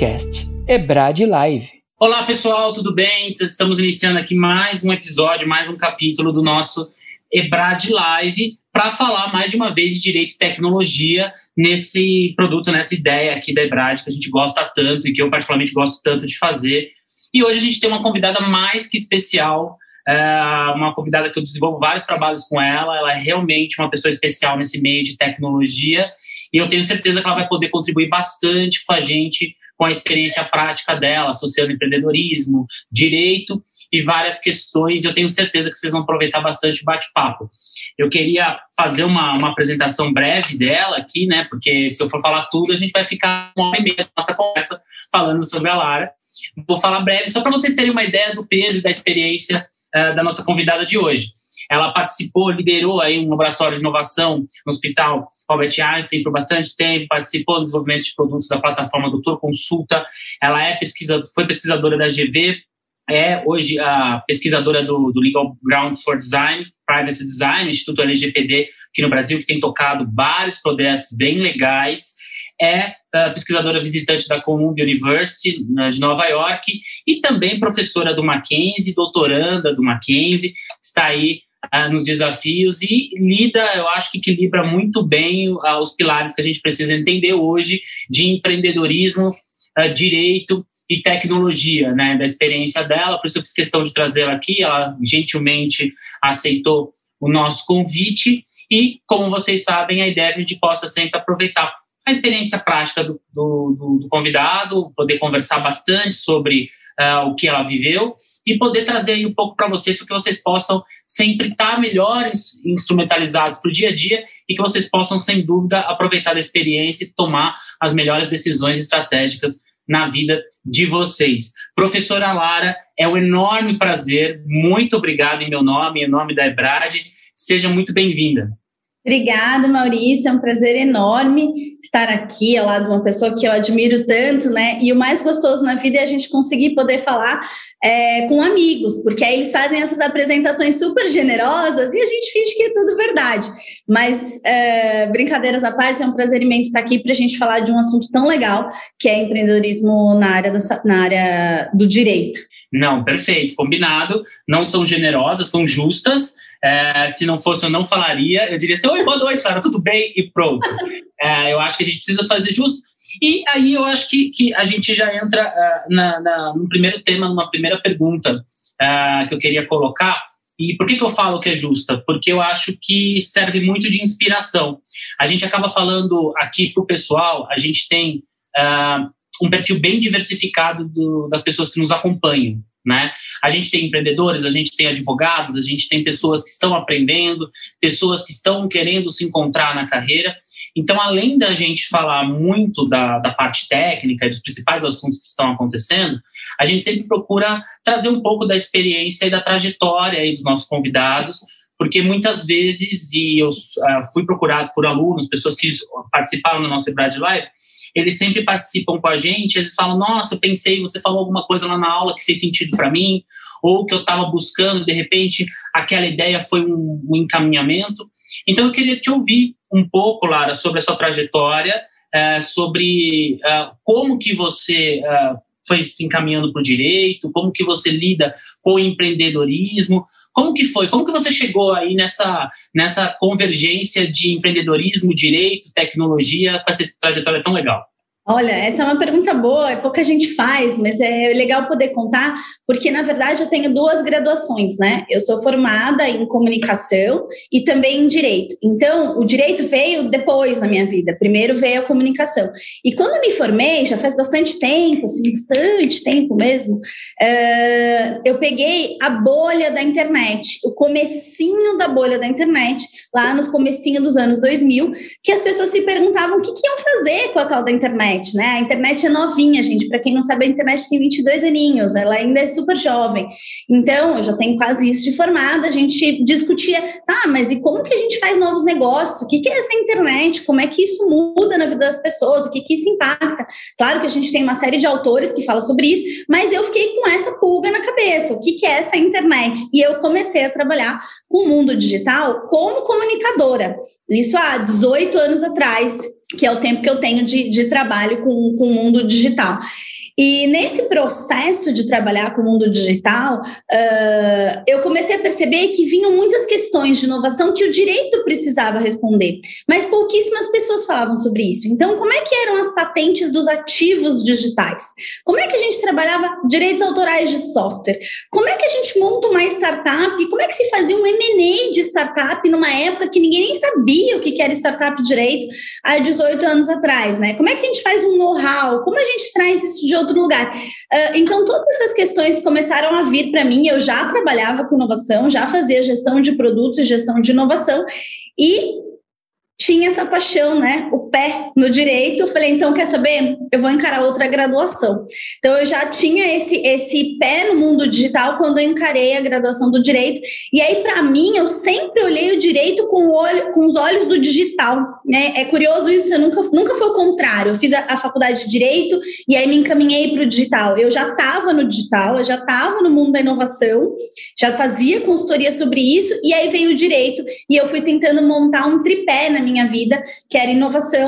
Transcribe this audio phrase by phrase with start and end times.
[0.00, 1.68] podcast Ebrad Live.
[1.98, 3.34] Olá pessoal, tudo bem?
[3.38, 6.90] Estamos iniciando aqui mais um episódio, mais um capítulo do nosso
[7.30, 12.94] Ebrad Live para falar mais de uma vez de direito e tecnologia nesse produto, nessa
[12.94, 16.24] ideia aqui da Ebrad que a gente gosta tanto e que eu particularmente gosto tanto
[16.24, 16.88] de fazer.
[17.34, 19.76] E hoje a gente tem uma convidada mais que especial,
[20.08, 20.14] é,
[20.76, 22.96] uma convidada que eu desenvolvo vários trabalhos com ela.
[22.96, 26.10] Ela é realmente uma pessoa especial nesse meio de tecnologia
[26.50, 29.90] e eu tenho certeza que ela vai poder contribuir bastante com a gente com a
[29.90, 35.04] experiência prática dela, associando empreendedorismo, direito e várias questões.
[35.04, 37.48] Eu tenho certeza que vocês vão aproveitar bastante o bate-papo.
[37.96, 41.46] Eu queria fazer uma, uma apresentação breve dela aqui, né?
[41.48, 44.08] Porque se eu for falar tudo, a gente vai ficar uma hora e meia da
[44.18, 46.10] nossa conversa falando sobre a Lara.
[46.68, 49.66] Vou falar breve, só para vocês terem uma ideia do peso e da experiência
[49.96, 51.32] uh, da nossa convidada de hoje.
[51.70, 57.06] Ela participou, liderou aí um laboratório de inovação no Hospital Albert Einstein por bastante tempo,
[57.08, 60.04] participou do desenvolvimento de produtos da plataforma Doutor Consulta.
[60.42, 62.60] Ela é pesquisa, foi pesquisadora da GV,
[63.08, 69.02] é hoje a pesquisadora do, do Legal Grounds for Design, Privacy Design, Instituto LGPD aqui
[69.02, 72.20] no Brasil, que tem tocado vários projetos bem legais
[72.60, 72.94] é
[73.32, 79.82] pesquisadora visitante da Columbia University de Nova York e também professora do Mackenzie, doutoranda do
[79.82, 81.40] Mackenzie, está aí
[81.90, 86.44] nos desafios e lida, eu acho que equilibra muito bem uh, os pilares que a
[86.44, 93.18] gente precisa entender hoje de empreendedorismo, uh, direito e tecnologia, né, da experiência dela.
[93.18, 94.62] Por isso eu fiz questão de trazê-la aqui.
[94.62, 100.40] Ela gentilmente aceitou o nosso convite e, como vocês sabem, a ideia é que a
[100.40, 101.72] gente possa sempre aproveitar
[102.06, 107.62] a experiência prática do, do, do convidado, poder conversar bastante sobre uh, o que ela
[107.62, 108.14] viveu
[108.46, 112.60] e poder trazer aí um pouco para vocês, para que vocês possam sempre estar melhores
[112.64, 117.04] instrumentalizados para o dia a dia e que vocês possam, sem dúvida, aproveitar da experiência
[117.04, 121.52] e tomar as melhores decisões estratégicas na vida de vocês.
[121.74, 126.94] Professora Lara, é um enorme prazer, muito obrigado em meu nome, em nome da Ebrad,
[127.34, 128.59] seja muito bem-vinda.
[129.04, 130.28] Obrigada, Maurício.
[130.28, 134.50] É um prazer enorme estar aqui ao lado de uma pessoa que eu admiro tanto,
[134.50, 134.78] né?
[134.82, 137.40] E o mais gostoso na vida é a gente conseguir poder falar
[137.82, 142.54] é, com amigos, porque aí eles fazem essas apresentações super generosas e a gente finge
[142.54, 143.48] que é tudo verdade.
[143.88, 147.60] Mas, é, brincadeiras à parte, é um prazer imenso estar aqui para a gente falar
[147.60, 152.38] de um assunto tão legal que é empreendedorismo na área, da, na área do direito.
[152.70, 154.22] Não, perfeito, combinado.
[154.46, 156.36] Não são generosas, são justas.
[156.62, 158.50] É, se não fosse, eu não falaria.
[158.50, 160.12] Eu diria assim: Oi, boa noite, Clara, tudo bem?
[160.16, 160.66] E pronto.
[161.22, 162.80] É, eu acho que a gente precisa fazer justo.
[163.22, 167.02] E aí eu acho que, que a gente já entra uh, na, na, no primeiro
[167.02, 170.18] tema, numa primeira pergunta uh, que eu queria colocar.
[170.58, 172.02] E por que, que eu falo que é justa?
[172.06, 174.78] Porque eu acho que serve muito de inspiração.
[175.18, 178.22] A gente acaba falando aqui para o pessoal, a gente tem
[178.58, 179.10] uh,
[179.42, 182.62] um perfil bem diversificado do, das pessoas que nos acompanham.
[182.84, 183.12] Né?
[183.44, 187.50] A gente tem empreendedores, a gente tem advogados, a gente tem pessoas que estão aprendendo,
[187.78, 190.34] pessoas que estão querendo se encontrar na carreira.
[190.74, 195.26] Então, além da gente falar muito da, da parte técnica e dos principais assuntos que
[195.26, 196.18] estão acontecendo,
[196.58, 200.66] a gente sempre procura trazer um pouco da experiência e da trajetória aí dos nossos
[200.66, 201.40] convidados,
[201.78, 205.70] porque muitas vezes, e eu uh, fui procurado por alunos, pessoas que
[206.12, 207.46] participaram do nosso Brad Live,
[207.94, 211.66] eles sempre participam com a gente, eles falam: Nossa, eu pensei, você falou alguma coisa
[211.66, 213.22] lá na aula que fez sentido para mim,
[213.62, 218.08] ou que eu estava buscando, de repente aquela ideia foi um, um, encaminhamento.
[218.46, 221.80] Então eu queria te ouvir um pouco, Lara, sobre a sua trajetória,
[222.12, 225.00] é, sobre é, como que você.
[225.04, 225.34] É,
[225.68, 230.04] foi se encaminhando para o direito, como que você lida com o empreendedorismo,
[230.40, 230.88] como que foi?
[230.88, 237.42] Como que você chegou aí nessa, nessa convergência de empreendedorismo, direito, tecnologia, com essa trajetória
[237.42, 237.89] tão legal?
[238.32, 242.32] Olha, essa é uma pergunta boa, é pouca gente faz, mas é legal poder contar,
[242.64, 245.04] porque na verdade eu tenho duas graduações, né?
[245.10, 248.54] Eu sou formada em comunicação e também em direito.
[248.62, 251.16] Então, o direito veio depois na minha vida.
[251.18, 252.48] Primeiro veio a comunicação.
[252.84, 258.38] E quando eu me formei, já faz bastante tempo, assim, bastante tempo mesmo, uh, eu
[258.38, 264.16] peguei a bolha da internet, o comecinho da bolha da internet, lá nos comecinho dos
[264.16, 267.64] anos 2000, que as pessoas se perguntavam o que, que iam fazer com a tal
[267.64, 268.46] da internet internet, né?
[268.46, 269.88] A internet é novinha, gente.
[269.88, 273.28] Para quem não sabe, a internet tem 22 aninhos, ela ainda é super jovem.
[273.68, 275.66] Então, eu já tenho quase isso de formada.
[275.66, 279.22] A gente discutia, tá, mas e como que a gente faz novos negócios?
[279.22, 280.42] O que, que é essa internet?
[280.42, 282.46] Como é que isso muda na vida das pessoas?
[282.46, 283.46] O que, que isso impacta?
[283.78, 286.62] Claro que a gente tem uma série de autores que falam sobre isso, mas eu
[286.64, 288.34] fiquei com essa pulga na cabeça.
[288.34, 289.60] O que, que é essa internet?
[289.72, 293.76] E eu comecei a trabalhar com o mundo digital como comunicadora.
[294.08, 298.22] Isso há 18 anos atrás que é o tempo que eu tenho de, de trabalho
[298.22, 299.58] com, com o mundo digital.
[300.16, 305.84] E nesse processo de trabalhar com o mundo digital, uh, eu comecei a perceber que
[305.84, 311.50] vinham muitas questões de inovação que o direito precisava responder, mas pouquíssimas pessoas falavam sobre
[311.50, 311.68] isso.
[311.68, 314.84] Então, como é que eram as patentes dos ativos digitais?
[315.24, 317.98] Como é que a gente trabalhava direitos autorais de software?
[318.30, 320.28] Como é que a gente monta uma startup?
[320.28, 324.16] Como é que se fazia um M&A de startup numa época que ninguém nem sabia
[324.16, 325.48] o que era startup direito
[325.82, 327.34] há 18 anos atrás, né?
[327.34, 328.82] Como é que a gente faz um know-how?
[328.82, 330.54] Como a gente traz isso de outro lugar.
[330.54, 333.66] Uh, então, todas essas questões começaram a vir para mim.
[333.66, 337.84] Eu já trabalhava com inovação, já fazia gestão de produtos e gestão de inovação,
[338.38, 338.80] e
[339.60, 340.88] tinha essa paixão, né?
[340.90, 342.26] O pé no direito.
[342.28, 343.36] Falei, então, quer saber?
[343.52, 345.06] Eu vou encarar outra graduação.
[345.38, 349.70] Então, eu já tinha esse, esse pé no mundo digital quando eu encarei a graduação
[349.70, 350.20] do direito.
[350.52, 354.04] E aí, para mim, eu sempre olhei o direito com, o olho, com os olhos
[354.06, 355.32] do digital, né?
[355.36, 357.52] É curioso isso, eu nunca, nunca foi o contrário.
[357.52, 360.78] Eu fiz a, a faculdade de direito e aí me encaminhei para o digital.
[360.78, 363.94] Eu já estava no digital, eu já estava no mundo da inovação,
[364.38, 368.66] já fazia consultoria sobre isso, e aí veio o direito e eu fui tentando montar
[368.66, 370.99] um tripé na minha vida, que era inovação,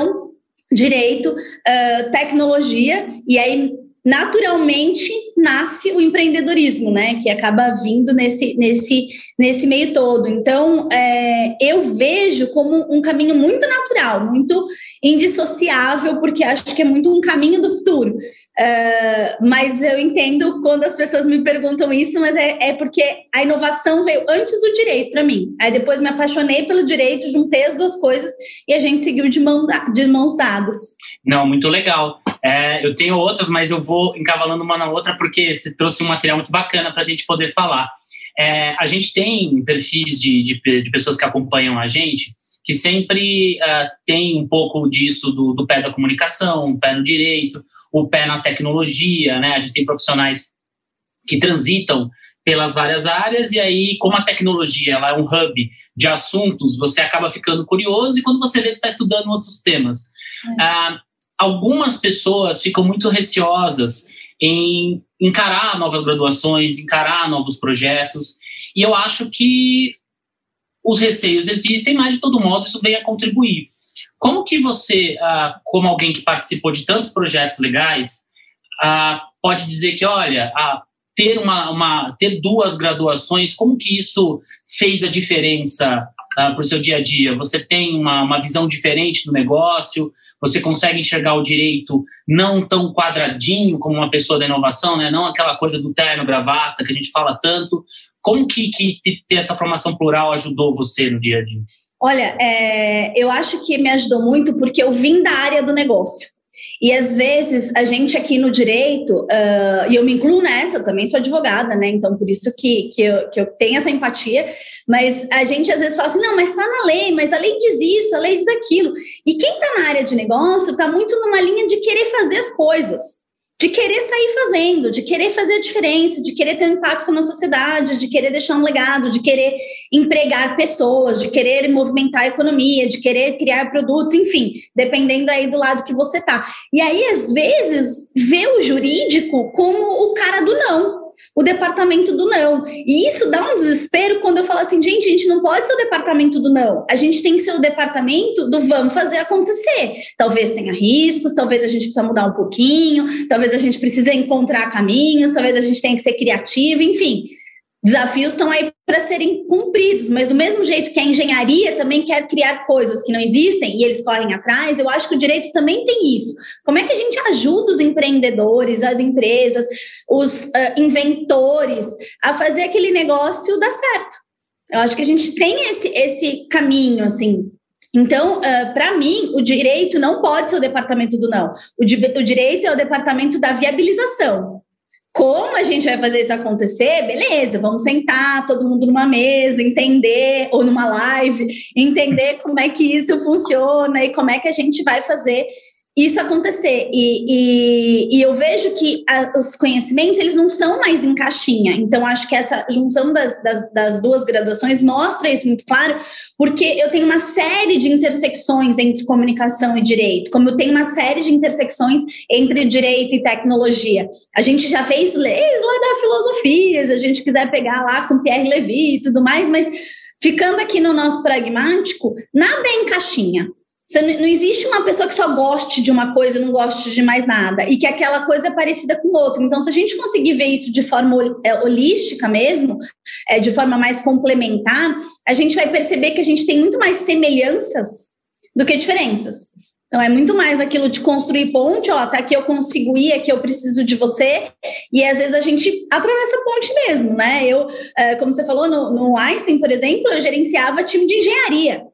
[0.71, 3.71] direito, uh, tecnologia, e aí
[4.05, 7.19] naturalmente nasce o empreendedorismo, né?
[7.21, 9.07] Que acaba vindo nesse, nesse,
[9.39, 10.27] nesse meio todo.
[10.27, 14.67] Então, é, eu vejo como um caminho muito natural, muito
[15.01, 18.17] indissociável, porque acho que é muito um caminho do futuro.
[18.59, 23.03] Uh, mas eu entendo quando as pessoas me perguntam isso, mas é, é porque
[23.33, 25.55] a inovação veio antes do direito para mim.
[25.59, 28.31] Aí depois me apaixonei pelo direito, juntei as duas coisas
[28.67, 30.95] e a gente seguiu de, mão, de mãos dadas.
[31.25, 32.21] Não, muito legal.
[32.45, 36.07] É, eu tenho outras, mas eu vou encavalando uma na outra porque você trouxe um
[36.07, 37.89] material muito bacana para a gente poder falar.
[38.37, 43.57] É, a gente tem perfis de, de, de pessoas que acompanham a gente que sempre
[43.57, 48.07] uh, tem um pouco disso do, do, pé da comunicação, o pé no direito, o
[48.07, 49.53] pé na tecnologia, né?
[49.53, 50.53] A gente tem profissionais
[51.27, 52.09] que transitam
[52.43, 57.01] pelas várias áreas e aí, como a tecnologia ela é um hub de assuntos, você
[57.01, 60.03] acaba ficando curioso e quando você vê, você está estudando outros temas.
[60.53, 60.99] Uh,
[61.37, 64.05] algumas pessoas ficam muito receosas
[64.41, 68.37] em encarar novas graduações, encarar novos projetos,
[68.75, 69.95] e eu acho que
[70.83, 73.69] os receios existem, mas de todo modo isso vem a contribuir.
[74.19, 78.23] Como que você, ah, como alguém que participou de tantos projetos legais,
[78.81, 80.83] ah, pode dizer que, olha, ah,
[81.15, 84.41] ter uma, uma, ter duas graduações, como que isso
[84.77, 87.35] fez a diferença para o seu dia a dia?
[87.35, 90.11] Você tem uma, uma visão diferente do negócio?
[90.41, 95.11] Você consegue enxergar o direito não tão quadradinho como uma pessoa da inovação, né?
[95.11, 97.85] Não aquela coisa do terno gravata que a gente fala tanto.
[98.23, 101.61] Como que, que ter essa formação plural ajudou você no dia a dia?
[102.01, 106.27] Olha, é, eu acho que me ajudou muito porque eu vim da área do negócio.
[106.81, 110.83] E às vezes a gente aqui no direito, uh, e eu me incluo nessa, eu
[110.83, 111.87] também sou advogada, né?
[111.87, 114.53] Então por isso que, que, eu, que eu tenho essa empatia,
[114.87, 117.57] mas a gente às vezes fala assim: não, mas está na lei, mas a lei
[117.57, 118.93] diz isso, a lei diz aquilo.
[119.25, 122.49] E quem está na área de negócio está muito numa linha de querer fazer as
[122.49, 123.22] coisas
[123.61, 127.23] de querer sair fazendo, de querer fazer a diferença, de querer ter um impacto na
[127.23, 129.55] sociedade, de querer deixar um legado, de querer
[129.91, 135.57] empregar pessoas, de querer movimentar a economia, de querer criar produtos, enfim, dependendo aí do
[135.57, 136.45] lado que você tá.
[136.73, 141.02] E aí, às vezes, vê o jurídico como o cara do não,
[141.35, 142.65] o departamento do não.
[142.67, 145.73] E isso dá um desespero quando eu falo assim, gente, a gente não pode ser
[145.73, 146.85] o departamento do não.
[146.89, 149.95] A gente tem que ser o departamento do vamos fazer acontecer.
[150.17, 154.71] Talvez tenha riscos, talvez a gente precisa mudar um pouquinho, talvez a gente precise encontrar
[154.71, 157.25] caminhos, talvez a gente tenha que ser criativo, enfim
[157.83, 162.27] desafios estão aí para serem cumpridos, mas do mesmo jeito que a engenharia também quer
[162.27, 165.85] criar coisas que não existem e eles correm atrás, eu acho que o direito também
[165.85, 166.33] tem isso.
[166.65, 169.65] Como é que a gente ajuda os empreendedores, as empresas,
[170.09, 171.87] os uh, inventores
[172.21, 174.17] a fazer aquele negócio dar certo?
[174.71, 177.51] Eu acho que a gente tem esse, esse caminho, assim,
[177.95, 181.51] então, uh, para mim, o direito não pode ser o departamento do não.
[181.77, 184.62] O direito é o departamento da viabilização.
[185.13, 187.03] Como a gente vai fazer isso acontecer?
[187.03, 192.95] Beleza, vamos sentar todo mundo numa mesa, entender, ou numa live, entender como é que
[192.95, 195.45] isso funciona e como é que a gente vai fazer
[195.95, 196.89] isso acontecer.
[196.91, 201.73] E, e, e eu vejo que a, os conhecimentos, eles não são mais em caixinha.
[201.73, 205.95] Então, acho que essa junção das, das, das, duas graduações mostra isso muito claro,
[206.37, 210.85] porque eu tenho uma série de intersecções entre comunicação e direito, como eu tenho uma
[210.85, 214.09] série de intersecções entre direito e tecnologia.
[214.35, 218.19] A gente já fez leis lá da filosofia, se a gente quiser pegar lá com
[218.19, 219.69] Pierre Levy e tudo mais, mas
[220.21, 223.47] ficando aqui no nosso pragmático, nada é em caixinha.
[223.85, 227.03] Você, não existe uma pessoa que só goste de uma coisa e não goste de
[227.03, 229.43] mais nada, e que aquela coisa é parecida com outra.
[229.43, 232.77] Então, se a gente conseguir ver isso de forma é, holística mesmo,
[233.29, 234.95] é, de forma mais complementar,
[235.27, 238.13] a gente vai perceber que a gente tem muito mais semelhanças
[238.55, 239.47] do que diferenças.
[239.87, 243.31] Então, é muito mais aquilo de construir ponte, ó, tá aqui eu consigo ir, aqui
[243.31, 244.47] eu preciso de você,
[244.91, 247.45] e às vezes a gente atravessa a ponte mesmo, né?
[247.45, 251.92] Eu, é, como você falou, no, no Einstein, por exemplo, eu gerenciava time de engenharia.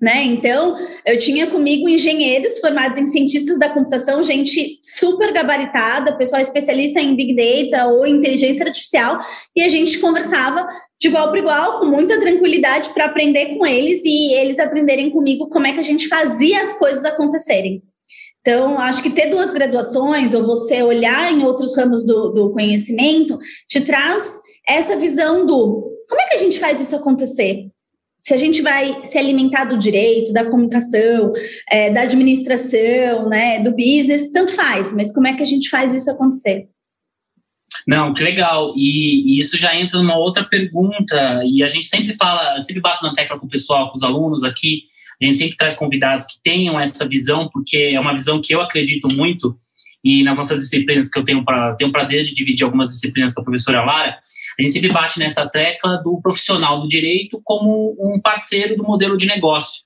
[0.00, 0.24] Né?
[0.24, 6.98] Então, eu tinha comigo engenheiros formados em cientistas da computação, gente super gabaritada, pessoal especialista
[6.98, 9.20] em Big Data ou inteligência artificial,
[9.54, 10.66] e a gente conversava
[10.98, 15.50] de igual para igual, com muita tranquilidade para aprender com eles e eles aprenderem comigo
[15.50, 17.82] como é que a gente fazia as coisas acontecerem.
[18.40, 23.38] Então, acho que ter duas graduações ou você olhar em outros ramos do, do conhecimento
[23.68, 27.70] te traz essa visão do como é que a gente faz isso acontecer?
[28.22, 31.32] Se a gente vai se alimentar do direito, da comunicação,
[31.70, 35.94] é, da administração, né, do business, tanto faz, mas como é que a gente faz
[35.94, 36.68] isso acontecer?
[37.86, 38.72] Não, que legal.
[38.76, 41.40] E, e, isso já entra numa outra pergunta.
[41.44, 44.02] E a gente sempre fala, eu sempre bato na tecla com o pessoal, com os
[44.02, 44.82] alunos aqui.
[45.20, 48.60] A gente sempre traz convidados que tenham essa visão, porque é uma visão que eu
[48.60, 49.58] acredito muito.
[50.02, 53.42] E nas nossas disciplinas que eu tenho para tenho prazer de dividir algumas disciplinas com
[53.42, 54.18] a professora Lara,
[54.60, 59.16] a gente sempre bate nessa tecla do profissional do direito como um parceiro do modelo
[59.16, 59.82] de negócio.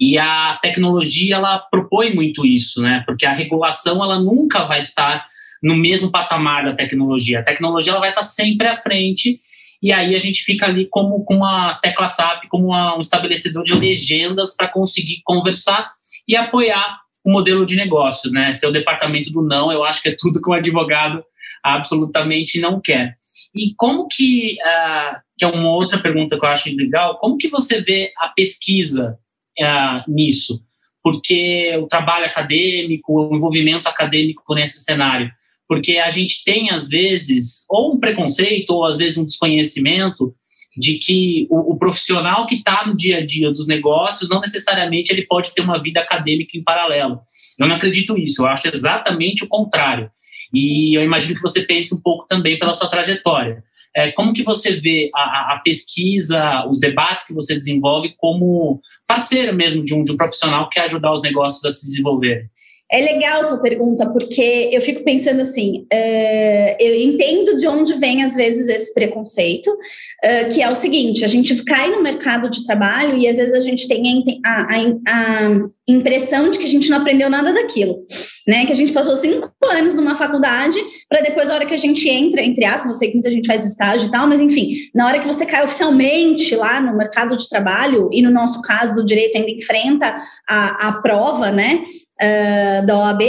[0.00, 3.04] E a tecnologia ela propõe muito isso, né?
[3.06, 5.26] Porque a regulação ela nunca vai estar
[5.62, 7.38] no mesmo patamar da tecnologia.
[7.38, 9.40] A tecnologia ela vai estar sempre à frente
[9.80, 13.62] e aí a gente fica ali como com uma tecla SAP, como uma, um estabelecedor
[13.62, 15.92] de legendas para conseguir conversar
[16.26, 18.52] e apoiar o modelo de negócio, né?
[18.52, 21.22] Ser o departamento do não, eu acho que é tudo que o advogado
[21.62, 23.16] absolutamente não quer.
[23.54, 27.48] E como que, uh, que é uma outra pergunta que eu acho legal, como que
[27.48, 29.18] você vê a pesquisa
[29.60, 30.62] uh, nisso?
[31.02, 35.30] Porque o trabalho acadêmico, o envolvimento acadêmico nesse cenário,
[35.68, 40.34] porque a gente tem, às vezes, ou um preconceito, ou às vezes um desconhecimento
[40.76, 45.10] de que o, o profissional que está no dia a dia dos negócios, não necessariamente
[45.10, 47.20] ele pode ter uma vida acadêmica em paralelo.
[47.58, 50.10] Eu não acredito nisso, eu acho exatamente o contrário.
[50.56, 53.62] E eu imagino que você pense um pouco também pela sua trajetória.
[53.94, 59.54] É, como que você vê a, a, pesquisa, os debates que você desenvolve como parceiro
[59.54, 62.50] mesmo de um, de um profissional que quer ajudar os negócios a se desenvolver?
[62.90, 68.22] É legal tua pergunta, porque eu fico pensando assim, uh, eu entendo de onde vem
[68.22, 72.64] às vezes esse preconceito, uh, que é o seguinte, a gente cai no mercado de
[72.64, 74.76] trabalho e às vezes a gente tem a, a,
[75.08, 78.04] a impressão de que a gente não aprendeu nada daquilo,
[78.46, 78.64] né?
[78.66, 80.78] Que a gente passou cinco anos numa faculdade
[81.08, 83.48] para depois, a hora que a gente entra, entre aspas, não sei que muita gente
[83.48, 87.36] faz estágio e tal, mas enfim, na hora que você cai oficialmente lá no mercado
[87.36, 90.16] de trabalho, e no nosso caso do direito ainda enfrenta
[90.48, 91.84] a, a prova, né?
[92.22, 93.22] Uh, da OAB,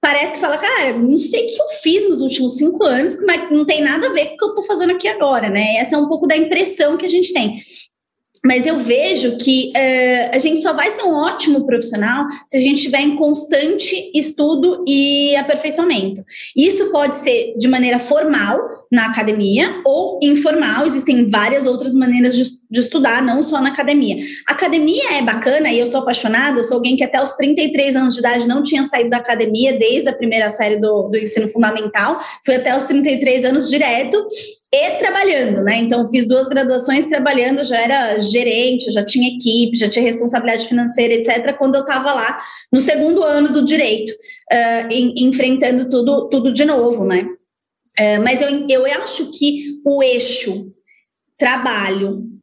[0.00, 3.50] parece que fala, cara, não sei o que eu fiz nos últimos cinco anos, mas
[3.50, 5.76] não tem nada a ver com o que eu estou fazendo aqui agora, né?
[5.76, 7.62] Essa é um pouco da impressão que a gente tem.
[8.44, 12.60] Mas eu vejo que uh, a gente só vai ser um ótimo profissional se a
[12.60, 16.22] gente estiver em constante estudo e aperfeiçoamento.
[16.54, 18.58] Isso pode ser de maneira formal,
[18.92, 24.16] na academia, ou informal, existem várias outras maneiras de, de estudar, não só na academia.
[24.46, 28.14] academia é bacana e eu sou apaixonada, eu sou alguém que até os 33 anos
[28.14, 32.20] de idade não tinha saído da academia desde a primeira série do, do ensino fundamental,
[32.44, 34.26] fui até os 33 anos direto
[34.72, 35.76] e trabalhando, né?
[35.76, 41.14] Então, fiz duas graduações trabalhando, já era gerente, já tinha equipe, já tinha responsabilidade financeira,
[41.14, 46.52] etc., quando eu estava lá no segundo ano do direito, uh, em, enfrentando tudo, tudo
[46.52, 47.24] de novo, né?
[48.00, 50.74] Uh, mas eu, eu acho que o eixo
[51.38, 52.33] trabalho,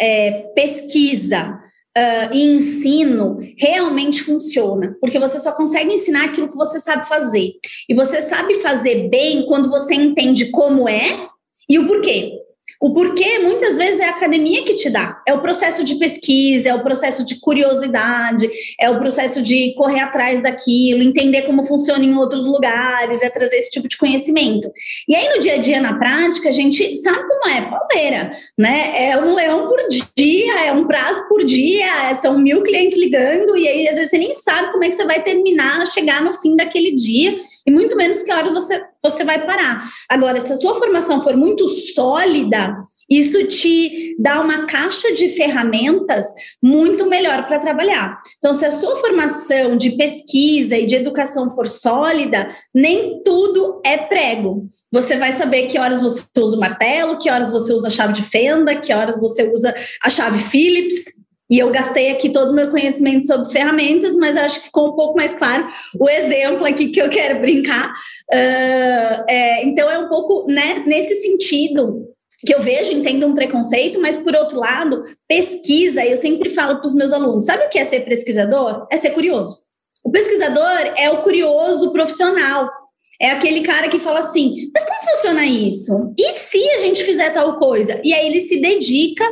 [0.00, 6.78] é, pesquisa, Uh, e ensino realmente funciona, porque você só consegue ensinar aquilo que você
[6.78, 7.50] sabe fazer.
[7.88, 11.28] E você sabe fazer bem quando você entende como é
[11.68, 12.39] e o porquê?
[12.80, 15.20] O porquê, muitas vezes, é a academia que te dá.
[15.28, 18.48] É o processo de pesquisa, é o processo de curiosidade,
[18.80, 23.56] é o processo de correr atrás daquilo, entender como funciona em outros lugares, é trazer
[23.56, 24.72] esse tipo de conhecimento.
[25.06, 29.10] E aí, no dia a dia, na prática, a gente sabe como é, pauleira, né?
[29.10, 29.78] É um leão por
[30.16, 34.18] dia, é um prazo por dia, são mil clientes ligando, e aí, às vezes, você
[34.18, 37.96] nem sabe como é que você vai terminar, chegar no fim daquele dia e muito
[37.96, 39.88] menos que hora você, você vai parar.
[40.08, 42.76] Agora, se a sua formação for muito sólida,
[43.08, 46.26] isso te dá uma caixa de ferramentas
[46.62, 48.20] muito melhor para trabalhar.
[48.38, 53.96] Então, se a sua formação de pesquisa e de educação for sólida, nem tudo é
[53.96, 54.68] prego.
[54.92, 58.12] Você vai saber que horas você usa o martelo, que horas você usa a chave
[58.12, 59.74] de fenda, que horas você usa
[60.04, 61.20] a chave Phillips,
[61.50, 64.94] E eu gastei aqui todo o meu conhecimento sobre ferramentas, mas acho que ficou um
[64.94, 65.66] pouco mais claro
[65.98, 67.92] o exemplo aqui que eu quero brincar.
[68.32, 72.08] Uh, é, então, é um pouco né, nesse sentido
[72.46, 76.86] que eu vejo, entendo um preconceito, mas por outro lado, pesquisa, eu sempre falo para
[76.86, 78.86] os meus alunos: sabe o que é ser pesquisador?
[78.90, 79.64] É ser curioso.
[80.04, 82.70] O pesquisador é o curioso profissional.
[83.20, 86.14] É aquele cara que fala assim: mas como funciona isso?
[86.18, 88.00] E se a gente fizer tal coisa?
[88.02, 89.24] E aí ele se dedica,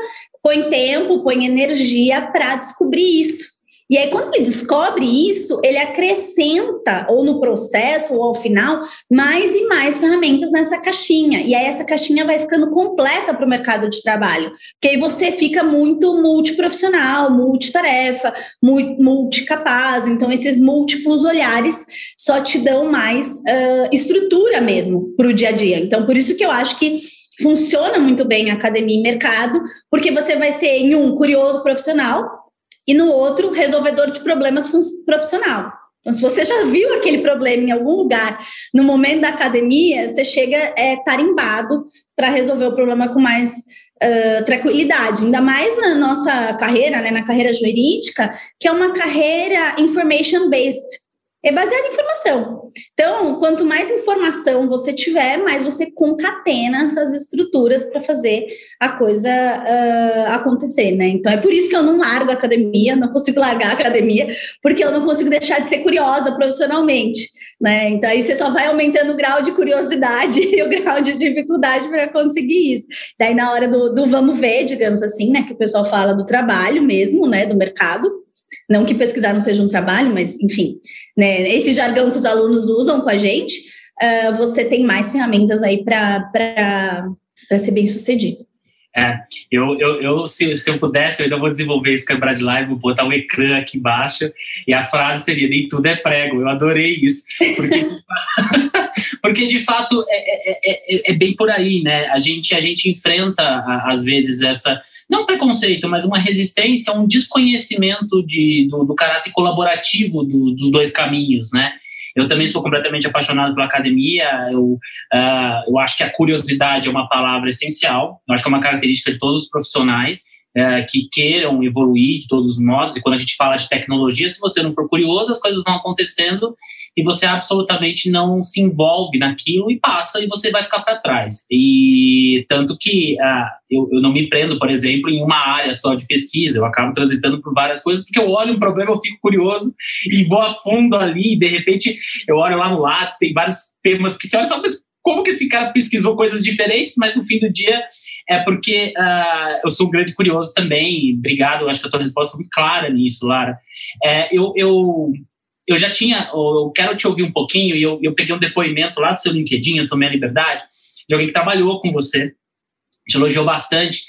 [0.43, 3.58] põe tempo, põe energia para descobrir isso.
[3.91, 8.81] E aí, quando ele descobre isso, ele acrescenta, ou no processo, ou ao final,
[9.11, 11.41] mais e mais ferramentas nessa caixinha.
[11.41, 14.53] E aí, essa caixinha vai ficando completa para o mercado de trabalho.
[14.75, 20.07] Porque aí você fica muito multiprofissional, multitarefa, multicapaz.
[20.07, 25.53] Então, esses múltiplos olhares só te dão mais uh, estrutura mesmo para o dia a
[25.53, 25.79] dia.
[25.79, 26.99] Então, por isso que eu acho que
[27.41, 32.38] funciona muito bem academia e mercado, porque você vai ser, em um, curioso profissional,
[32.89, 34.69] e no outro, resolvedor de problemas
[35.05, 35.71] profissional.
[36.01, 38.43] Então, se você já viu aquele problema em algum lugar
[38.73, 43.59] no momento da academia, você chega é, tarimbado para resolver o problema com mais
[44.03, 45.25] uh, tranquilidade.
[45.25, 51.08] Ainda mais na nossa carreira, né, na carreira jurídica, que é uma carreira information-based
[51.49, 52.71] é baseado em informação.
[52.93, 58.47] Então, quanto mais informação você tiver, mais você concatena essas estruturas para fazer
[58.81, 61.09] a coisa uh, acontecer, né?
[61.09, 64.29] Então, é por isso que eu não largo a academia, não consigo largar a academia,
[64.63, 67.29] porque eu não consigo deixar de ser curiosa profissionalmente.
[67.61, 67.89] Né?
[67.89, 71.89] Então, aí você só vai aumentando o grau de curiosidade e o grau de dificuldade
[71.89, 72.87] para conseguir isso.
[73.19, 76.25] Daí, na hora do, do vamos ver, digamos assim, né, que o pessoal fala do
[76.25, 78.09] trabalho mesmo, né, do mercado,
[78.69, 80.77] não que pesquisar não seja um trabalho, mas, enfim,
[81.17, 83.61] né, esse jargão que os alunos usam com a gente,
[84.03, 87.09] uh, você tem mais ferramentas aí para
[87.59, 88.49] ser bem sucedido.
[88.97, 92.43] É, eu, eu, eu se, se, eu pudesse, eu ainda vou desenvolver esse câmera de
[92.43, 94.29] live, vou botar um ecrã aqui embaixo
[94.67, 96.41] e a frase seria: nem tudo é prego.
[96.41, 97.23] Eu adorei isso,
[97.55, 97.87] porque,
[99.23, 102.07] porque de fato é, é, é, é, bem por aí, né?
[102.07, 108.25] A gente, a gente enfrenta, às vezes, essa não preconceito, mas uma resistência, um desconhecimento
[108.25, 111.73] de, do, do caráter colaborativo dos, dos dois caminhos, né?
[112.15, 114.49] Eu também sou completamente apaixonado pela academia.
[114.51, 118.21] Eu, uh, eu acho que a curiosidade é uma palavra essencial.
[118.29, 120.25] Eu acho que é uma característica de todos os profissionais
[120.57, 122.97] é, que queiram evoluir de todos os modos.
[122.97, 125.77] E quando a gente fala de tecnologia, se você não for curioso, as coisas vão
[125.77, 126.55] acontecendo
[126.97, 131.47] e você absolutamente não se envolve naquilo e passa e você vai ficar para trás.
[131.51, 135.95] E tanto que ah, eu, eu não me prendo, por exemplo, em uma área só
[135.95, 139.19] de pesquisa, eu acabo transitando por várias coisas, porque eu olho um problema, eu fico
[139.21, 139.73] curioso
[140.11, 143.75] e vou a fundo ali, e de repente eu olho lá no Lattes, tem vários
[143.83, 147.15] temas que você olha e fala, mas como que esse cara pesquisou coisas diferentes, mas
[147.15, 147.83] no fim do dia
[148.29, 151.15] é porque uh, eu sou um grande curioso também.
[151.19, 153.59] Obrigado, acho que a tua resposta foi muito clara nisso, Lara.
[154.05, 155.13] É, eu, eu,
[155.67, 159.01] eu já tinha, eu quero te ouvir um pouquinho, e eu, eu peguei um depoimento
[159.01, 160.65] lá do seu LinkedIn, eu tomei a liberdade,
[161.09, 162.35] de alguém que trabalhou com você,
[163.09, 164.05] te elogiou bastante,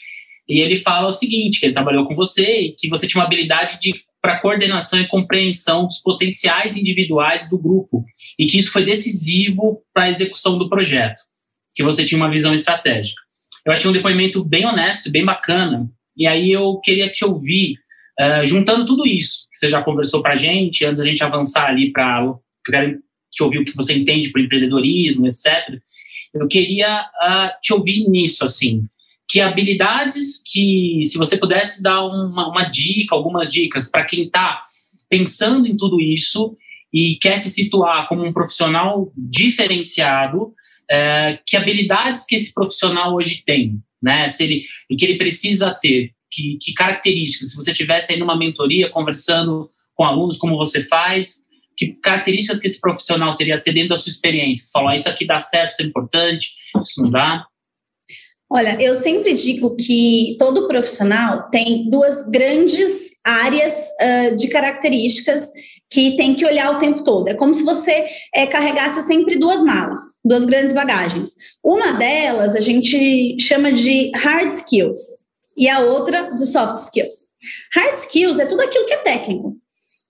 [0.47, 3.27] e ele fala o seguinte, que ele trabalhou com você e que você tinha uma
[3.27, 8.05] habilidade de para coordenação e compreensão dos potenciais individuais do grupo
[8.37, 11.21] e que isso foi decisivo para a execução do projeto,
[11.73, 13.21] que você tinha uma visão estratégica.
[13.65, 17.75] Eu achei um depoimento bem honesto, bem bacana, e aí eu queria te ouvir,
[18.19, 21.67] uh, juntando tudo isso que você já conversou para a gente, antes da gente avançar
[21.67, 22.21] ali para.
[22.23, 22.99] Eu quero
[23.31, 25.79] te ouvir o que você entende por empreendedorismo, etc.
[26.33, 28.83] Eu queria uh, te ouvir nisso, assim
[29.29, 34.63] que habilidades que, se você pudesse dar uma, uma dica, algumas dicas para quem está
[35.07, 36.57] pensando em tudo isso
[36.91, 40.51] e quer se situar como um profissional diferenciado,
[40.89, 44.27] é, que habilidades que esse profissional hoje tem, né?
[44.27, 48.35] Se ele, e que ele precisa ter, que, que características, se você tivesse aí numa
[48.35, 51.35] mentoria conversando com alunos, como você faz,
[51.77, 54.67] que características que esse profissional teria ter dentro da sua experiência?
[54.75, 56.47] Ah, isso aqui dá certo, isso é importante,
[56.81, 57.45] isso não dá.
[58.51, 65.51] Olha, eu sempre digo que todo profissional tem duas grandes áreas uh, de características
[65.87, 67.27] que tem que olhar o tempo todo.
[67.27, 71.35] É como se você é, carregasse sempre duas malas, duas grandes bagagens.
[71.63, 74.97] Uma delas a gente chama de hard skills
[75.55, 77.29] e a outra de soft skills.
[77.73, 79.57] Hard skills é tudo aquilo que é técnico.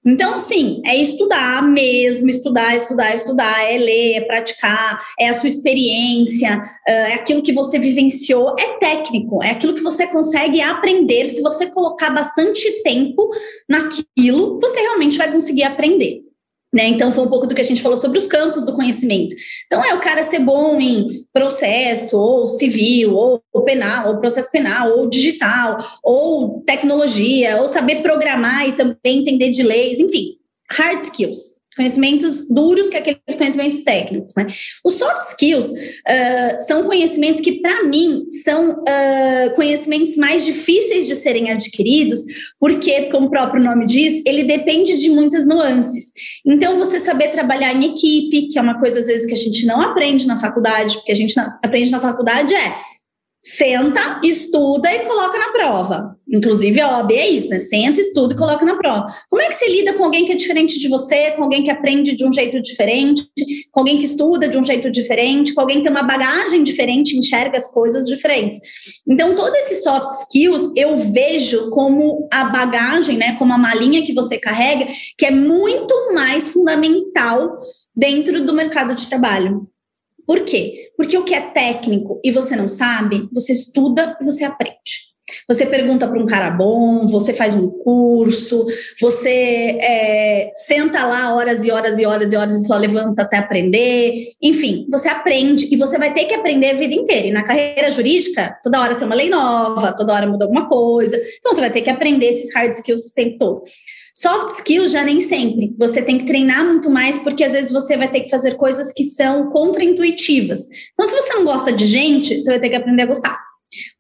[0.06, 5.50] Então, sim, é estudar mesmo, estudar, estudar, estudar, é ler, é praticar, é a sua
[5.50, 11.26] experiência, é aquilo que você vivenciou, é técnico, é aquilo que você consegue aprender.
[11.26, 13.30] Se você colocar bastante tempo
[13.68, 16.29] naquilo, você realmente vai conseguir aprender.
[16.74, 16.88] Né?
[16.88, 19.36] Então, foi um pouco do que a gente falou sobre os campos do conhecimento.
[19.66, 24.52] Então, é o cara ser bom em processo, ou civil, ou, ou penal, ou processo
[24.52, 30.36] penal, ou digital, ou tecnologia, ou saber programar e também entender de leis, enfim,
[30.72, 34.48] hard skills conhecimentos duros que aqueles conhecimentos técnicos, né?
[34.84, 41.15] Os soft skills uh, são conhecimentos que, para mim, são uh, conhecimentos mais difíceis de
[41.15, 42.20] serem adquiridos,
[42.60, 46.12] porque, como o próprio nome diz, ele depende de muitas nuances.
[46.46, 49.65] Então, você saber trabalhar em equipe, que é uma coisa, às vezes, que a gente
[49.65, 52.76] não aprende na faculdade, porque a gente aprende na faculdade é
[53.41, 56.15] senta, estuda e coloca na prova.
[56.32, 57.58] Inclusive, a OAB é isso, né?
[57.58, 59.06] Senta, estuda e coloca na prova.
[59.30, 61.71] Como é que você lida com alguém que é diferente de você, com alguém que
[61.71, 63.23] aprende de um jeito diferente,
[63.71, 67.17] com alguém que estuda de um jeito diferente, com alguém que tem uma bagagem diferente,
[67.17, 68.60] enxerga as coisas diferentes?
[69.08, 73.36] Então, todos esses soft skills eu vejo como a bagagem, né?
[73.38, 74.86] Como a malinha que você carrega,
[75.17, 77.58] que é muito mais fundamental
[77.95, 79.67] dentro do mercado de trabalho.
[80.30, 80.92] Por quê?
[80.96, 85.10] Porque o que é técnico e você não sabe, você estuda e você aprende.
[85.48, 88.68] Você pergunta para um cara bom, você faz um curso,
[89.02, 93.38] você é, senta lá horas e horas e horas e horas e só levanta até
[93.38, 94.13] aprender.
[94.39, 97.26] Enfim, você aprende e você vai ter que aprender a vida inteira.
[97.26, 101.20] E na carreira jurídica, toda hora tem uma lei nova, toda hora muda alguma coisa.
[101.39, 103.63] Então você vai ter que aprender esses hard skills o tempo todo.
[104.15, 105.74] Soft skills já nem sempre.
[105.78, 108.91] Você tem que treinar muito mais, porque às vezes você vai ter que fazer coisas
[108.91, 110.67] que são contraintuitivas.
[110.93, 113.39] Então, se você não gosta de gente, você vai ter que aprender a gostar.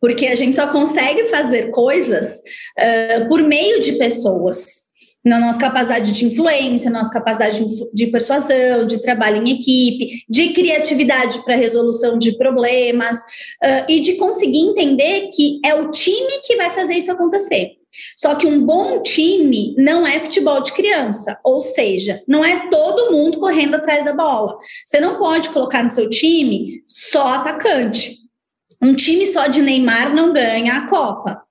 [0.01, 2.39] Porque a gente só consegue fazer coisas
[2.77, 4.89] uh, por meio de pessoas.
[5.23, 11.43] Na nossa capacidade de influência, nossa capacidade de persuasão, de trabalho em equipe, de criatividade
[11.43, 16.71] para resolução de problemas uh, e de conseguir entender que é o time que vai
[16.71, 17.78] fazer isso acontecer.
[18.15, 23.11] Só que um bom time não é futebol de criança, ou seja, não é todo
[23.11, 24.57] mundo correndo atrás da bola.
[24.85, 28.17] Você não pode colocar no seu time só atacante.
[28.81, 31.41] Um time só de Neymar não ganha a Copa.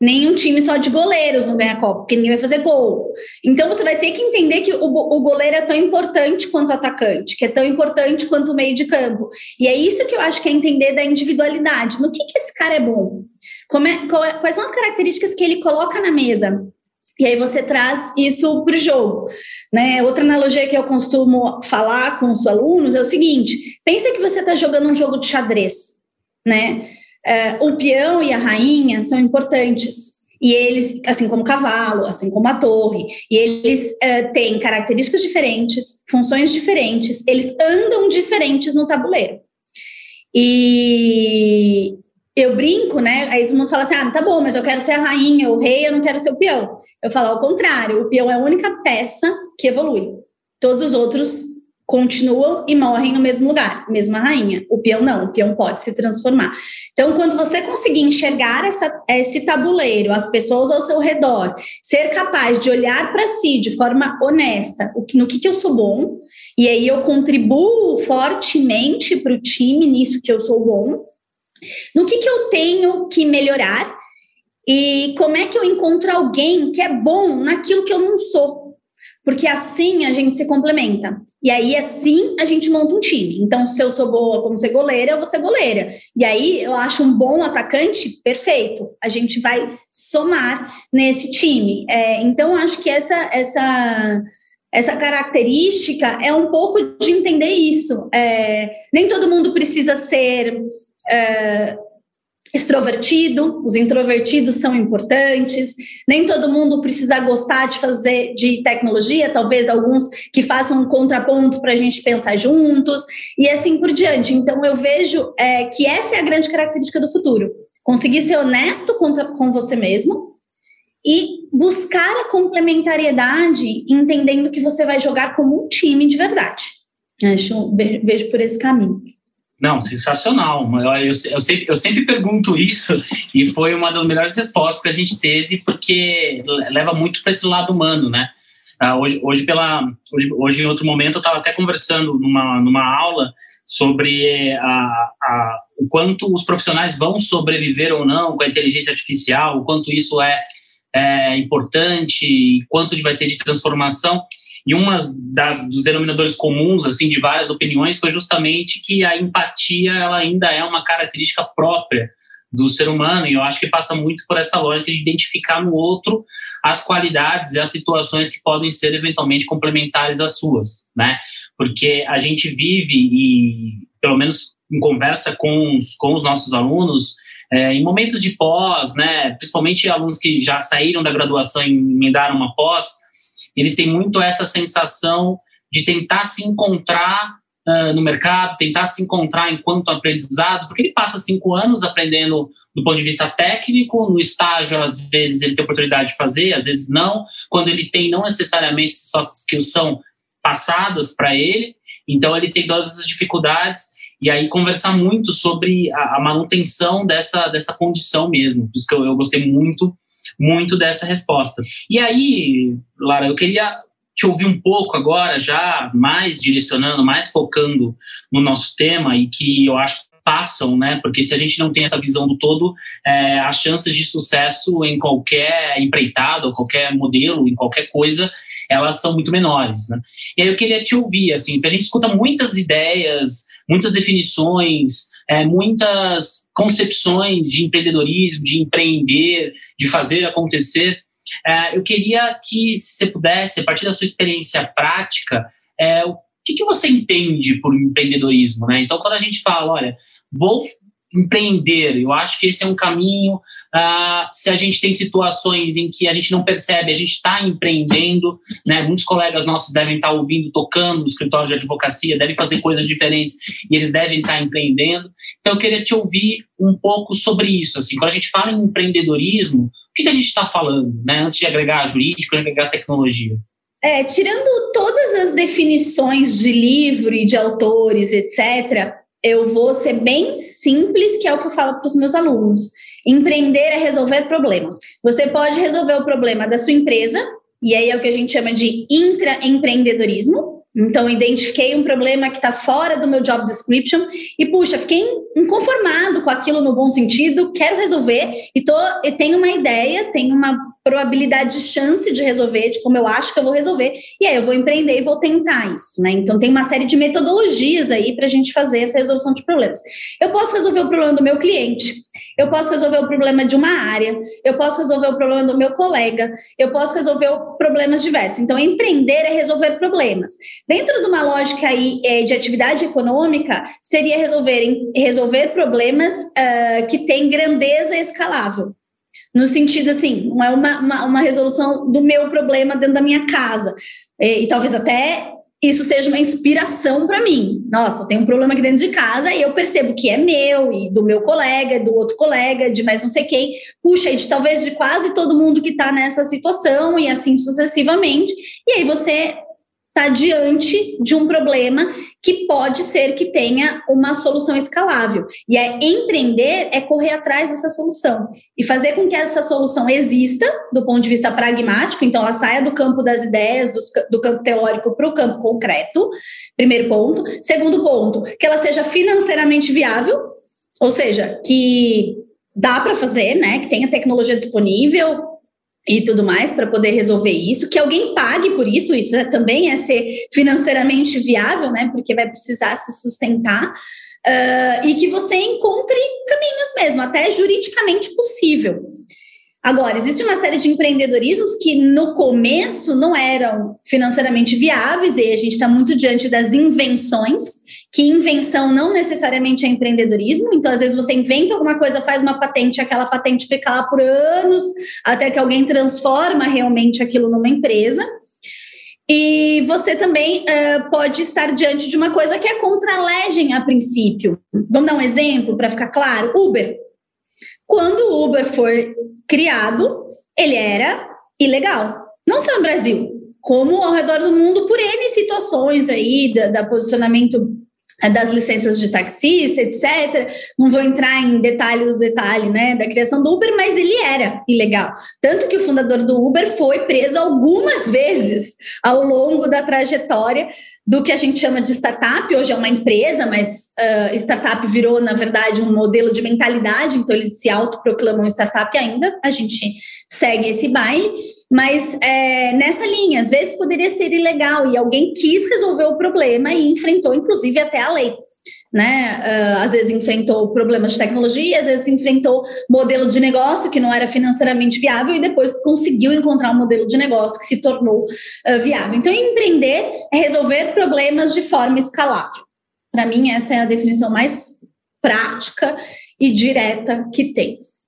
[0.00, 3.12] Nem um time só de goleiros não ganha a Copa, porque ninguém vai fazer gol.
[3.44, 6.72] Então você vai ter que entender que o, o goleiro é tão importante quanto o
[6.72, 9.28] atacante, que é tão importante quanto o meio de campo.
[9.60, 12.00] E é isso que eu acho que é entender da individualidade.
[12.00, 13.22] No que, que esse cara é bom?
[14.24, 16.66] É, quais são as características que ele coloca na mesa?
[17.18, 19.28] E aí você traz isso para o jogo.
[19.72, 20.02] Né?
[20.02, 24.40] Outra analogia que eu costumo falar com os alunos é o seguinte: pensa que você
[24.40, 26.00] está jogando um jogo de xadrez.
[26.46, 26.90] Né?
[27.24, 30.20] É, o peão e a rainha são importantes.
[30.40, 35.22] E eles, assim como o cavalo, assim como a torre, e eles é, têm características
[35.22, 39.38] diferentes, funções diferentes, eles andam diferentes no tabuleiro.
[40.34, 41.96] E,
[42.34, 43.28] eu brinco, né?
[43.30, 45.58] Aí todo mundo fala assim: ah, tá bom, mas eu quero ser a rainha, o
[45.58, 46.78] rei, eu não quero ser o peão.
[47.02, 50.14] Eu falo ao contrário: o peão é a única peça que evolui.
[50.58, 51.52] Todos os outros
[51.84, 54.64] continuam e morrem no mesmo lugar, mesma rainha.
[54.70, 56.56] O peão não, o peão pode se transformar.
[56.92, 62.58] Então, quando você conseguir enxergar essa, esse tabuleiro, as pessoas ao seu redor, ser capaz
[62.58, 66.18] de olhar para si de forma honesta, no que, que eu sou bom,
[66.56, 71.11] e aí eu contribuo fortemente para o time nisso que eu sou bom
[71.94, 73.96] no que, que eu tenho que melhorar
[74.66, 78.76] e como é que eu encontro alguém que é bom naquilo que eu não sou.
[79.24, 81.20] Porque assim a gente se complementa.
[81.42, 83.40] E aí, assim, a gente monta um time.
[83.40, 85.88] Então, se eu sou boa como ser goleira, eu vou ser goleira.
[86.16, 88.90] E aí, eu acho um bom atacante, perfeito.
[89.02, 91.84] A gente vai somar nesse time.
[91.90, 94.22] É, então, acho que essa, essa,
[94.72, 98.08] essa característica é um pouco de entender isso.
[98.14, 100.62] É, nem todo mundo precisa ser
[101.08, 101.76] é,
[102.54, 105.74] extrovertido, os introvertidos são importantes,
[106.06, 111.60] nem todo mundo precisa gostar de fazer de tecnologia, talvez alguns que façam um contraponto
[111.60, 113.04] para a gente pensar juntos,
[113.38, 114.34] e assim por diante.
[114.34, 117.50] Então, eu vejo é, que essa é a grande característica do futuro:
[117.82, 120.32] conseguir ser honesto com, com você mesmo
[121.04, 126.64] e buscar a complementariedade, entendendo que você vai jogar como um time de verdade.
[127.24, 129.00] Acho, vejo por esse caminho.
[129.62, 130.68] Não, sensacional.
[130.80, 132.92] Eu, eu, eu, sempre, eu sempre pergunto isso
[133.32, 137.46] e foi uma das melhores respostas que a gente teve, porque leva muito para esse
[137.46, 138.28] lado humano, né?
[138.80, 142.84] Ah, hoje, hoje, pela, hoje, hoje, em outro momento, eu estava até conversando numa, numa
[142.84, 143.32] aula
[143.64, 149.58] sobre a, a, o quanto os profissionais vão sobreviver ou não com a inteligência artificial,
[149.58, 150.42] o quanto isso é,
[150.92, 154.24] é importante, quanto vai ter de transformação.
[154.66, 154.74] E
[155.32, 160.50] das, dos denominadores comuns, assim, de várias opiniões, foi justamente que a empatia ela ainda
[160.52, 162.10] é uma característica própria
[162.52, 165.72] do ser humano, e eu acho que passa muito por essa lógica de identificar no
[165.72, 166.24] outro
[166.62, 171.18] as qualidades e as situações que podem ser eventualmente complementares às suas, né?
[171.56, 177.16] Porque a gente vive e, pelo menos em conversa com os, com os nossos alunos,
[177.52, 182.36] é, em momentos de pós, né, principalmente alunos que já saíram da graduação e emendaram
[182.36, 182.86] uma pós,
[183.56, 185.38] eles têm muito essa sensação
[185.70, 191.18] de tentar se encontrar uh, no mercado, tentar se encontrar enquanto aprendizado, porque ele passa
[191.18, 196.12] cinco anos aprendendo do ponto de vista técnico, no estágio, às vezes ele tem oportunidade
[196.12, 197.24] de fazer, às vezes não.
[197.48, 200.00] Quando ele tem, não necessariamente soft skills são
[200.42, 201.74] passadas para ele,
[202.08, 207.72] então ele tem todas essas dificuldades e aí conversar muito sobre a, manutenção dessa, dessa
[207.72, 208.66] condição mesmo.
[208.66, 209.96] Por isso que eu, eu gostei muito,
[210.38, 211.62] muito dessa resposta.
[211.88, 213.80] E aí, Lara, eu queria
[214.14, 217.96] te ouvir um pouco agora, já mais direcionando, mais focando
[218.30, 221.00] no nosso tema e que eu acho que passam, né?
[221.02, 224.84] Porque se a gente não tem essa visão do todo, é, as chances de sucesso
[224.84, 228.30] em qualquer empreitado, qualquer modelo, em qualquer coisa,
[228.70, 230.00] elas são muito menores, né?
[230.36, 235.10] E aí eu queria te ouvir, assim, porque a gente escuta muitas ideias, muitas definições,
[235.32, 240.98] é, muitas concepções de empreendedorismo, de empreender, de fazer acontecer,
[241.46, 245.46] é, eu queria que, se você pudesse, a partir da sua experiência prática,
[245.80, 248.66] é, o que, que você entende por empreendedorismo?
[248.66, 248.82] Né?
[248.82, 249.96] Então, quando a gente fala, olha,
[250.30, 250.64] vou
[251.14, 251.96] empreender.
[251.96, 253.34] Eu acho que esse é um caminho.
[253.34, 257.42] Uh, se a gente tem situações em que a gente não percebe, a gente está
[257.42, 258.82] empreendendo, né?
[258.82, 262.86] Muitos colegas nossos devem estar tá ouvindo, tocando no escritório de advocacia, devem fazer coisas
[262.86, 263.36] diferentes
[263.70, 265.10] e eles devem estar tá empreendendo.
[265.40, 267.78] Então, eu queria te ouvir um pouco sobre isso.
[267.78, 271.20] Assim, quando a gente fala em empreendedorismo, o que, que a gente está falando, né?
[271.20, 273.36] Antes de agregar jurídico, agregar tecnologia.
[273.84, 280.34] É, tirando todas as definições de livro e de autores, etc., eu vou ser bem
[280.34, 282.70] simples, que é o que eu falo para os meus alunos.
[283.06, 284.78] Empreender é resolver problemas.
[285.02, 287.18] Você pode resolver o problema da sua empresa,
[287.62, 290.62] e aí é o que a gente chama de intraempreendedorismo.
[290.74, 294.06] Então, identifiquei um problema que está fora do meu job description
[294.38, 295.04] e, puxa, fiquei
[295.36, 300.34] inconformado com aquilo no bom sentido, quero resolver e, tô, e tenho uma ideia, tenho
[300.34, 304.26] uma probabilidade de chance de resolver, de como eu acho que eu vou resolver, e
[304.26, 306.10] aí eu vou empreender e vou tentar isso, né?
[306.10, 309.80] Então tem uma série de metodologias aí para a gente fazer essa resolução de problemas.
[310.20, 311.94] Eu posso resolver o problema do meu cliente,
[312.38, 315.72] eu posso resolver o problema de uma área, eu posso resolver o problema do meu
[315.72, 318.38] colega, eu posso resolver problemas diversos.
[318.38, 320.32] Então, empreender é resolver problemas.
[320.68, 327.00] Dentro de uma lógica aí é, de atividade econômica, seria resolver, resolver problemas uh, que
[327.00, 328.74] têm grandeza escalável.
[329.34, 333.26] No sentido assim, não é uma, uma, uma resolução do meu problema dentro da minha
[333.26, 333.74] casa.
[334.20, 337.64] E, e talvez até isso seja uma inspiração para mim.
[337.70, 340.90] Nossa, tem um problema aqui dentro de casa e eu percebo que é meu e
[340.90, 343.52] do meu colega, do outro colega, de mais não sei quem.
[343.80, 348.34] Puxa, e de talvez de quase todo mundo que está nessa situação e assim sucessivamente.
[348.68, 349.36] E aí você
[349.94, 351.86] está diante de um problema
[352.22, 355.26] que pode ser que tenha uma solução escalável.
[355.46, 360.50] E é empreender é correr atrás dessa solução e fazer com que essa solução exista
[360.72, 364.42] do ponto de vista pragmático, então ela saia do campo das ideias, do, do campo
[364.42, 366.08] teórico para o campo concreto.
[366.56, 367.22] Primeiro ponto.
[367.42, 370.18] Segundo ponto, que ela seja financeiramente viável,
[370.80, 372.16] ou seja, que
[372.56, 375.31] dá para fazer, né, que tenha tecnologia disponível,
[375.86, 379.70] e tudo mais para poder resolver isso, que alguém pague por isso, isso é, também
[379.70, 381.90] é ser financeiramente viável, né?
[381.92, 383.72] Porque vai precisar se sustentar.
[384.24, 385.96] Uh, e que você encontre
[386.28, 388.80] caminhos mesmo, até juridicamente possível.
[389.60, 395.36] Agora, existe uma série de empreendedorismos que no começo não eram financeiramente viáveis, e a
[395.36, 397.61] gente está muito diante das invenções,
[397.92, 402.40] que invenção não necessariamente é empreendedorismo, então às vezes você inventa alguma coisa, faz uma
[402.40, 404.64] patente, aquela patente fica lá por anos,
[405.04, 408.02] até que alguém transforma realmente aquilo numa empresa.
[409.10, 413.52] E você também uh, pode estar diante de uma coisa que é contra a legem
[413.52, 414.40] a princípio.
[414.70, 416.32] Vamos dar um exemplo para ficar claro?
[416.34, 416.78] Uber.
[417.66, 418.94] Quando o Uber foi
[419.28, 420.06] criado,
[420.38, 422.06] ele era ilegal.
[422.26, 426.64] Não só no Brasil, como ao redor do mundo, por N situações aí, da, da
[426.64, 427.61] posicionamento
[428.08, 430.30] das licenças de taxista, etc.
[430.58, 434.42] Não vou entrar em detalhe do detalhe, né, da criação do Uber, mas ele era
[434.48, 434.92] ilegal.
[435.20, 440.48] Tanto que o fundador do Uber foi preso algumas vezes ao longo da trajetória
[440.86, 442.34] do que a gente chama de startup.
[442.34, 447.14] Hoje é uma empresa, mas uh, startup virou, na verdade, um modelo de mentalidade, então
[447.14, 449.18] eles se autoproclamam startup ainda.
[449.24, 449.74] A gente
[450.08, 451.12] segue esse baile.
[451.50, 456.52] Mas é, nessa linha, às vezes poderia ser ilegal e alguém quis resolver o problema
[456.52, 458.16] e enfrentou, inclusive, até a lei.
[458.72, 459.20] Né?
[459.20, 463.92] Uh, às vezes enfrentou problemas de tecnologia, às vezes enfrentou modelo de negócio que não
[463.92, 468.60] era financeiramente viável e depois conseguiu encontrar um modelo de negócio que se tornou uh,
[468.62, 468.98] viável.
[468.98, 472.42] Então, empreender é resolver problemas de forma escalável.
[472.90, 474.58] Para mim, essa é a definição mais
[475.00, 475.76] prática
[476.18, 477.82] e direta que tens.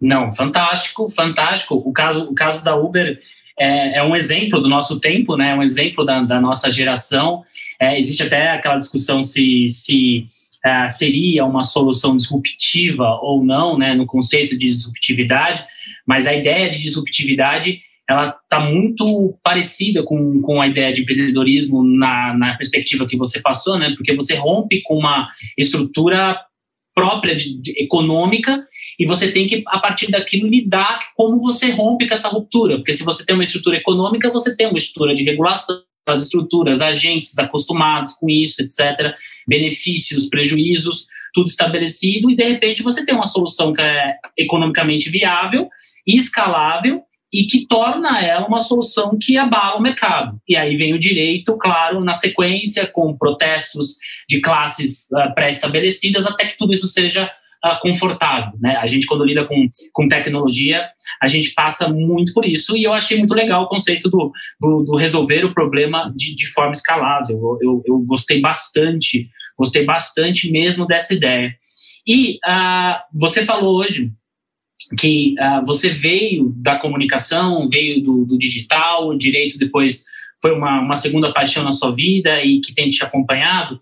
[0.00, 1.74] Não, fantástico, fantástico.
[1.74, 3.20] O caso, o caso da Uber
[3.58, 5.50] é, é um exemplo do nosso tempo, né?
[5.50, 7.42] É um exemplo da, da nossa geração.
[7.80, 10.26] É, existe até aquela discussão se, se
[10.64, 13.94] é, seria uma solução disruptiva ou não, né?
[13.94, 15.64] No conceito de disruptividade,
[16.06, 21.82] mas a ideia de disruptividade ela está muito parecida com, com a ideia de empreendedorismo
[21.82, 23.94] na, na perspectiva que você passou, né?
[23.96, 26.38] Porque você rompe com uma estrutura
[26.94, 28.66] própria de, de, econômica
[28.98, 32.76] e você tem que, a partir daquilo, lidar como você rompe com essa ruptura.
[32.76, 36.80] Porque se você tem uma estrutura econômica, você tem uma estrutura de regulação, as estruturas,
[36.80, 39.14] agentes acostumados com isso, etc.,
[39.46, 45.68] benefícios, prejuízos, tudo estabelecido, e de repente você tem uma solução que é economicamente viável
[46.06, 50.38] e escalável e que torna ela uma solução que abala o mercado.
[50.46, 53.96] E aí vem o direito, claro, na sequência, com protestos
[54.28, 57.24] de classes uh, pré-estabelecidas, até que tudo isso seja
[57.64, 58.52] uh, confortável.
[58.60, 58.76] Né?
[58.76, 60.86] A gente, quando lida com, com tecnologia,
[61.22, 64.84] a gente passa muito por isso, e eu achei muito legal o conceito do, do,
[64.84, 67.36] do resolver o problema de, de forma escalável.
[67.36, 71.54] Eu, eu, eu, gostei bastante, gostei bastante mesmo dessa ideia.
[72.06, 74.12] E uh, você falou hoje
[74.98, 80.04] que uh, você veio da comunicação, veio do, do, digital, o direito depois
[80.40, 83.80] foi uma, uma segunda paixão na sua vida e que tem te acompanhado.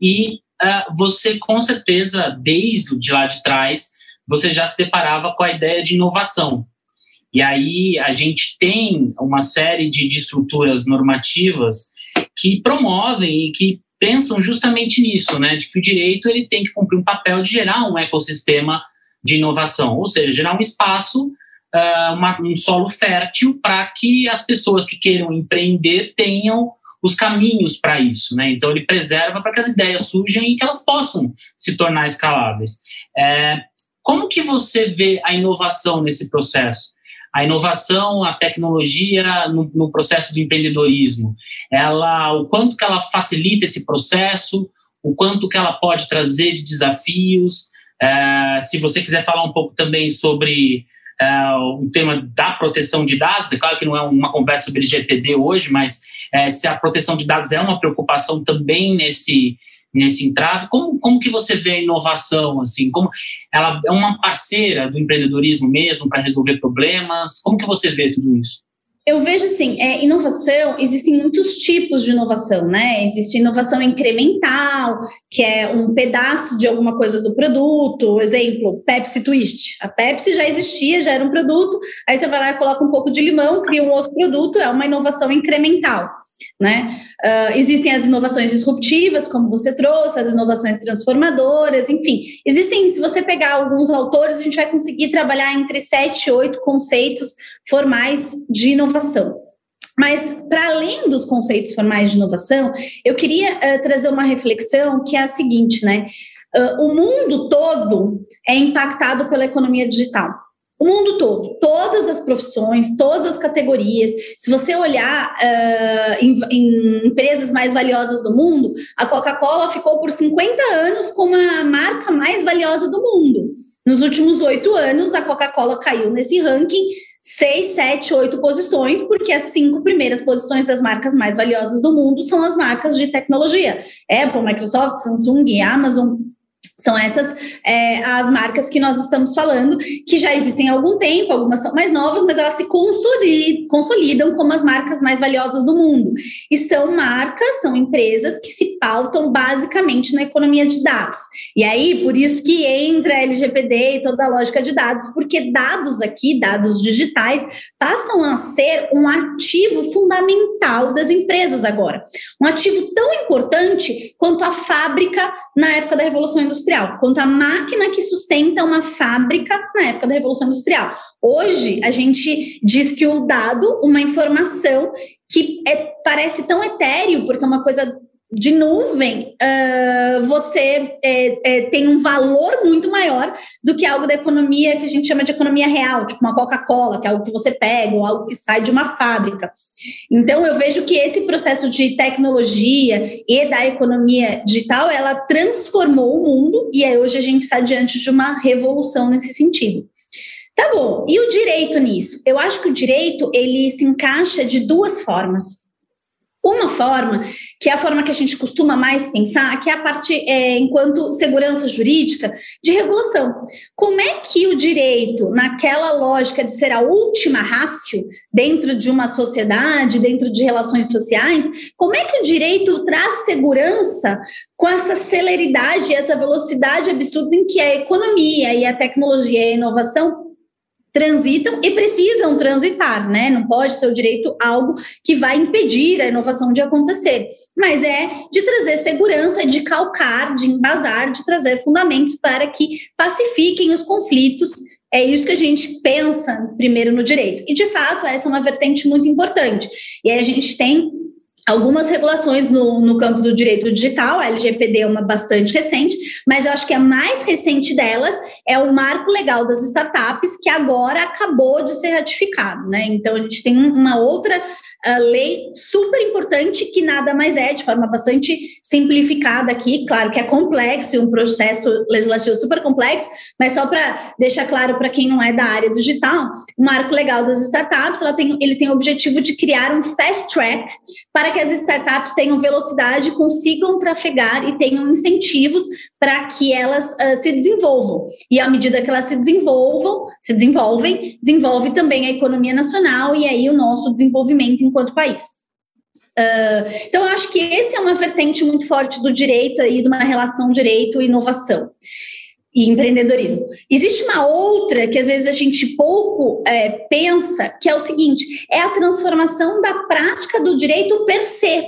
[0.00, 3.92] E uh, você, com certeza, desde de lá de trás,
[4.28, 6.66] você já se deparava com a ideia de inovação.
[7.32, 11.92] E aí a gente tem uma série de, de estruturas normativas
[12.36, 16.72] que promovem e que pensam justamente nisso, né, de que o direito ele tem que
[16.72, 18.82] cumprir um papel de gerar um ecossistema
[19.24, 21.26] de inovação, ou seja, gerar um espaço,
[21.74, 27.76] uh, uma, um solo fértil para que as pessoas que queiram empreender tenham os caminhos
[27.76, 28.50] para isso, né?
[28.50, 32.80] Então ele preserva para que as ideias surjam e que elas possam se tornar escaláveis.
[33.16, 33.62] É,
[34.02, 36.94] como que você vê a inovação nesse processo?
[37.34, 41.34] A inovação, a tecnologia no, no processo do empreendedorismo,
[41.70, 44.70] ela, o quanto que ela facilita esse processo,
[45.02, 49.74] o quanto que ela pode trazer de desafios, é, se você quiser falar um pouco
[49.74, 50.86] também sobre
[51.20, 51.26] é,
[51.56, 55.36] o tema da proteção de dados, é claro que não é uma conversa sobre GPD
[55.36, 56.02] hoje, mas
[56.32, 59.56] é, se a proteção de dados é uma preocupação também nesse
[59.94, 63.08] nesse entrave, como, como que você vê a inovação, assim, como
[63.52, 68.36] ela é uma parceira do empreendedorismo mesmo para resolver problemas, como que você vê tudo
[68.36, 68.64] isso?
[69.06, 73.04] Eu vejo assim, é, inovação, existem muitos tipos de inovação, né?
[73.04, 74.98] Existe inovação incremental,
[75.30, 79.76] que é um pedaço de alguma coisa do produto, exemplo, Pepsi Twist.
[79.82, 82.90] A Pepsi já existia, já era um produto, aí você vai lá e coloca um
[82.90, 86.08] pouco de limão, cria um outro produto, é uma inovação incremental.
[86.60, 86.88] Né?
[87.24, 92.22] Uh, existem as inovações disruptivas, como você trouxe, as inovações transformadoras, enfim.
[92.46, 96.60] Existem, se você pegar alguns autores, a gente vai conseguir trabalhar entre sete e oito
[96.60, 97.34] conceitos
[97.68, 99.40] formais de inovação.
[99.98, 102.72] Mas, para além dos conceitos formais de inovação,
[103.04, 106.06] eu queria uh, trazer uma reflexão que é a seguinte, né?
[106.56, 110.43] Uh, o mundo todo é impactado pela economia digital.
[110.84, 114.10] O mundo todo, todas as profissões, todas as categorias.
[114.36, 120.10] Se você olhar uh, em, em, empresas mais valiosas do mundo, a Coca-Cola ficou por
[120.10, 123.54] 50 anos como a marca mais valiosa do mundo.
[123.86, 126.90] Nos últimos oito anos, a Coca-Cola caiu nesse ranking
[127.22, 132.22] seis, sete, oito posições, porque as cinco primeiras posições das marcas mais valiosas do mundo
[132.22, 136.16] são as marcas de tecnologia: Apple, Microsoft, Samsung, Amazon,
[136.78, 141.32] são essas é, as marcas que nós estamos falando, que já existem há algum tempo,
[141.32, 142.66] algumas são mais novas, mas elas se
[143.68, 146.12] consolidam, como as marcas mais valiosas do mundo.
[146.50, 151.18] E são marcas, são empresas que se pautam basicamente na economia de dados.
[151.56, 155.52] E aí, por isso que entra a LGPD e toda a lógica de dados, porque
[155.52, 157.46] dados aqui, dados digitais,
[157.78, 162.04] passam a ser um ativo fundamental das empresas agora.
[162.40, 167.26] Um ativo tão importante quanto a fábrica na época da Revolução Industrial Industrial, quanto a
[167.26, 170.96] máquina que sustenta uma fábrica na época da Revolução Industrial.
[171.20, 174.92] Hoje, a gente diz que o dado, uma informação
[175.30, 177.98] que é, parece tão etéreo, porque é uma coisa
[178.34, 184.14] de nuvem, uh, você é, é, tem um valor muito maior do que algo da
[184.14, 187.32] economia que a gente chama de economia real, tipo uma Coca-Cola, que é algo que
[187.32, 189.52] você pega, ou algo que sai de uma fábrica.
[190.10, 196.24] Então, eu vejo que esse processo de tecnologia e da economia digital, ela transformou o
[196.24, 199.88] mundo, e aí hoje a gente está diante de uma revolução nesse sentido.
[200.54, 202.22] Tá bom, e o direito nisso?
[202.24, 205.63] Eu acho que o direito, ele se encaixa de duas formas.
[206.44, 207.22] Uma forma,
[207.58, 210.58] que é a forma que a gente costuma mais pensar, que é a parte, é,
[210.58, 213.34] enquanto segurança jurídica, de regulação.
[213.74, 219.08] Como é que o direito, naquela lógica de ser a última rácio dentro de uma
[219.08, 224.20] sociedade, dentro de relações sociais, como é que o direito traz segurança
[224.54, 229.54] com essa celeridade, essa velocidade absurda em que a economia e a tecnologia e a
[229.54, 230.23] inovação
[230.94, 233.28] transitam e precisam transitar, né?
[233.28, 238.08] Não pode ser o direito algo que vai impedir a inovação de acontecer, mas é
[238.30, 244.52] de trazer segurança, de calcar, de embasar, de trazer fundamentos para que pacifiquem os conflitos.
[244.92, 247.42] É isso que a gente pensa primeiro no direito.
[247.48, 249.68] E, de fato, essa é uma vertente muito importante.
[250.04, 250.92] E aí a gente tem
[251.48, 256.46] algumas regulações no, no campo do direito digital, a LGPD é uma bastante recente, mas
[256.46, 258.18] eu acho que a mais recente delas
[258.48, 262.86] é o marco legal das startups, que agora acabou de ser ratificado, né?
[262.86, 267.64] Então a gente tem uma outra uh, lei super importante que nada mais é, de
[267.64, 273.66] forma bastante simplificada aqui, claro que é complexo, um processo legislativo super complexo, mas só
[273.66, 278.00] para deixar claro para quem não é da área digital, o marco legal das startups,
[278.16, 280.72] tem, ele tem o objetivo de criar um fast track
[281.12, 285.64] para que as startups tenham velocidade, consigam trafegar e tenham incentivos
[286.00, 288.06] para que elas uh, se desenvolvam.
[288.30, 293.26] E à medida que elas se desenvolvam, se desenvolvem, desenvolve também a economia nacional e
[293.26, 295.22] aí o nosso desenvolvimento enquanto país.
[296.16, 299.98] Uh, então, acho que esse é uma vertente muito forte do direito aí, de uma
[299.98, 301.70] relação direito e inovação
[302.54, 303.46] e empreendedorismo.
[303.68, 308.46] Existe uma outra que às vezes a gente pouco é, pensa, que é o seguinte:
[308.50, 311.64] é a transformação da prática do direito per se.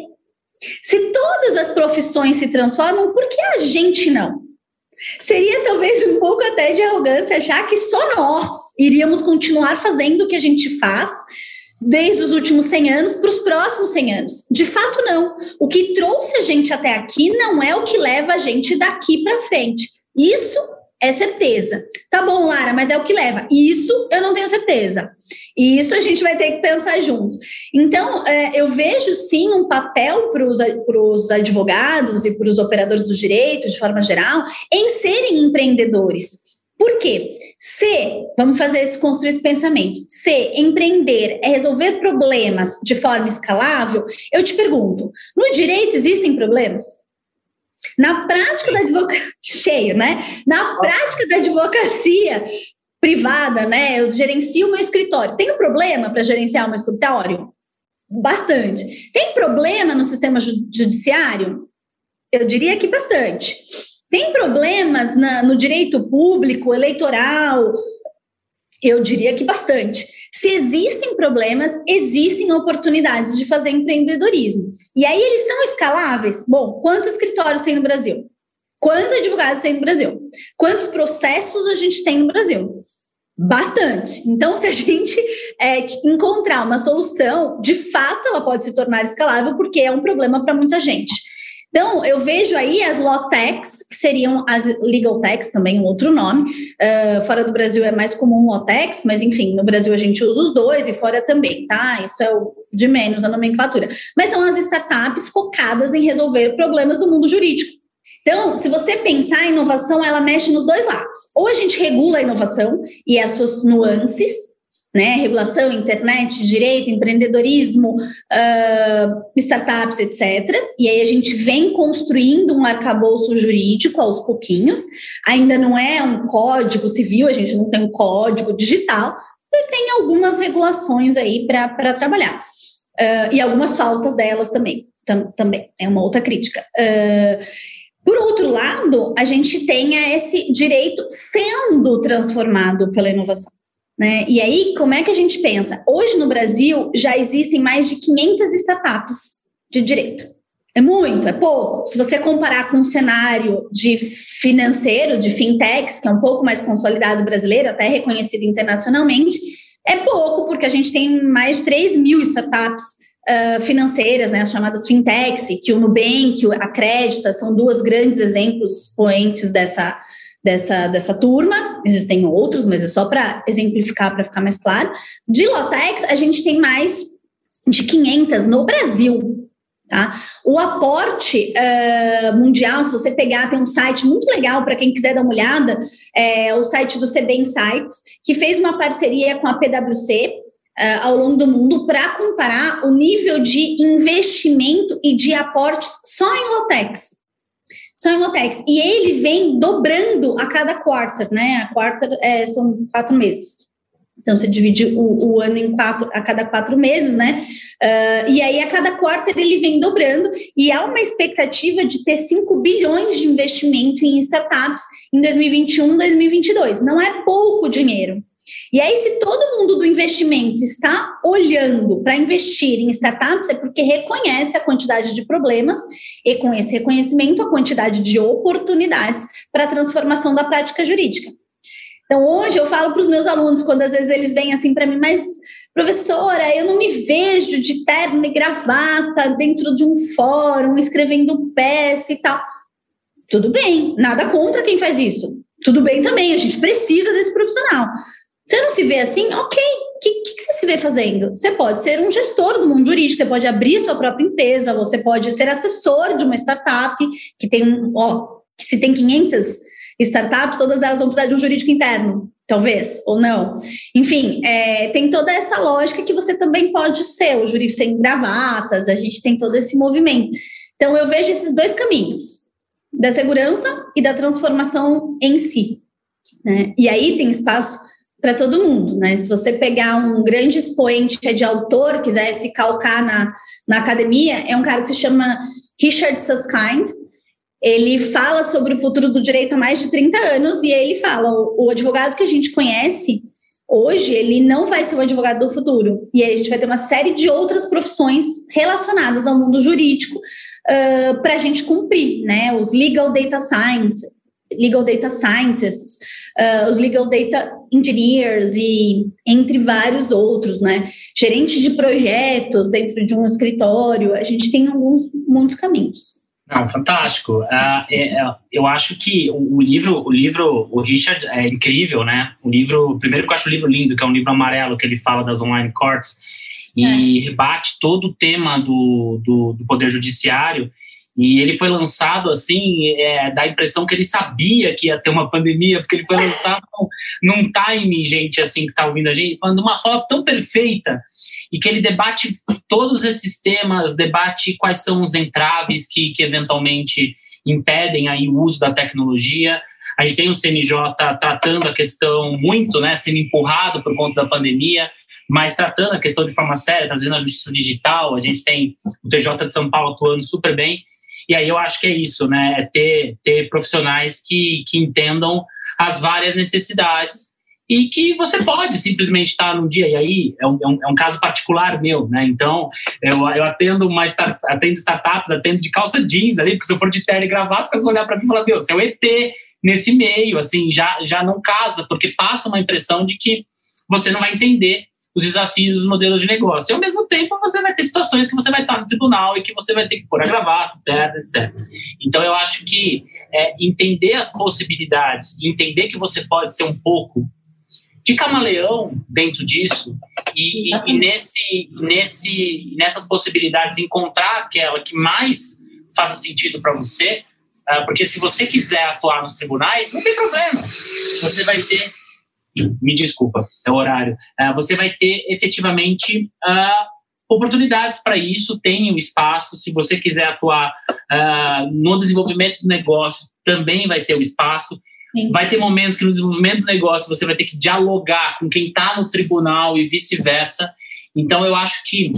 [0.83, 4.47] Se todas as profissões se transformam, por que a gente não?
[5.21, 10.29] Seria talvez um pouco até de arrogância achar que só nós iríamos continuar fazendo o
[10.29, 11.13] que a gente faz
[11.79, 14.45] desde os últimos 100 anos para os próximos 100 anos.
[14.51, 15.37] De fato, não.
[15.61, 19.23] O que trouxe a gente até aqui não é o que leva a gente daqui
[19.23, 19.91] para frente.
[20.17, 20.59] Isso
[21.03, 21.85] é certeza.
[22.11, 23.47] Tá bom, Lara, mas é o que leva.
[23.51, 25.11] Isso eu não tenho certeza.
[25.57, 27.37] E isso a gente vai ter que pensar juntos.
[27.75, 33.15] Então, é, eu vejo sim um papel para os advogados e para os operadores do
[33.15, 36.47] direito, de forma geral, em serem empreendedores.
[36.79, 37.39] Por quê?
[37.59, 44.05] Se, vamos fazer esse, construir esse pensamento, se empreender é resolver problemas de forma escalável,
[44.33, 47.06] eu te pergunto: no direito existem problemas?
[47.99, 50.25] Na prática da advocacia, cheio, né?
[50.47, 52.45] Na prática da advocacia
[53.01, 54.01] privada, né?
[54.01, 55.37] Eu gerencio meu escritório.
[55.37, 57.53] Tem um problema para gerenciar o meu escritório?
[58.09, 59.11] Bastante.
[59.13, 61.69] Tem problema no sistema judiciário?
[62.33, 63.57] Eu diria que bastante.
[64.09, 67.73] Tem problemas na, no direito público, eleitoral?
[68.83, 70.07] Eu diria que bastante.
[70.39, 74.75] Se existem problemas, existem oportunidades de fazer empreendedorismo.
[74.95, 76.45] E aí eles são escaláveis?
[76.47, 78.31] Bom, quantos escritórios tem no Brasil?
[78.79, 80.21] Quantos advogados tem no Brasil?
[80.59, 82.83] Quantos processos a gente tem no Brasil?
[83.39, 84.23] Bastante.
[84.29, 85.19] Então, se a gente
[85.59, 90.45] é, encontrar uma solução, de fato ela pode se tornar escalável, porque é um problema
[90.45, 91.15] para muita gente.
[91.77, 96.11] Então, eu vejo aí as law techs, que seriam as legal techs, também um outro
[96.11, 96.51] nome.
[96.81, 100.25] Uh, fora do Brasil é mais comum law techs, mas enfim, no Brasil a gente
[100.25, 102.01] usa os dois e fora também, tá?
[102.03, 103.89] Isso é o de menos a nomenclatura.
[104.17, 107.73] Mas são as startups focadas em resolver problemas do mundo jurídico.
[108.23, 111.15] Então, se você pensar a inovação, ela mexe nos dois lados.
[111.37, 114.33] Ou a gente regula a inovação e as suas nuances,
[114.97, 115.17] né?
[115.17, 120.57] Regulação, internet, direito, empreendedorismo, uh, startups, etc.
[120.79, 124.81] E aí a gente vem construindo um arcabouço jurídico aos pouquinhos.
[125.29, 129.19] Ainda não é um código civil, a gente não tem um código digital,
[129.53, 132.41] mas tem algumas regulações aí para trabalhar.
[132.99, 134.89] Uh, e algumas faltas delas também.
[135.05, 136.65] Tam, também é uma outra crítica.
[136.77, 137.45] Uh,
[138.03, 143.56] por outro lado, a gente tem esse direito sendo transformado pela inovação.
[143.99, 144.25] Né?
[144.29, 145.83] E aí, como é que a gente pensa?
[145.87, 149.19] Hoje no Brasil já existem mais de 500 startups
[149.71, 150.37] de direito.
[150.75, 151.87] É muito, é pouco.
[151.87, 156.61] Se você comparar com o cenário de financeiro, de fintechs, que é um pouco mais
[156.61, 159.39] consolidado brasileiro, até reconhecido internacionalmente,
[159.89, 162.85] é pouco, porque a gente tem mais de 3 mil startups
[163.27, 168.93] uh, financeiras, né, as chamadas fintechs, que o Nubank, a Crédita, são duas grandes exemplos
[168.95, 169.99] poentes dessa,
[170.43, 171.81] dessa, dessa turma.
[171.85, 174.91] Existem outros, mas é só para exemplificar, para ficar mais claro.
[175.27, 177.05] De Lotex, a gente tem mais
[177.67, 179.37] de 500 no Brasil.
[179.89, 180.21] Tá?
[180.45, 185.15] O aporte uh, mundial, se você pegar, tem um site muito legal para quem quiser
[185.15, 185.79] dar uma olhada,
[186.15, 190.33] é o site do CB Insights, que fez uma parceria com a PwC
[190.79, 196.35] uh, ao longo do mundo para comparar o nível de investimento e de aportes só
[196.35, 197.17] em Lotex.
[197.97, 198.63] Só em Lotex.
[198.69, 201.63] E ele vem dobrando a cada quarter, né?
[201.63, 203.67] A quarter é, são quatro meses.
[204.19, 207.47] Então, você divide o, o, ano em quatro, a cada quatro meses, né?
[207.81, 212.17] Uh, e aí, a cada quarter, ele vem dobrando, e há uma expectativa de ter
[212.17, 214.83] 5 bilhões de investimento em startups
[215.13, 216.81] em 2021, 2022.
[216.81, 218.21] Não é pouco dinheiro.
[218.73, 223.83] E aí, se todo mundo do investimento está olhando para investir em startups, é porque
[223.83, 225.79] reconhece a quantidade de problemas
[226.25, 231.31] e, com esse reconhecimento, a quantidade de oportunidades para a transformação da prática jurídica.
[232.05, 234.87] Então, hoje eu falo para os meus alunos, quando às vezes eles vêm assim para
[234.87, 235.25] mim, mas
[235.75, 242.13] professora, eu não me vejo de terno e gravata dentro de um fórum, escrevendo peça
[242.13, 242.41] e tal.
[243.29, 245.43] Tudo bem, nada contra quem faz isso.
[245.65, 247.89] Tudo bem também, a gente precisa desse profissional.
[248.49, 249.33] Você não se vê assim?
[249.33, 249.63] Ok.
[249.97, 251.31] O que, que, você se vê fazendo?
[251.31, 254.99] Você pode ser um gestor do mundo jurídico, você pode abrir sua própria empresa, você
[254.99, 256.97] pode ser assessor de uma startup
[257.39, 259.61] que tem um, ó, se tem 500
[259.99, 263.57] startups, todas elas vão precisar de um jurídico interno, talvez, ou não.
[263.95, 268.89] Enfim, é, tem toda essa lógica que você também pode ser o jurídico sem gravatas,
[268.89, 270.39] a gente tem todo esse movimento.
[270.77, 272.47] Então, eu vejo esses dois caminhos,
[272.93, 275.81] da segurança e da transformação em si.
[276.45, 276.75] Né?
[276.79, 277.79] E aí tem espaço
[278.27, 279.15] para todo mundo, né?
[279.15, 283.33] Se você pegar um grande expoente de autor, quiser se calcar na,
[283.69, 285.39] na academia, é um cara que se chama
[285.81, 286.89] Richard Susskind,
[287.63, 291.31] ele fala sobre o futuro do direito há mais de 30 anos e ele fala:
[291.31, 293.23] o, o advogado que a gente conhece
[293.69, 296.09] hoje, ele não vai ser o advogado do futuro.
[296.13, 300.19] E aí a gente vai ter uma série de outras profissões relacionadas ao mundo jurídico
[300.19, 302.53] uh, para a gente cumprir, né?
[302.57, 304.05] Os legal data science,
[304.53, 305.99] legal data scientists,
[306.39, 310.91] uh, os legal data engineers e entre vários outros, né?
[311.17, 316.25] Gerente de projetos dentro de um escritório, a gente tem alguns muitos caminhos.
[316.49, 317.41] Não, fantástico.
[317.41, 322.35] Uh, eu acho que o, o, livro, o livro, o Richard é incrível, né?
[322.45, 324.87] O livro, primeiro que eu acho o livro lindo, que é um livro amarelo que
[324.87, 326.21] ele fala das online courts
[326.77, 327.25] e é.
[327.25, 330.71] rebate todo o tema do, do, do, poder judiciário.
[331.17, 335.09] E ele foi lançado assim, é, dá a impressão que ele sabia que ia ter
[335.09, 336.67] uma pandemia, porque ele foi lançado
[337.23, 341.01] num timing, gente, assim, que tá ouvindo a gente, de uma forma tão perfeita
[341.51, 342.37] e que ele debate
[342.69, 348.59] todos esses temas, debate quais são os entraves que, que eventualmente impedem aí o uso
[348.59, 349.63] da tecnologia.
[349.99, 354.29] A gente tem o CNJ tratando a questão muito, né, sendo empurrado por conta da
[354.29, 354.91] pandemia,
[355.29, 358.15] mas tratando a questão de forma séria, trazendo a justiça digital.
[358.15, 360.85] A gente tem o TJ de São Paulo atuando super bem.
[361.29, 362.57] E aí eu acho que é isso, né?
[362.59, 365.45] É ter, ter profissionais que, que entendam
[365.79, 367.37] as várias necessidades
[367.69, 370.87] e que você pode simplesmente estar num dia, e aí é um, é um, é
[370.87, 372.25] um caso particular meu, né?
[372.25, 372.71] Então,
[373.03, 376.91] eu, eu atendo start, atendo startups, atendo de calça jeans ali, porque se eu for
[376.91, 379.03] de terno e caras vão olhar para mim e falar, meu, você é o ET
[379.63, 383.45] nesse meio, assim, já, já não casa, porque passa uma impressão de que
[383.89, 384.85] você não vai entender
[385.17, 386.71] os desafios dos modelos de negócio.
[386.71, 389.43] E ao mesmo tempo, você vai ter situações que você vai estar no tribunal e
[389.43, 390.79] que você vai ter que pôr a gravata,
[391.17, 391.51] etc.
[392.07, 397.27] Então, eu acho que é, entender as possibilidades, entender que você pode ser um pouco
[398.05, 399.99] de camaleão dentro disso
[400.35, 405.65] e, e, e, nesse, nesse, nessas possibilidades encontrar aquela que mais
[405.97, 407.25] faça sentido para você,
[407.69, 410.63] uh, porque se você quiser atuar nos tribunais, não tem problema.
[411.23, 411.93] Você vai ter,
[412.81, 416.87] me desculpa, é o horário, uh, você vai ter efetivamente uh,
[417.29, 419.57] oportunidades para isso, tem o espaço.
[419.57, 420.73] Se você quiser atuar
[421.73, 424.81] no desenvolvimento do negócio, também vai ter o espaço.
[425.33, 428.69] Vai ter momentos que no desenvolvimento do negócio você vai ter que dialogar com quem
[428.69, 430.73] está no tribunal e vice-versa.
[431.17, 432.13] Então, eu acho que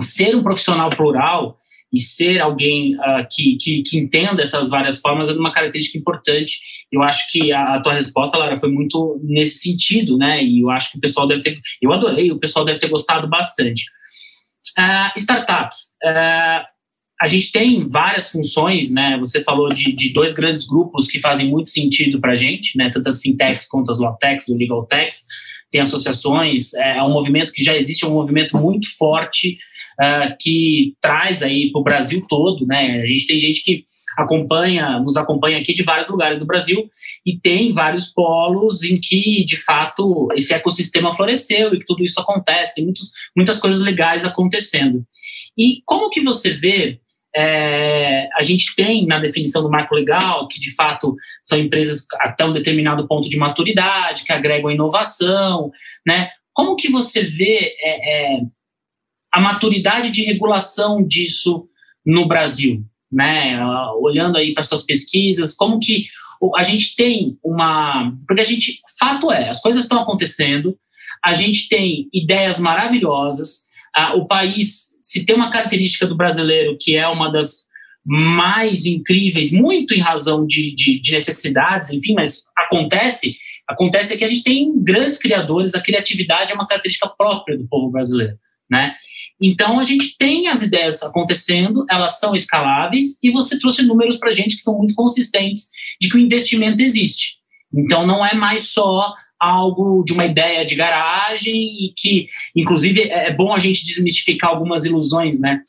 [0.00, 1.56] ser um profissional plural
[1.96, 6.60] e ser alguém uh, que, que, que, entenda essas várias formas é uma característica importante.
[6.92, 10.44] Eu acho que a, a, tua resposta, Lara, foi muito nesse sentido, né?
[10.44, 11.58] E eu acho que o pessoal deve ter.
[11.80, 13.84] Eu adorei, o pessoal deve ter gostado bastante.
[14.78, 15.96] Uh, startups.
[16.04, 16.66] Uh,
[17.18, 19.16] a gente tem várias funções, né?
[19.18, 22.90] Você falou de, de dois grandes grupos que fazem muito sentido para a gente, né?
[22.90, 25.22] Tanto as fintechs quanto as lawtechs, o legaltechs.
[25.70, 29.56] Tem associações, é, é um movimento que já existe, é um movimento muito forte
[30.00, 33.00] uh, que traz aí para o Brasil todo, né?
[33.02, 33.84] A gente tem gente que
[34.16, 36.88] acompanha, nos acompanha aqui de vários lugares do Brasil
[37.24, 42.18] e tem vários polos em que, de fato, esse ecossistema floresceu e que tudo isso
[42.20, 45.04] acontece, tem muitos, muitas coisas legais acontecendo.
[45.56, 47.00] E como que você vê
[47.38, 52.46] é, a gente tem na definição do marco legal que, de fato, são empresas até
[52.46, 55.70] um determinado ponto de maturidade, que agregam inovação,
[56.06, 56.30] né?
[56.54, 58.40] Como que você vê é, é,
[59.36, 61.68] a maturidade de regulação disso
[62.04, 62.82] no Brasil?
[63.12, 63.58] Né?
[64.00, 66.06] Olhando aí para suas pesquisas, como que
[66.54, 68.12] a gente tem uma.
[68.26, 68.80] Porque a gente.
[68.98, 70.74] Fato é, as coisas estão acontecendo,
[71.22, 73.66] a gente tem ideias maravilhosas,
[74.14, 77.66] o país, se tem uma característica do brasileiro que é uma das
[78.02, 83.36] mais incríveis, muito em razão de, de, de necessidades, enfim, mas acontece,
[83.68, 87.90] acontece que a gente tem grandes criadores, a criatividade é uma característica própria do povo
[87.90, 88.38] brasileiro,
[88.70, 88.94] né?
[89.40, 94.30] Então a gente tem as ideias acontecendo, elas são escaláveis e você trouxe números para
[94.30, 95.68] a gente que são muito consistentes
[96.00, 97.36] de que o investimento existe.
[97.74, 103.28] Então não é mais só algo de uma ideia de garagem e que, inclusive, é,
[103.28, 105.60] é bom a gente desmistificar algumas ilusões, né?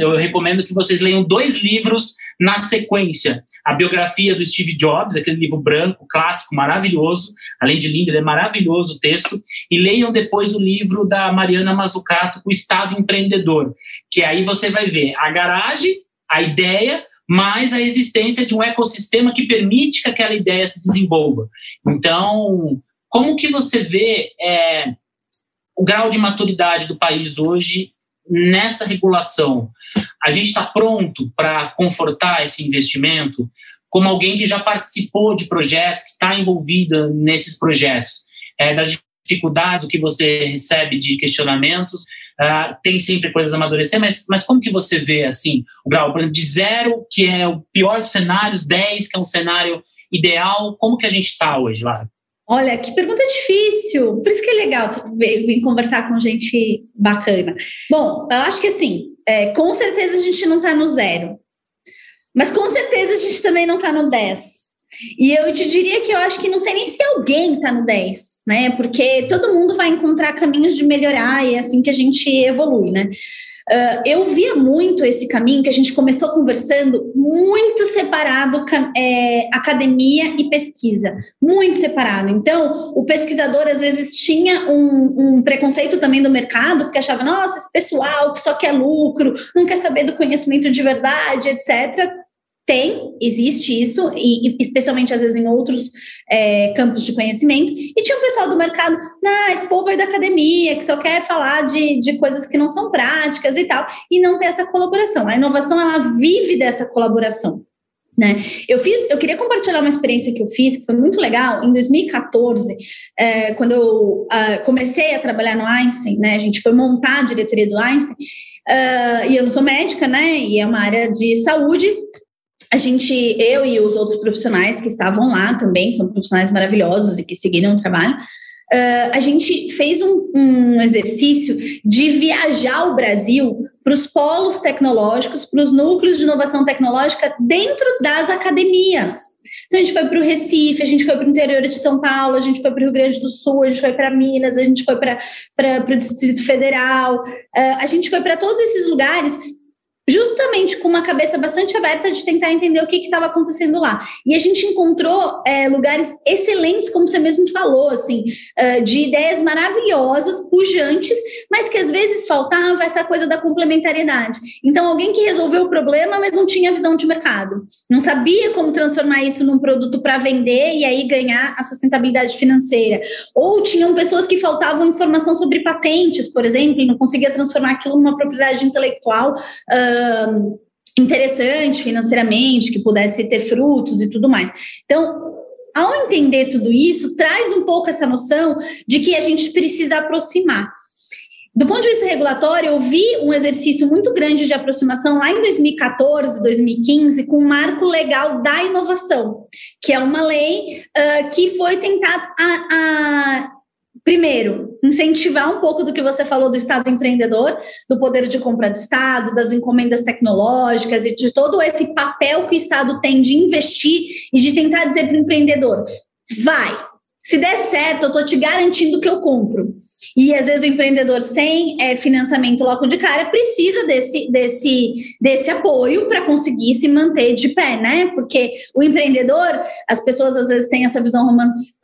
[0.00, 3.44] Eu recomendo que vocês leiam dois livros na sequência.
[3.64, 8.22] A biografia do Steve Jobs, aquele livro branco, clássico, maravilhoso, além de lindo, ele é
[8.22, 9.40] maravilhoso o texto,
[9.70, 13.74] e leiam depois o livro da Mariana Mazzucato, O Estado Empreendedor,
[14.10, 15.94] que aí você vai ver a garagem,
[16.28, 21.48] a ideia, mais a existência de um ecossistema que permite que aquela ideia se desenvolva.
[21.88, 22.80] Então,
[23.14, 24.96] como que você vê é,
[25.78, 27.92] o grau de maturidade do país hoje
[28.28, 29.70] nessa regulação?
[30.20, 33.48] A gente está pronto para confortar esse investimento?
[33.88, 38.24] Como alguém que já participou de projetos, que está envolvida nesses projetos,
[38.58, 42.02] é, das dificuldades, o que você recebe de questionamentos,
[42.40, 46.10] uh, tem sempre coisas a amadurecer, mas, mas como que você vê assim o grau,
[46.10, 49.84] por exemplo, de zero, que é o pior dos cenários, 10, que é um cenário
[50.12, 52.08] ideal, como que a gente está hoje lá?
[52.46, 54.20] Olha, que pergunta difícil.
[54.20, 57.56] Por isso que é legal vir conversar com gente bacana.
[57.90, 61.38] Bom, eu acho que assim, é, com certeza a gente não está no zero.
[62.34, 64.64] Mas com certeza a gente também não está no 10.
[65.18, 67.84] E eu te diria que eu acho que não sei nem se alguém está no
[67.84, 68.70] 10, né?
[68.70, 72.90] Porque todo mundo vai encontrar caminhos de melhorar e é assim que a gente evolui,
[72.90, 73.08] né?
[73.70, 80.34] Uh, eu via muito esse caminho que a gente começou conversando, muito separado é, academia
[80.38, 82.28] e pesquisa, muito separado.
[82.28, 87.56] Então, o pesquisador às vezes tinha um, um, preconceito também do mercado, porque achava, nossa,
[87.56, 92.23] esse pessoal que só quer lucro, não quer saber do conhecimento de verdade, etc.
[92.66, 95.90] Tem, existe isso, e, especialmente às vezes em outros
[96.30, 97.70] é, campos de conhecimento.
[97.72, 101.26] E tinha um pessoal do mercado, não, esse povo aí da academia, que só quer
[101.26, 105.28] falar de, de coisas que não são práticas e tal, e não ter essa colaboração.
[105.28, 107.62] A inovação, ela vive dessa colaboração.
[108.16, 108.36] Né?
[108.68, 111.64] Eu fiz, eu queria compartilhar uma experiência que eu fiz que foi muito legal.
[111.64, 112.76] Em 2014,
[113.18, 117.24] é, quando eu uh, comecei a trabalhar no Einstein, né, a gente foi montar a
[117.24, 120.38] diretoria do Einstein, uh, e eu não sou médica, né?
[120.38, 122.03] E é uma área de saúde
[122.74, 127.24] a gente, eu e os outros profissionais que estavam lá também, são profissionais maravilhosos e
[127.24, 133.60] que seguiram o trabalho, uh, a gente fez um, um, exercício de viajar o Brasil
[133.84, 139.34] para os polos tecnológicos, para os núcleos de inovação tecnológica dentro das academias.
[139.68, 142.00] Então, a gente foi para o Recife, a gente foi para o interior de São
[142.00, 144.58] Paulo, a gente foi para o Rio Grande do Sul, a gente foi para Minas,
[144.58, 145.20] a gente foi para
[145.88, 149.38] o Distrito Federal, uh, a gente foi para todos esses lugares
[150.08, 154.06] justamente com uma cabeça bastante aberta de tentar entender o que estava acontecendo lá.
[154.26, 158.24] E a gente encontrou é, lugares excelentes, como você mesmo falou, assim,
[158.58, 161.16] uh, de ideias maravilhosas, pujantes,
[161.50, 164.38] mas que às vezes faltava essa coisa da complementariedade.
[164.62, 168.72] Então, alguém que resolveu o problema, mas não tinha visão de mercado, não sabia como
[168.72, 173.00] transformar isso num produto para vender e aí ganhar a sustentabilidade financeira.
[173.34, 177.96] Ou tinham pessoas que faltavam informação sobre patentes, por exemplo, e não conseguia transformar aquilo
[177.96, 179.32] numa propriedade intelectual.
[179.32, 179.93] Uh,
[180.98, 184.50] interessante financeiramente, que pudesse ter frutos e tudo mais.
[184.84, 185.34] Então,
[185.74, 190.72] ao entender tudo isso, traz um pouco essa noção de que a gente precisa aproximar.
[191.56, 195.40] Do ponto de vista regulatório, eu vi um exercício muito grande de aproximação lá em
[195.40, 199.46] 2014, 2015, com o marco legal da inovação,
[199.80, 203.53] que é uma lei uh, que foi tentar a, a
[204.04, 207.56] primeiro, incentivar um pouco do que você falou do Estado empreendedor,
[207.88, 212.54] do poder de compra do Estado, das encomendas tecnológicas e de todo esse papel que
[212.54, 215.84] o Estado tem de investir e de tentar dizer para o empreendedor:
[216.42, 216.86] vai,
[217.22, 219.74] se der certo, eu estou te garantindo que eu compro.
[220.16, 225.50] E às vezes o empreendedor sem é, financiamento logo de cara precisa desse, desse, desse
[225.50, 228.06] apoio para conseguir se manter de pé, né?
[228.14, 231.26] Porque o empreendedor, as pessoas às vezes têm essa visão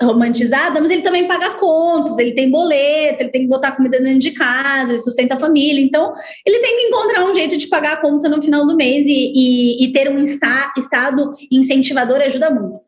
[0.00, 4.20] romantizada, mas ele também paga contas, ele tem boleto, ele tem que botar comida dentro
[4.20, 5.82] de casa, ele sustenta a família.
[5.82, 6.12] Então,
[6.46, 9.32] ele tem que encontrar um jeito de pagar a conta no final do mês e,
[9.34, 12.80] e, e ter um está, estado incentivador ajuda muito.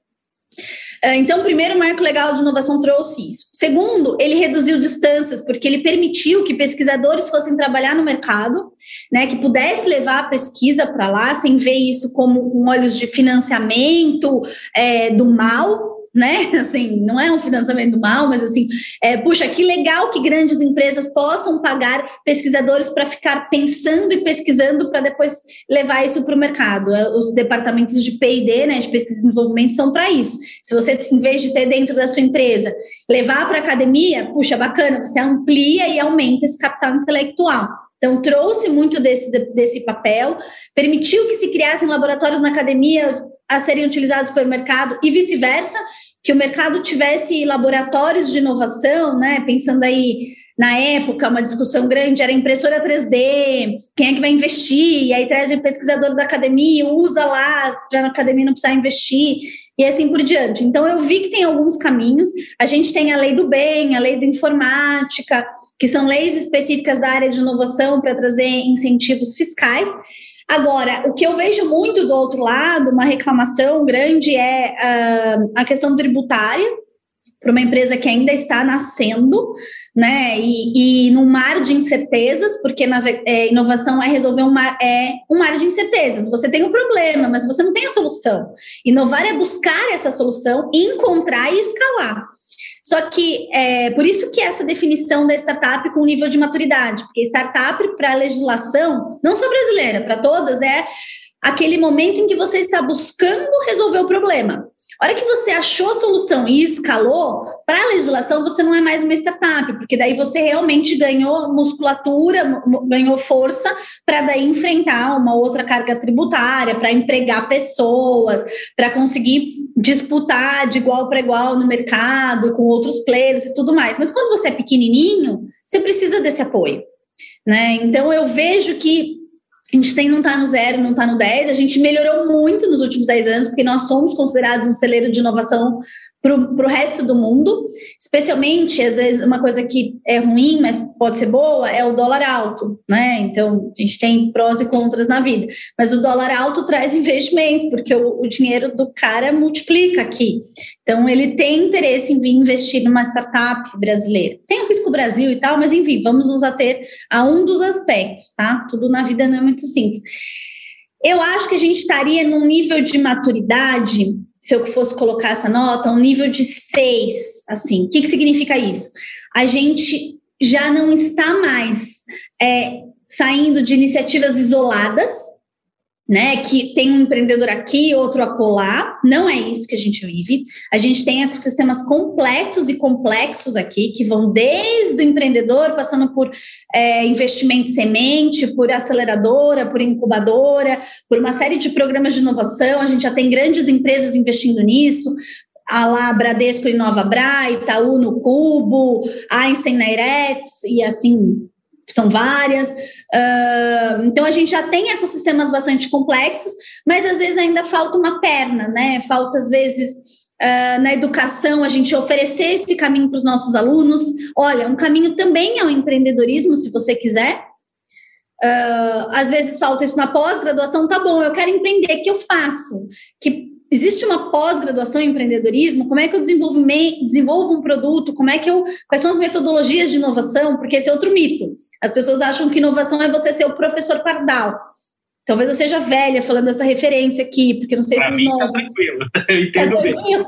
[1.05, 3.47] É, então, o primeiro marco legal de inovação trouxe isso.
[3.53, 8.73] Segundo, ele reduziu distâncias, porque ele permitiu que pesquisadores fossem trabalhar no mercado,
[9.11, 13.09] né, que pudesse levar a pesquisa para lá, sem ver isso como com olhos de
[13.09, 14.43] financiamento
[14.77, 16.51] é, do mal, né?
[16.61, 18.69] Assim, não é um financiamento mal, mas assim,
[19.03, 24.91] é, puxa, que legal que grandes empresas possam pagar pesquisadores para ficar pensando e pesquisando
[24.91, 26.95] para depois levar isso para o mercado.
[26.95, 30.39] É, os departamentos de P&D, né, de pesquisa e desenvolvimento, são para isso.
[30.63, 32.75] Se você, em vez de ter dentro da sua empresa,
[33.11, 37.69] levar para a academia, puxa, bacana, você amplia e aumenta esse capital intelectual.
[38.03, 40.37] Então, trouxe muito desse, desse papel,
[40.75, 45.79] permitiu que se criassem laboratórios na academia a serem utilizados pelo mercado e vice-versa,
[46.21, 49.45] que o mercado tivesse laboratórios de inovação, né?
[49.47, 55.05] Pensando aí na época, uma discussão grande era impressora 3D, quem é que vai investir?
[55.05, 59.39] E aí traz o pesquisador da academia, usa lá, já na academia não precisa investir,
[59.79, 60.63] e assim por diante.
[60.63, 62.31] Então, eu vi que tem alguns caminhos.
[62.59, 65.47] A gente tem a lei do bem, a lei da informática,
[65.79, 69.91] que são leis específicas da área de inovação para trazer incentivos fiscais.
[70.49, 74.75] Agora, o que eu vejo muito do outro lado, uma reclamação grande, é
[75.39, 76.83] uh, a questão tributária
[77.43, 79.53] para uma empresa que ainda está nascendo,
[79.95, 80.39] né?
[80.39, 85.15] E, e num mar de incertezas, porque na é, inovação é resolver um mar, é
[85.29, 86.31] um mar de incertezas.
[86.31, 88.49] Você tem um problema, mas você não tem a solução.
[88.85, 92.25] Inovar é buscar essa solução, encontrar e escalar.
[92.85, 97.23] Só que é por isso que essa definição da startup com nível de maturidade, porque
[97.23, 100.85] startup para a legislação, não só brasileira, para todas, é
[101.41, 104.69] aquele momento em que você está buscando resolver o problema.
[105.01, 108.81] A hora que você achou a solução e escalou, para a legislação você não é
[108.81, 113.75] mais uma startup, porque daí você realmente ganhou musculatura, ganhou força
[114.05, 118.45] para daí enfrentar uma outra carga tributária, para empregar pessoas,
[118.77, 123.99] para conseguir disputar de igual para igual no mercado com outros players e tudo mais.
[123.99, 126.83] Mas quando você é pequenininho, você precisa desse apoio.
[127.47, 127.75] Né?
[127.83, 129.22] Então eu vejo que
[129.73, 131.49] a gente tem não está no zero, não está no 10.
[131.49, 135.21] A gente melhorou muito nos últimos 10 anos, porque nós somos considerados um celeiro de
[135.21, 135.81] inovação
[136.23, 137.67] para o resto do mundo.
[138.01, 142.23] Especialmente, às vezes, uma coisa que é ruim, mas pode ser boa, é o dólar
[142.23, 143.19] alto, né?
[143.21, 145.49] Então, a gente tem prós e contras na vida.
[145.77, 150.41] Mas o dólar alto traz investimento, porque o, o dinheiro do cara multiplica aqui.
[150.83, 154.39] Então, ele tem interesse em vir investir numa startup brasileira.
[154.47, 158.33] Tem o risco Brasil e tal, mas enfim, vamos nos ater a um dos aspectos,
[158.37, 158.65] tá?
[158.71, 160.01] Tudo na vida não é muito simples.
[161.05, 165.49] Eu acho que a gente estaria num nível de maturidade, se eu fosse colocar essa
[165.49, 167.85] nota, um nível de seis, assim.
[167.85, 168.91] O que, que significa isso?
[169.35, 172.03] A gente já não está mais
[172.41, 175.13] é, saindo de iniciativas isoladas,
[176.13, 179.01] né, que tem um empreendedor aqui, outro acolá.
[179.03, 180.43] Não é isso que a gente vive.
[180.71, 186.31] A gente tem ecossistemas completos e complexos aqui, que vão desde o empreendedor, passando por
[186.75, 192.83] é, investimento em semente, por aceleradora, por incubadora, por uma série de programas de inovação.
[192.83, 195.15] A gente já tem grandes empresas investindo nisso,
[195.67, 199.01] a lá Bradesco Inova Bra, Itaú no Cubo,
[199.31, 201.49] Einstein na Eretz, e assim
[201.91, 202.71] são várias.
[202.71, 206.53] Uh, então a gente já tem ecossistemas bastante complexos,
[206.87, 209.01] mas às vezes ainda falta uma perna, né?
[209.03, 214.03] Falta às vezes uh, na educação a gente oferecer esse caminho para os nossos alunos.
[214.37, 217.45] Olha, um caminho também é o empreendedorismo, se você quiser.
[218.43, 222.89] Uh, às vezes falta isso na pós-graduação, tá bom, eu quero empreender, que eu faço?
[223.21, 225.89] Que existe uma pós-graduação em empreendedorismo?
[225.89, 228.13] Como é que eu desenvolvo um produto?
[228.13, 230.59] Como é que eu, quais são as metodologias de inovação?
[230.59, 231.57] Porque esse é outro mito.
[231.81, 234.61] As pessoas acham que inovação é você ser o professor Pardal.
[235.25, 238.37] Talvez eu seja velha falando essa referência aqui, porque não sei pra se os tá
[238.37, 238.53] novos.
[238.53, 240.27] Tá tranquilo, eu entendo tá bem.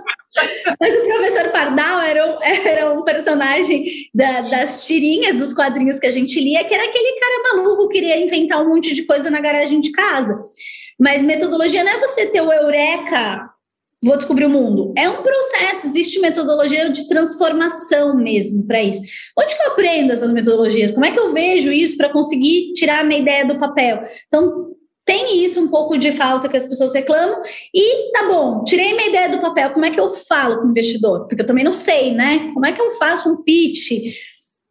[0.80, 3.84] Mas o professor Pardal era um, era um personagem
[4.14, 7.94] da, das tirinhas dos quadrinhos que a gente lia, que era aquele cara maluco que
[7.94, 10.38] queria inventar um monte de coisa na garagem de casa.
[10.98, 13.50] Mas metodologia não é você ter o eureka,
[14.04, 14.92] vou descobrir o mundo.
[14.96, 19.00] É um processo, existe metodologia de transformação mesmo para isso.
[19.38, 20.92] Onde que eu aprendo essas metodologias?
[20.92, 24.02] Como é que eu vejo isso para conseguir tirar a minha ideia do papel?
[24.26, 24.74] Então,
[25.06, 27.40] tem isso um pouco de falta que as pessoas reclamam.
[27.74, 29.70] E tá bom, tirei minha ideia do papel.
[29.70, 31.26] Como é que eu falo com o investidor?
[31.26, 32.50] Porque eu também não sei, né?
[32.52, 33.90] Como é que eu faço um pitch?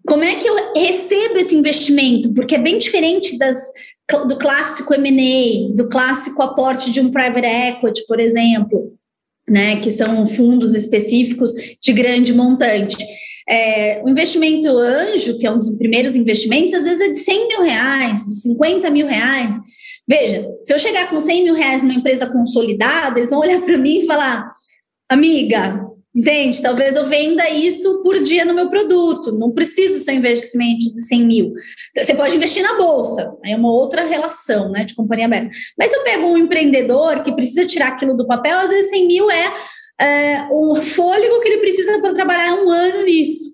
[0.06, 2.34] como é que eu recebo esse investimento?
[2.34, 3.58] Porque é bem diferente das,
[4.28, 8.94] do clássico M&A, do clássico aporte de um private equity, por exemplo,
[9.48, 12.98] né, que são fundos específicos de grande montante.
[13.48, 17.48] É, o investimento anjo, que é um dos primeiros investimentos, às vezes é de 100
[17.48, 19.56] mil reais, de 50 mil reais.
[20.08, 23.78] Veja, se eu chegar com 100 mil reais numa empresa consolidada, eles vão olhar para
[23.78, 24.52] mim e falar:
[25.10, 25.86] amiga,
[26.16, 26.62] entende?
[26.62, 31.02] Talvez eu venda isso por dia no meu produto, não preciso ser um investimento de
[31.08, 31.54] 100 mil.
[31.98, 35.50] Você pode investir na bolsa, é uma outra relação né, de companhia aberta.
[35.78, 39.08] Mas se eu pego um empreendedor que precisa tirar aquilo do papel, às vezes 100
[39.08, 39.54] mil é,
[40.00, 43.54] é o fôlego que ele precisa para trabalhar um ano nisso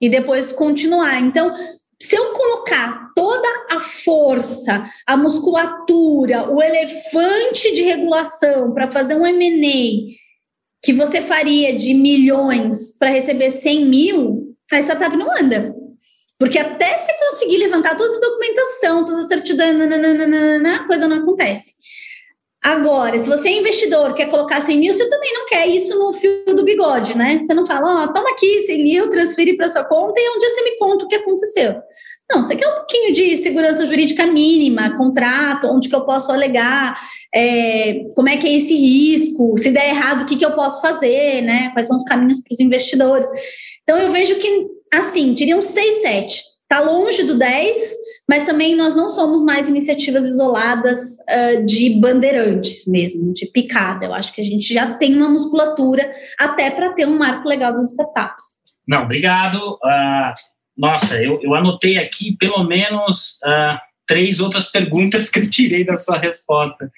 [0.00, 1.20] e depois continuar.
[1.20, 1.52] Então,
[2.00, 9.26] se eu colocar toda a força, a musculatura, o elefante de regulação para fazer um
[9.26, 10.27] M&A
[10.82, 15.74] que você faria de milhões para receber 100 mil, a startup não anda.
[16.38, 21.74] Porque até você conseguir levantar toda a documentação, toda a certidão, nananana, coisa não acontece.
[22.68, 26.12] Agora, se você é investidor, quer colocar 100 mil, você também não quer isso no
[26.12, 27.40] fio do bigode, né?
[27.42, 30.38] Você não fala, ó, oh, toma aqui 100 mil, transfere para sua conta e um
[30.38, 31.76] dia você me conta o que aconteceu.
[32.30, 36.94] Não, você quer um pouquinho de segurança jurídica mínima, contrato, onde que eu posso alegar,
[37.34, 40.82] é, como é que é esse risco, se der errado, o que, que eu posso
[40.82, 41.70] fazer, né?
[41.72, 43.26] Quais são os caminhos para os investidores.
[43.82, 46.42] Então, eu vejo que, assim, um 6, 7.
[46.64, 47.94] Está longe do 10,
[48.28, 54.04] mas também nós não somos mais iniciativas isoladas uh, de bandeirantes mesmo, de picada.
[54.04, 57.72] Eu acho que a gente já tem uma musculatura até para ter um marco legal
[57.72, 58.44] das startups.
[58.86, 59.56] Não, obrigado.
[59.56, 60.34] Uh,
[60.76, 65.96] nossa, eu, eu anotei aqui pelo menos uh, três outras perguntas que eu tirei da
[65.96, 66.92] sua resposta.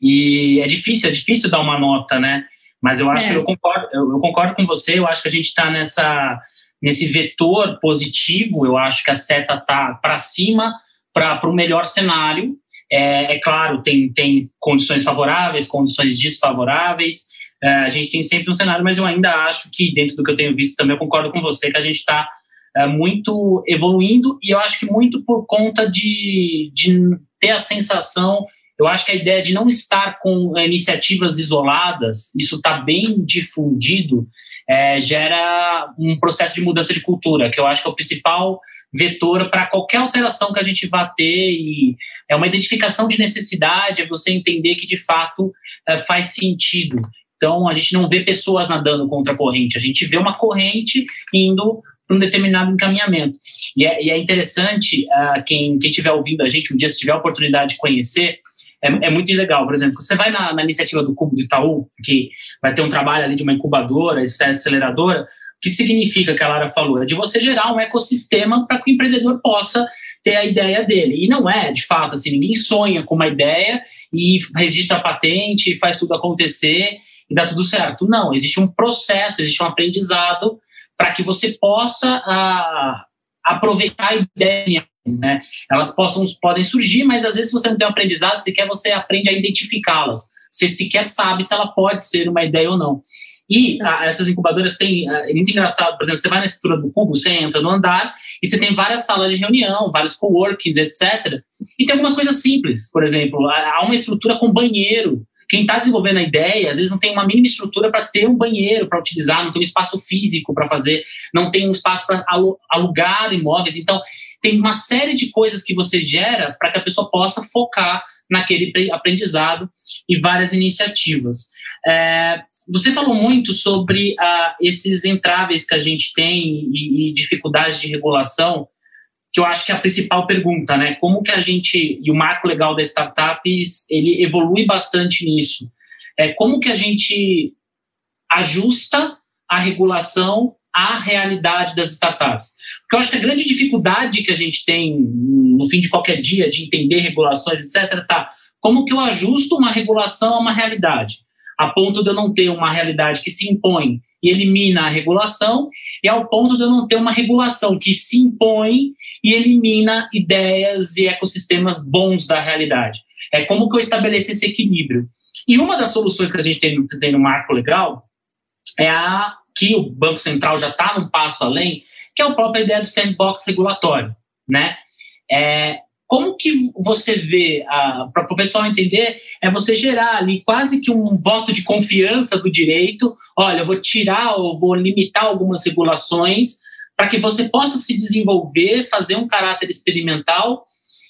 [0.00, 2.44] E é difícil, é difícil dar uma nota, né?
[2.80, 3.36] Mas eu acho, é.
[3.36, 6.40] eu, concordo, eu, eu, concordo com você, eu acho que a gente está nessa
[6.82, 10.72] nesse vetor positivo, eu acho que a seta está para cima
[11.12, 12.56] para o melhor cenário.
[12.92, 17.26] É, é, claro, tem, tem condições favoráveis, condições desfavoráveis.
[17.62, 20.30] É, a gente tem sempre um cenário, mas eu ainda acho que, dentro do que
[20.30, 22.28] eu tenho visto também, eu concordo com você que a gente está
[22.76, 27.00] é, muito evoluindo e eu acho que muito por conta de, de
[27.40, 28.44] ter a sensação.
[28.78, 34.28] Eu acho que a ideia de não estar com iniciativas isoladas, isso está bem difundido,
[34.68, 38.60] é, gera um processo de mudança de cultura, que eu acho que é o principal
[38.94, 41.96] vetor para qualquer alteração que a gente vá ter e
[42.28, 45.52] é uma identificação de necessidade, é você entender que de fato
[45.86, 47.00] é, faz sentido.
[47.36, 51.04] Então a gente não vê pessoas nadando contra a corrente, a gente vê uma corrente
[51.32, 53.38] indo para um determinado encaminhamento.
[53.76, 57.12] E é, e é interessante, uh, quem estiver ouvindo a gente, um dia se tiver
[57.12, 58.38] a oportunidade de conhecer,
[58.82, 59.64] é, é muito legal.
[59.64, 62.30] Por exemplo, você vai na, na, iniciativa do Cubo do Itaú, que
[62.62, 65.26] vai ter um trabalho ali de uma incubadora, de aceleradora, o
[65.60, 67.02] que significa que a Lara falou?
[67.02, 69.86] É de você gerar um ecossistema para que o empreendedor possa
[70.22, 71.24] ter a ideia dele.
[71.24, 75.72] E não é, de fato, assim, ninguém sonha com uma ideia e registra a patente
[75.72, 76.98] e faz tudo acontecer
[77.30, 78.06] e dá tudo certo.
[78.06, 80.58] Não, existe um processo, existe um aprendizado
[80.96, 83.04] para que você possa ah,
[83.44, 84.84] aproveitar ideias,
[85.20, 85.40] né?
[85.70, 89.28] Elas possam, podem surgir, mas às vezes você não tem um aprendizado, sequer você aprende
[89.28, 90.28] a identificá-las.
[90.50, 93.00] Você sequer sabe se ela pode ser uma ideia ou não.
[93.48, 96.44] E a, ah, essas incubadoras têm, ah, é muito engraçado, por exemplo, você vai na
[96.46, 100.14] estrutura do cubo, você entra no andar e você tem várias salas de reunião, vários
[100.16, 101.40] coworkings, etc.
[101.78, 106.16] E tem algumas coisas simples, por exemplo, há uma estrutura com banheiro, quem está desenvolvendo
[106.16, 109.44] a ideia, às vezes não tem uma mínima estrutura para ter um banheiro para utilizar,
[109.44, 112.24] não tem um espaço físico para fazer, não tem um espaço para
[112.68, 113.76] alugar imóveis.
[113.76, 114.00] Então,
[114.40, 118.72] tem uma série de coisas que você gera para que a pessoa possa focar naquele
[118.92, 119.70] aprendizado
[120.08, 121.50] e várias iniciativas.
[121.86, 127.80] É, você falou muito sobre ah, esses entraves que a gente tem e, e dificuldades
[127.80, 128.68] de regulação
[129.36, 130.94] que eu acho que é a principal pergunta, né?
[130.94, 135.70] Como que a gente, e o marco legal das startups, ele evolui bastante nisso.
[136.18, 137.52] É como que a gente
[138.32, 142.54] ajusta a regulação à realidade das startups.
[142.82, 146.20] Porque eu acho que a grande dificuldade que a gente tem no fim de qualquer
[146.20, 148.28] dia de entender regulações, etc., tá
[148.60, 151.18] como que eu ajusto uma regulação a uma realidade,
[151.58, 155.70] a ponto de eu não ter uma realidade que se impõe e elimina a regulação,
[156.02, 158.92] e ao ponto de eu não ter uma regulação que se impõe
[159.24, 163.00] e elimina ideias e ecossistemas bons da realidade.
[163.32, 165.08] É como que eu estabeleço esse equilíbrio.
[165.48, 168.04] E uma das soluções que a gente tem, tem no marco legal
[168.78, 171.82] é a que o Banco Central já está num passo além,
[172.14, 174.14] que é a própria ideia do sandbox regulatório,
[174.48, 174.76] né?
[175.30, 177.64] É, como que você vê,
[178.14, 182.50] para o pessoal entender, é você gerar ali quase que um voto de confiança do
[182.50, 183.16] direito.
[183.36, 186.58] Olha, eu vou tirar ou vou limitar algumas regulações
[186.96, 190.64] para que você possa se desenvolver, fazer um caráter experimental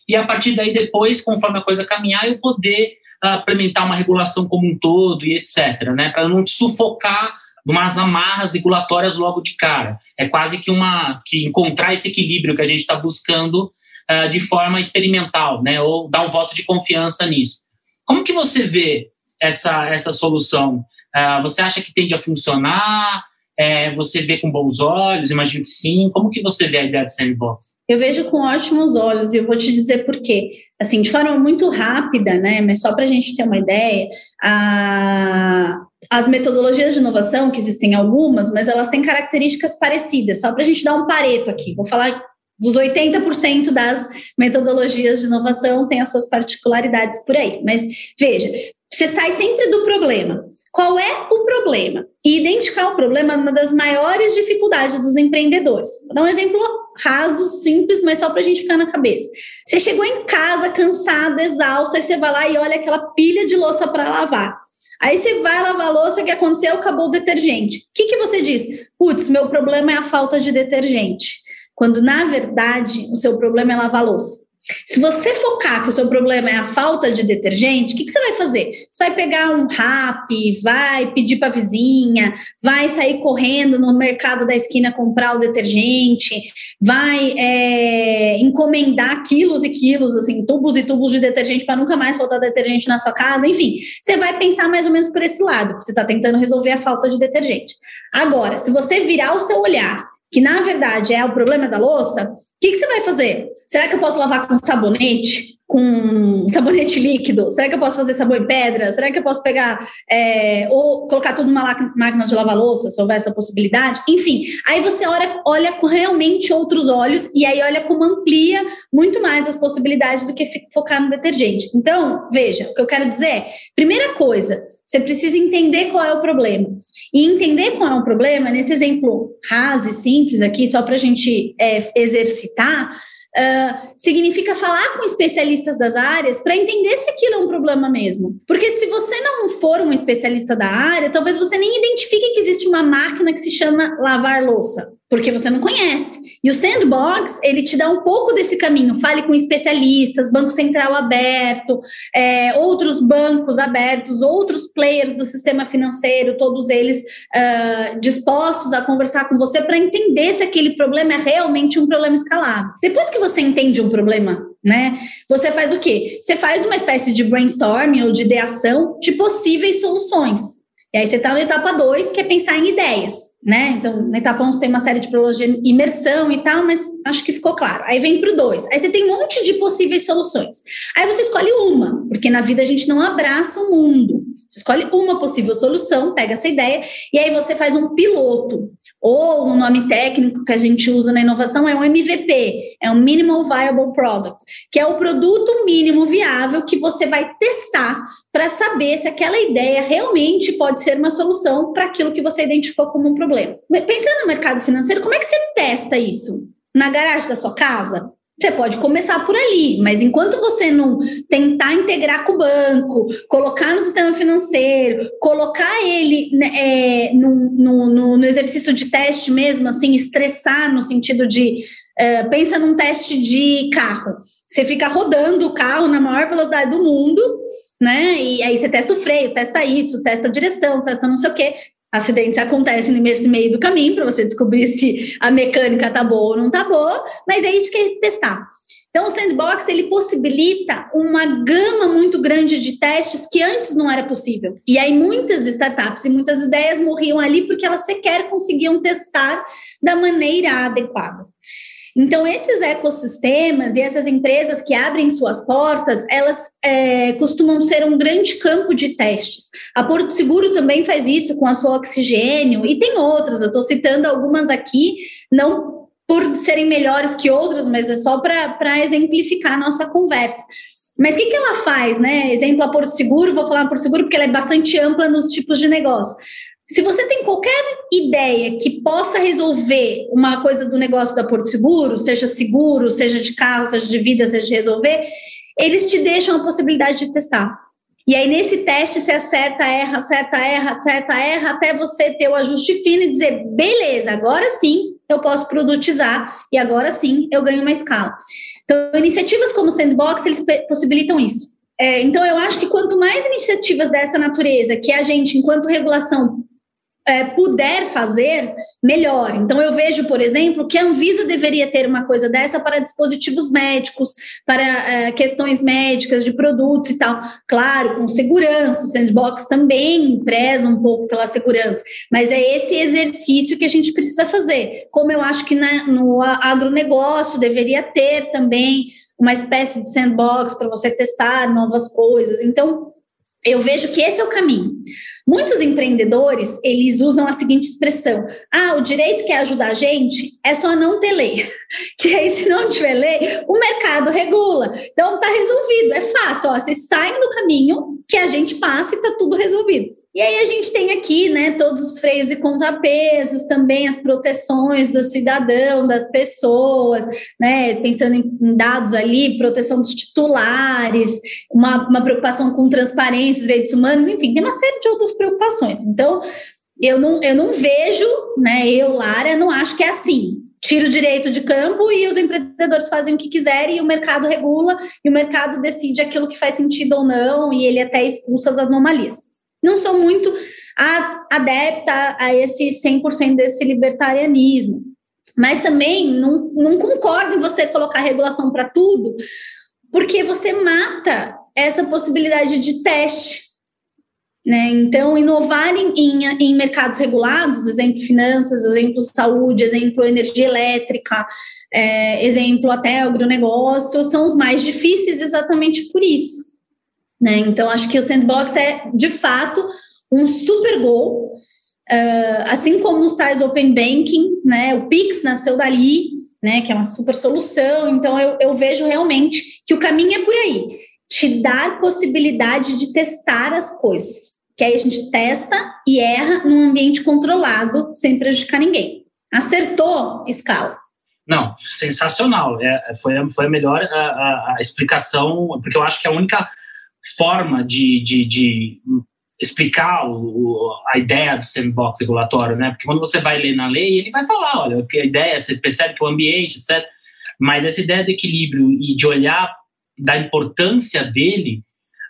[0.08, 4.48] e a partir daí depois, conforme a coisa caminhar, eu poder uh, implementar uma regulação
[4.48, 7.36] como um todo e etc, né, para não te sufocar
[7.66, 9.98] umas amarras regulatórias logo de cara.
[10.16, 13.72] É quase que uma que encontrar esse equilíbrio que a gente está buscando
[14.10, 17.62] uh, de forma experimental, né, ou dar um voto de confiança nisso.
[18.04, 19.08] Como que você vê
[19.42, 20.84] essa essa solução?
[21.14, 23.24] Uh, você acha que tende a funcionar?
[23.58, 25.30] É, você vê com bons olhos?
[25.30, 26.10] Imagino que sim.
[26.12, 27.76] Como que você vê a ideia do sandbox?
[27.88, 30.50] Eu vejo com ótimos olhos e eu vou te dizer por quê.
[30.78, 32.60] Assim, de forma muito rápida, né?
[32.60, 34.08] Mas só para a gente ter uma ideia,
[34.42, 35.78] a,
[36.10, 40.40] as metodologias de inovação, que existem algumas, mas elas têm características parecidas.
[40.40, 41.74] Só para a gente dar um pareto aqui.
[41.74, 42.22] Vou falar
[42.58, 47.60] dos 80% das metodologias de inovação tem as suas particularidades por aí.
[47.64, 47.86] Mas
[48.18, 48.50] veja,
[48.92, 50.44] você sai sempre do problema.
[50.72, 52.06] Qual é o problema?
[52.24, 55.90] E identificar o problema é uma das maiores dificuldades dos empreendedores.
[56.06, 56.58] Vou dar um exemplo
[56.98, 59.28] raso, simples, mas só para a gente ficar na cabeça.
[59.66, 63.56] Você chegou em casa cansado, exausto, aí você vai lá e olha aquela pilha de
[63.56, 64.65] louça para lavar.
[65.00, 66.74] Aí você vai lavar a louça, o que aconteceu?
[66.74, 67.78] Acabou o detergente.
[67.78, 68.66] O que, que você diz?
[68.98, 71.40] Putz, meu problema é a falta de detergente.
[71.74, 74.45] Quando, na verdade, o seu problema é lavar a louça.
[74.84, 78.10] Se você focar que o seu problema é a falta de detergente, o que, que,
[78.10, 78.86] você vai fazer?
[78.90, 84.44] Você vai pegar um rap, vai pedir para a vizinha, vai sair correndo no mercado
[84.44, 91.12] da esquina comprar o detergente, vai é, encomendar quilos e quilos, assim, tubos e tubos
[91.12, 93.46] de detergente para nunca mais faltar detergente na sua casa.
[93.46, 96.82] Enfim, você vai pensar mais ou menos por esse lado, você está tentando resolver a
[96.82, 97.76] falta de detergente.
[98.12, 102.24] Agora, se você virar o seu olhar que na verdade é o problema da louça,
[102.24, 103.48] o que, que, você vai fazer?
[103.66, 105.56] Será que eu posso lavar com sabonete?
[105.66, 107.50] Com sabonete líquido?
[107.50, 108.90] Será que eu posso fazer sabão em pedra?
[108.92, 109.78] Será que eu posso pegar
[110.10, 111.62] é, ou colocar tudo numa
[111.96, 114.00] máquina de lavar louça, se houver essa possibilidade?
[114.08, 119.20] Enfim, aí você olha, olha com realmente outros olhos e aí olha como amplia muito
[119.20, 121.68] mais as possibilidades do que focar no detergente.
[121.74, 126.12] Então, veja, o que eu quero dizer é: primeira coisa, você precisa entender qual é
[126.12, 126.68] o problema.
[127.12, 130.98] E entender qual é o problema, nesse exemplo raso e simples aqui, só para a
[130.98, 132.96] gente é, exercitar,
[133.36, 138.40] uh, significa falar com especialistas das áreas para entender se aquilo é um problema mesmo.
[138.46, 142.68] Porque se você não for um especialista da área, talvez você nem identifique que existe
[142.68, 146.25] uma máquina que se chama lavar louça, porque você não conhece.
[146.46, 148.94] E o Sandbox, ele te dá um pouco desse caminho.
[148.94, 151.80] Fale com especialistas, Banco Central aberto,
[152.14, 159.28] é, outros bancos abertos, outros players do sistema financeiro, todos eles uh, dispostos a conversar
[159.28, 162.70] com você para entender se aquele problema é realmente um problema escalável.
[162.80, 164.98] Depois que você entende um problema né?
[165.28, 166.18] Você faz o quê?
[166.20, 170.40] Você faz uma espécie de brainstorming ou de ideação de possíveis soluções.
[170.92, 173.74] E aí você está na etapa 2, que é pensar em ideias né?
[173.78, 177.24] Então, na etapa 1 tem uma série de problemas de imersão e tal, mas acho
[177.24, 177.84] que ficou claro.
[177.86, 178.66] Aí vem para o 2.
[178.72, 180.64] Aí você tem um monte de possíveis soluções.
[180.96, 184.24] Aí você escolhe uma, porque na vida a gente não abraça o mundo.
[184.48, 186.82] Você escolhe uma possível solução, pega essa ideia,
[187.12, 188.68] e aí você faz um piloto.
[189.00, 193.00] Ou um nome técnico que a gente usa na inovação é um MVP, é um
[193.00, 194.42] Minimal Viable Product,
[194.72, 199.82] que é o produto mínimo viável que você vai testar para saber se aquela ideia
[199.82, 203.58] realmente pode ser uma solução para aquilo que você identificou como um problema problema.
[203.86, 206.48] Pensando no mercado financeiro, como é que você testa isso?
[206.74, 208.10] Na garagem da sua casa?
[208.38, 213.74] Você pode começar por ali, mas enquanto você não tentar integrar com o banco, colocar
[213.74, 219.94] no sistema financeiro, colocar ele né, é, no, no, no, exercício de teste mesmo, assim,
[219.94, 221.64] estressar no sentido de.
[221.98, 224.18] É, pensa num teste de carro.
[224.46, 227.22] Você fica rodando o carro na maior velocidade do mundo,
[227.80, 228.20] né?
[228.20, 231.34] E aí você testa o freio, testa isso, testa a direção, testa não sei o
[231.34, 231.54] quê
[231.96, 236.36] acidentes acontecem nesse meio do caminho para você descobrir se a mecânica tá boa ou
[236.36, 238.46] não tá boa, mas é isso que é testar.
[238.96, 244.04] Então, o sandbox ele possibilita uma gama muito grande de testes que antes não era
[244.04, 244.54] possível.
[244.66, 249.44] E aí muitas startups e muitas ideias morriam ali porque elas sequer conseguiam testar
[249.82, 251.26] da maneira adequada.
[251.96, 257.96] Então, esses ecossistemas e essas empresas que abrem suas portas, elas é, costumam ser um
[257.96, 259.46] grande campo de testes.
[259.74, 263.62] A Porto Seguro também faz isso com a sua oxigênio, e tem outras, eu estou
[263.62, 264.96] citando algumas aqui,
[265.32, 270.44] não por serem melhores que outras, mas é só para exemplificar a nossa conversa.
[270.98, 272.32] Mas o que, que ela faz, né?
[272.32, 275.58] Exemplo, a Porto Seguro, vou falar Porto Seguro porque ela é bastante ampla nos tipos
[275.58, 276.16] de negócio.
[276.68, 281.96] Se você tem qualquer ideia que possa resolver uma coisa do negócio da Porto Seguro,
[281.96, 285.06] seja seguro, seja de carro, seja de vida, seja de resolver,
[285.58, 287.56] eles te deixam a possibilidade de testar.
[288.08, 292.36] E aí, nesse teste, você acerta, erra, acerta, erra, acerta, erra, até você ter o
[292.36, 297.62] ajuste fino e dizer: beleza, agora sim, eu posso produtizar e agora sim eu ganho
[297.62, 298.16] uma escala.
[298.64, 301.56] Então, iniciativas como o Sandbox, eles possibilitam isso.
[301.78, 306.44] É, então, eu acho que quanto mais iniciativas dessa natureza que a gente, enquanto regulação,
[307.06, 309.34] é, puder fazer, melhor.
[309.34, 313.50] Então, eu vejo, por exemplo, que a Anvisa deveria ter uma coisa dessa para dispositivos
[313.50, 317.20] médicos, para é, questões médicas de produtos e tal.
[317.46, 323.56] Claro, com segurança, o sandbox também preza um pouco pela segurança, mas é esse exercício
[323.56, 324.88] que a gente precisa fazer.
[324.90, 328.86] Como eu acho que na, no agronegócio deveria ter também
[329.18, 332.42] uma espécie de sandbox para você testar novas coisas.
[332.42, 332.92] Então,
[333.46, 334.72] eu vejo que esse é o caminho.
[335.26, 340.54] Muitos empreendedores, eles usam a seguinte expressão: "Ah, o direito quer ajudar a gente, é
[340.54, 341.46] só não ter lei".
[341.98, 343.18] Que aí se não tiver lei,
[343.48, 344.72] o mercado regula.
[344.92, 349.02] Então tá resolvido, é fácil, ó, vocês saem do caminho que a gente passa e
[349.02, 349.96] tá tudo resolvido.
[350.16, 354.90] E aí a gente tem aqui, né, todos os freios e contrapesos, também as proteções
[354.90, 357.04] do cidadão, das pessoas,
[357.38, 361.20] né, pensando em, dados ali, proteção dos titulares,
[361.52, 365.84] uma, uma preocupação com transparência, direitos humanos, enfim, tem uma série de outras preocupações.
[365.84, 366.22] Então,
[366.80, 368.06] eu não, eu não vejo,
[368.38, 370.38] né, eu, Lara, não acho que é assim.
[370.62, 374.26] Tira o direito de campo e os empreendedores fazem o que quiserem e o mercado
[374.26, 378.48] regula e o mercado decide aquilo que faz sentido ou não e ele até expulsa
[378.48, 379.25] as anomalias.
[379.62, 380.32] Não sou muito
[381.30, 384.82] adepta a esse 100% desse libertarianismo,
[385.36, 389.16] mas também não, não concordo em você colocar regulação para tudo,
[389.90, 393.46] porque você mata essa possibilidade de teste.
[394.46, 394.68] Né?
[394.68, 401.26] Então, inovar em, em, em, mercados regulados, exemplo finanças, exemplo saúde, exemplo energia elétrica,
[401.74, 406.55] é, exemplo até agronegócio, são os mais difíceis exatamente por isso.
[407.20, 407.38] Né?
[407.38, 409.66] Então, acho que o sandbox é, de fato,
[410.10, 411.34] um super gol.
[411.90, 414.74] Uh, assim como os tais open banking, né?
[414.74, 416.10] O Pix nasceu dali,
[416.42, 416.60] né?
[416.60, 417.88] Que é uma super solução.
[417.88, 420.68] Então, eu, eu vejo realmente que o caminho é por aí.
[421.08, 424.36] Te dar possibilidade de testar as coisas.
[424.56, 425.56] Que aí a gente testa
[425.86, 429.04] e erra num ambiente controlado, sem prejudicar ninguém.
[429.32, 430.76] Acertou, escala.
[431.26, 432.60] Não, sensacional.
[432.60, 436.48] É, foi, foi a melhor a, a, a explicação, porque eu acho que a única
[437.16, 438.80] forma de, de, de
[439.40, 442.70] explicar o, a ideia do sandbox regulatório, né?
[442.70, 445.56] Porque quando você vai ler na lei, ele vai falar, olha, que a ideia, você
[445.56, 446.84] percebe que o ambiente, etc.
[447.38, 449.54] Mas essa ideia do equilíbrio e de olhar
[449.98, 451.62] da importância dele,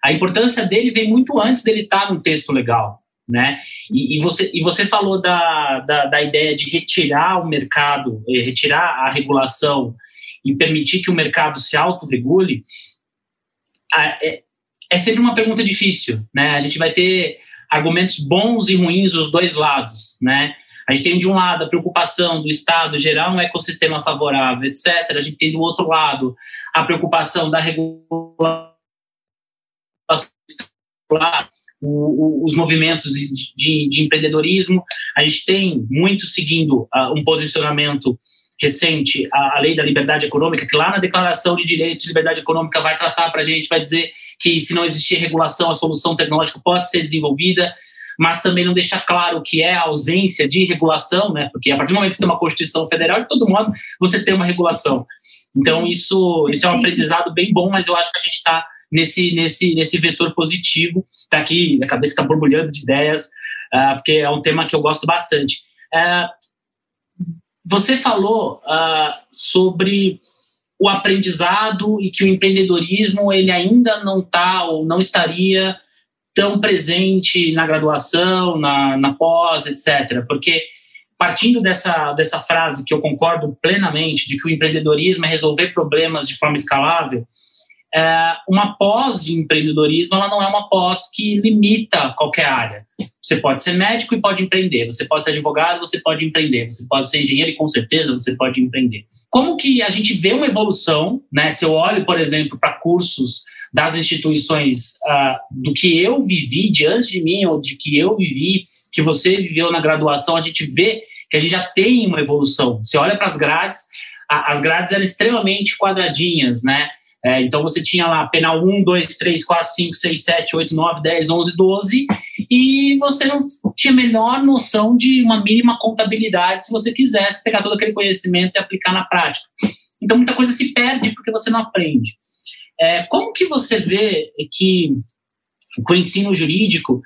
[0.03, 3.59] a importância dele vem muito antes dele estar no texto legal, né?
[3.90, 8.40] E, e, você, e você falou da, da, da ideia de retirar o mercado, eh,
[8.40, 9.97] retirar a regulação
[10.44, 12.62] e permitir que o mercado se autorregule.
[13.92, 14.44] É,
[14.91, 16.51] é sempre uma pergunta difícil, né?
[16.51, 17.39] A gente vai ter
[17.70, 20.55] argumentos bons e ruins dos dois lados, né?
[20.89, 24.87] A gente tem de um lado a preocupação do Estado gerar um ecossistema favorável, etc.
[25.11, 26.37] A gente tem do outro lado
[26.72, 28.72] a preocupação da regulação,
[31.82, 33.12] os movimentos
[33.57, 34.84] de, de, empreendedorismo.
[35.16, 38.16] A gente tem muito seguindo uh, um posicionamento
[38.62, 42.80] recente, a lei da liberdade econômica, que lá na Declaração de Direitos de Liberdade Econômica
[42.80, 46.61] vai tratar para a gente, vai dizer que se não existir regulação, a solução tecnológica
[46.62, 47.74] pode ser desenvolvida,
[48.18, 51.49] mas também não deixa claro o que é a ausência de regulação, né?
[51.53, 54.24] Porque a partir do momento que você tem uma Constituição Federal, de todo modo, você
[54.24, 55.07] tem uma regulação.
[55.57, 58.66] Então, isso, isso é um aprendizado bem bom, mas eu acho que a gente está
[58.91, 61.05] nesse, nesse, nesse vetor positivo.
[61.16, 63.26] Está aqui, a cabeça está borbulhando de ideias,
[63.74, 65.61] uh, porque é um tema que eu gosto bastante.
[65.95, 66.28] Uh,
[67.64, 70.20] você falou uh, sobre
[70.79, 75.79] o aprendizado e que o empreendedorismo ele ainda não está ou não estaria
[76.35, 80.24] tão presente na graduação, na, na pós, etc.
[80.29, 80.62] Porque
[81.18, 86.29] partindo dessa, dessa frase que eu concordo plenamente de que o empreendedorismo é resolver problemas
[86.29, 87.27] de forma escalável,
[87.95, 92.87] é, uma pós de empreendedorismo ela não é uma pós que limita qualquer área.
[93.26, 96.86] Você pode ser médico e pode empreender, você pode ser advogado, você pode empreender, você
[96.88, 99.04] pode ser engenheiro e com certeza você pode empreender.
[99.28, 101.50] Como que a gente vê uma evolução, né?
[101.50, 103.42] Se eu olho, por exemplo, para cursos
[103.74, 108.62] das instituições uh, do que eu vivi diante de mim ou de que eu vivi,
[108.92, 112.78] que você viveu na graduação, a gente vê que a gente já tem uma evolução.
[112.78, 113.80] Você olha para as grades,
[114.30, 116.88] as grades eram extremamente quadradinhas, né?
[117.26, 121.03] É, então você tinha lá penal 1, 2, 3, 4, 5, 6, 7, 8, 9,
[121.03, 122.07] 10, 11, 12,
[122.48, 123.44] e você não
[123.74, 128.54] tinha a menor noção de uma mínima contabilidade se você quisesse pegar todo aquele conhecimento
[128.54, 129.44] e aplicar na prática.
[130.00, 132.12] Então muita coisa se perde porque você não aprende.
[132.80, 134.92] É, como que você vê que
[135.90, 137.03] o ensino jurídico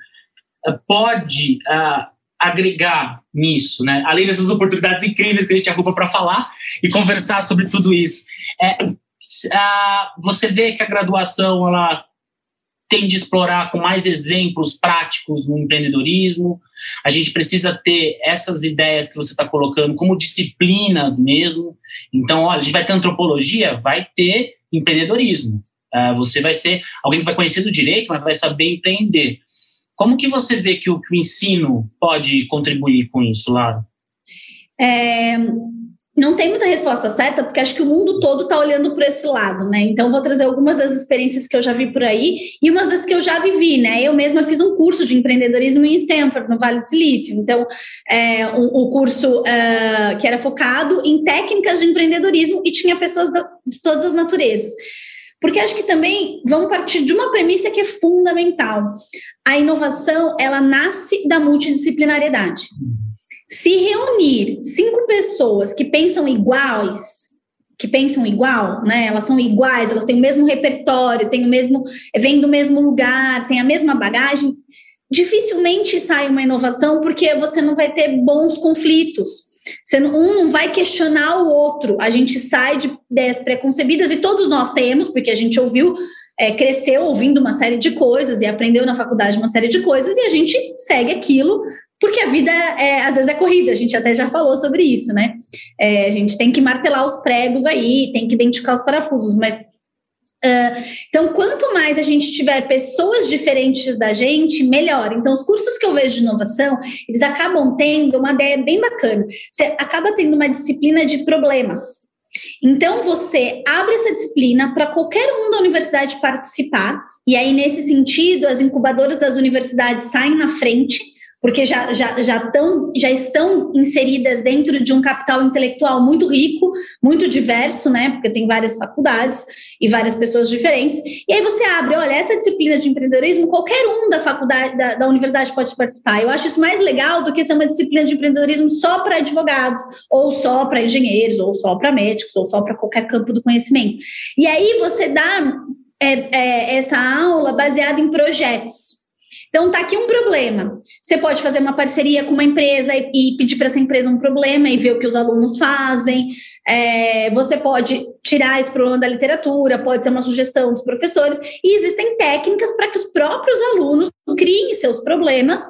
[0.67, 2.05] é, pode uh,
[2.39, 4.03] agregar nisso, né?
[4.05, 6.51] Além dessas oportunidades incríveis que a gente arruma para falar
[6.83, 8.23] e conversar sobre tudo isso.
[8.61, 8.77] É,
[9.53, 12.05] a, você vê que a graduação ela
[12.89, 16.59] tem de explorar com mais exemplos práticos no empreendedorismo.
[17.05, 21.77] A gente precisa ter essas ideias que você está colocando como disciplinas mesmo.
[22.13, 25.63] Então, olha, a gente vai ter antropologia, vai ter empreendedorismo.
[25.93, 29.39] Uh, você vai ser alguém que vai conhecer do direito, mas vai saber empreender.
[29.95, 33.85] Como que você vê que o, que o ensino pode contribuir com isso, Lara?
[34.79, 35.37] É,
[36.15, 39.25] não tem muita resposta certa, porque acho que o mundo todo está olhando por esse
[39.25, 39.79] lado, né?
[39.79, 43.05] Então, vou trazer algumas das experiências que eu já vi por aí e umas das
[43.05, 44.03] que eu já vivi, né?
[44.03, 47.35] Eu mesma fiz um curso de empreendedorismo em Stanford, no Vale do Silício.
[47.35, 47.65] Então,
[48.09, 53.31] é, o, o curso uh, que era focado em técnicas de empreendedorismo e tinha pessoas
[53.31, 54.73] da, de todas as naturezas.
[55.39, 58.93] Porque acho que também vamos partir de uma premissa que é fundamental.
[59.47, 62.67] A inovação, ela nasce da multidisciplinariedade.
[63.51, 67.31] Se reunir cinco pessoas que pensam iguais,
[67.77, 69.07] que pensam igual, né?
[69.07, 71.83] Elas são iguais, elas têm o mesmo repertório, têm o mesmo,
[72.17, 74.55] vêm do mesmo lugar, têm a mesma bagagem,
[75.11, 79.50] dificilmente sai uma inovação porque você não vai ter bons conflitos.
[79.95, 81.97] Um não vai questionar o outro.
[81.99, 85.93] A gente sai de ideias preconcebidas e todos nós temos, porque a gente ouviu,
[86.39, 90.15] é, cresceu ouvindo uma série de coisas e aprendeu na faculdade uma série de coisas
[90.17, 91.61] e a gente segue aquilo
[92.01, 95.13] porque a vida é, às vezes é corrida, a gente até já falou sobre isso,
[95.13, 95.35] né?
[95.79, 99.61] É, a gente tem que martelar os pregos aí, tem que identificar os parafusos, mas
[101.09, 105.13] Então, quanto mais a gente tiver pessoas diferentes da gente, melhor.
[105.13, 109.25] Então, os cursos que eu vejo de inovação, eles acabam tendo uma ideia bem bacana.
[109.51, 112.09] Você acaba tendo uma disciplina de problemas.
[112.63, 118.47] Então, você abre essa disciplina para qualquer um da universidade participar, e aí, nesse sentido,
[118.47, 121.10] as incubadoras das universidades saem na frente
[121.41, 126.71] porque já, já, já, tão, já estão inseridas dentro de um capital intelectual muito rico,
[127.01, 128.11] muito diverso, né?
[128.11, 129.45] Porque tem várias faculdades
[129.81, 131.01] e várias pessoas diferentes.
[131.27, 135.07] E aí você abre, olha, essa disciplina de empreendedorismo, qualquer um da faculdade, da, da
[135.07, 136.21] universidade pode participar.
[136.21, 139.81] Eu acho isso mais legal do que ser uma disciplina de empreendedorismo só para advogados,
[140.11, 143.97] ou só para engenheiros, ou só para médicos, ou só para qualquer campo do conhecimento.
[144.37, 145.55] E aí você dá
[145.99, 149.00] é, é, essa aula baseada em projetos.
[149.53, 150.79] Então, tá aqui um problema.
[151.03, 154.17] Você pode fazer uma parceria com uma empresa e, e pedir para essa empresa um
[154.17, 156.29] problema e ver o que os alunos fazem.
[156.65, 161.37] É, você pode tirar esse problema da literatura, pode ser uma sugestão dos professores.
[161.61, 165.61] E existem técnicas para que os próprios alunos criem seus problemas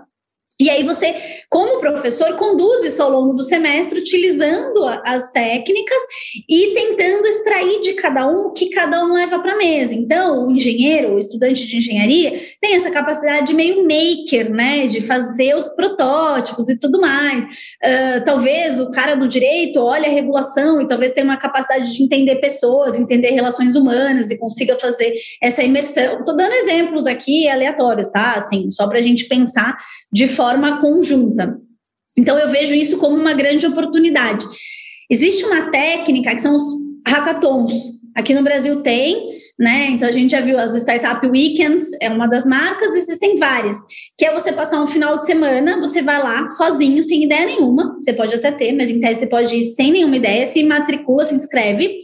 [0.61, 1.15] e aí você,
[1.49, 5.97] como professor, conduz isso ao longo do semestre, utilizando as técnicas
[6.47, 9.95] e tentando extrair de cada um o que cada um leva para a mesa.
[9.95, 14.85] Então, o engenheiro, o estudante de engenharia, tem essa capacidade de meio maker, né?
[14.85, 17.43] De fazer os protótipos e tudo mais.
[17.43, 22.03] Uh, talvez o cara do direito olhe a regulação e talvez tenha uma capacidade de
[22.03, 25.11] entender pessoas, entender relações humanas e consiga fazer
[25.41, 26.19] essa imersão.
[26.19, 28.35] Estou dando exemplos aqui aleatórios, tá?
[28.35, 29.75] Assim, só para a gente pensar
[30.13, 30.40] de forma
[30.79, 31.57] conjunta.
[32.17, 34.45] Então, eu vejo isso como uma grande oportunidade.
[35.09, 36.63] Existe uma técnica que são os
[37.07, 38.01] hackathons.
[38.15, 39.89] Aqui no Brasil tem, né?
[39.91, 43.77] Então a gente já viu as Startup Weekends, é uma das marcas, existem várias.
[44.17, 47.97] Que é você passar um final de semana, você vai lá sozinho, sem ideia nenhuma.
[48.01, 51.25] Você pode até ter, mas em tese você pode ir sem nenhuma ideia, se matricula,
[51.25, 51.97] se inscreve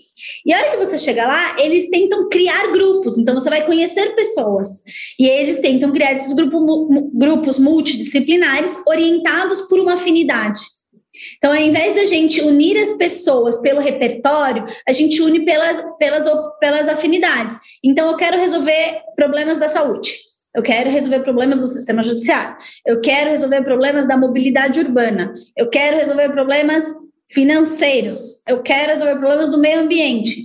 [0.48, 3.18] e a hora que você chega lá, eles tentam criar grupos.
[3.18, 4.82] Então, você vai conhecer pessoas.
[5.20, 10.62] E eles tentam criar esses grupo, grupos multidisciplinares orientados por uma afinidade.
[11.38, 16.24] Então, ao invés da gente unir as pessoas pelo repertório, a gente une pelas, pelas,
[16.62, 17.60] pelas afinidades.
[17.84, 20.16] Então, eu quero resolver problemas da saúde.
[20.56, 22.56] Eu quero resolver problemas do sistema judiciário.
[22.86, 25.34] Eu quero resolver problemas da mobilidade urbana.
[25.58, 26.86] Eu quero resolver problemas
[27.30, 30.44] financeiros, eu quero resolver problemas do meio ambiente.